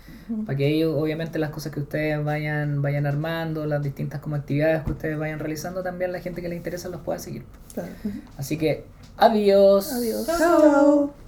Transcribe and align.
para 0.47 0.57
que 0.57 0.67
ellos, 0.69 0.95
obviamente, 0.97 1.39
las 1.39 1.51
cosas 1.51 1.73
que 1.73 1.81
ustedes 1.81 2.23
vayan 2.25 2.81
vayan 2.83 3.07
armando, 3.07 3.67
las 3.67 3.83
distintas 3.83 4.21
como 4.21 4.37
actividades 4.37 4.83
que 4.85 4.93
ustedes 4.93 5.19
vayan 5.19 5.39
realizando, 5.39 5.83
también 5.83 6.13
la 6.13 6.21
gente 6.21 6.41
que 6.43 6.49
les 6.49 6.57
interesa 6.57 6.89
los 6.89 7.01
pueda 7.03 7.19
seguir. 7.19 7.45
Claro. 7.75 7.91
Así 8.39 8.57
que, 8.57 8.85
adiós. 9.17 9.93
Adiós. 9.93 10.27
Chao. 10.27 10.39
Chao. 10.39 11.26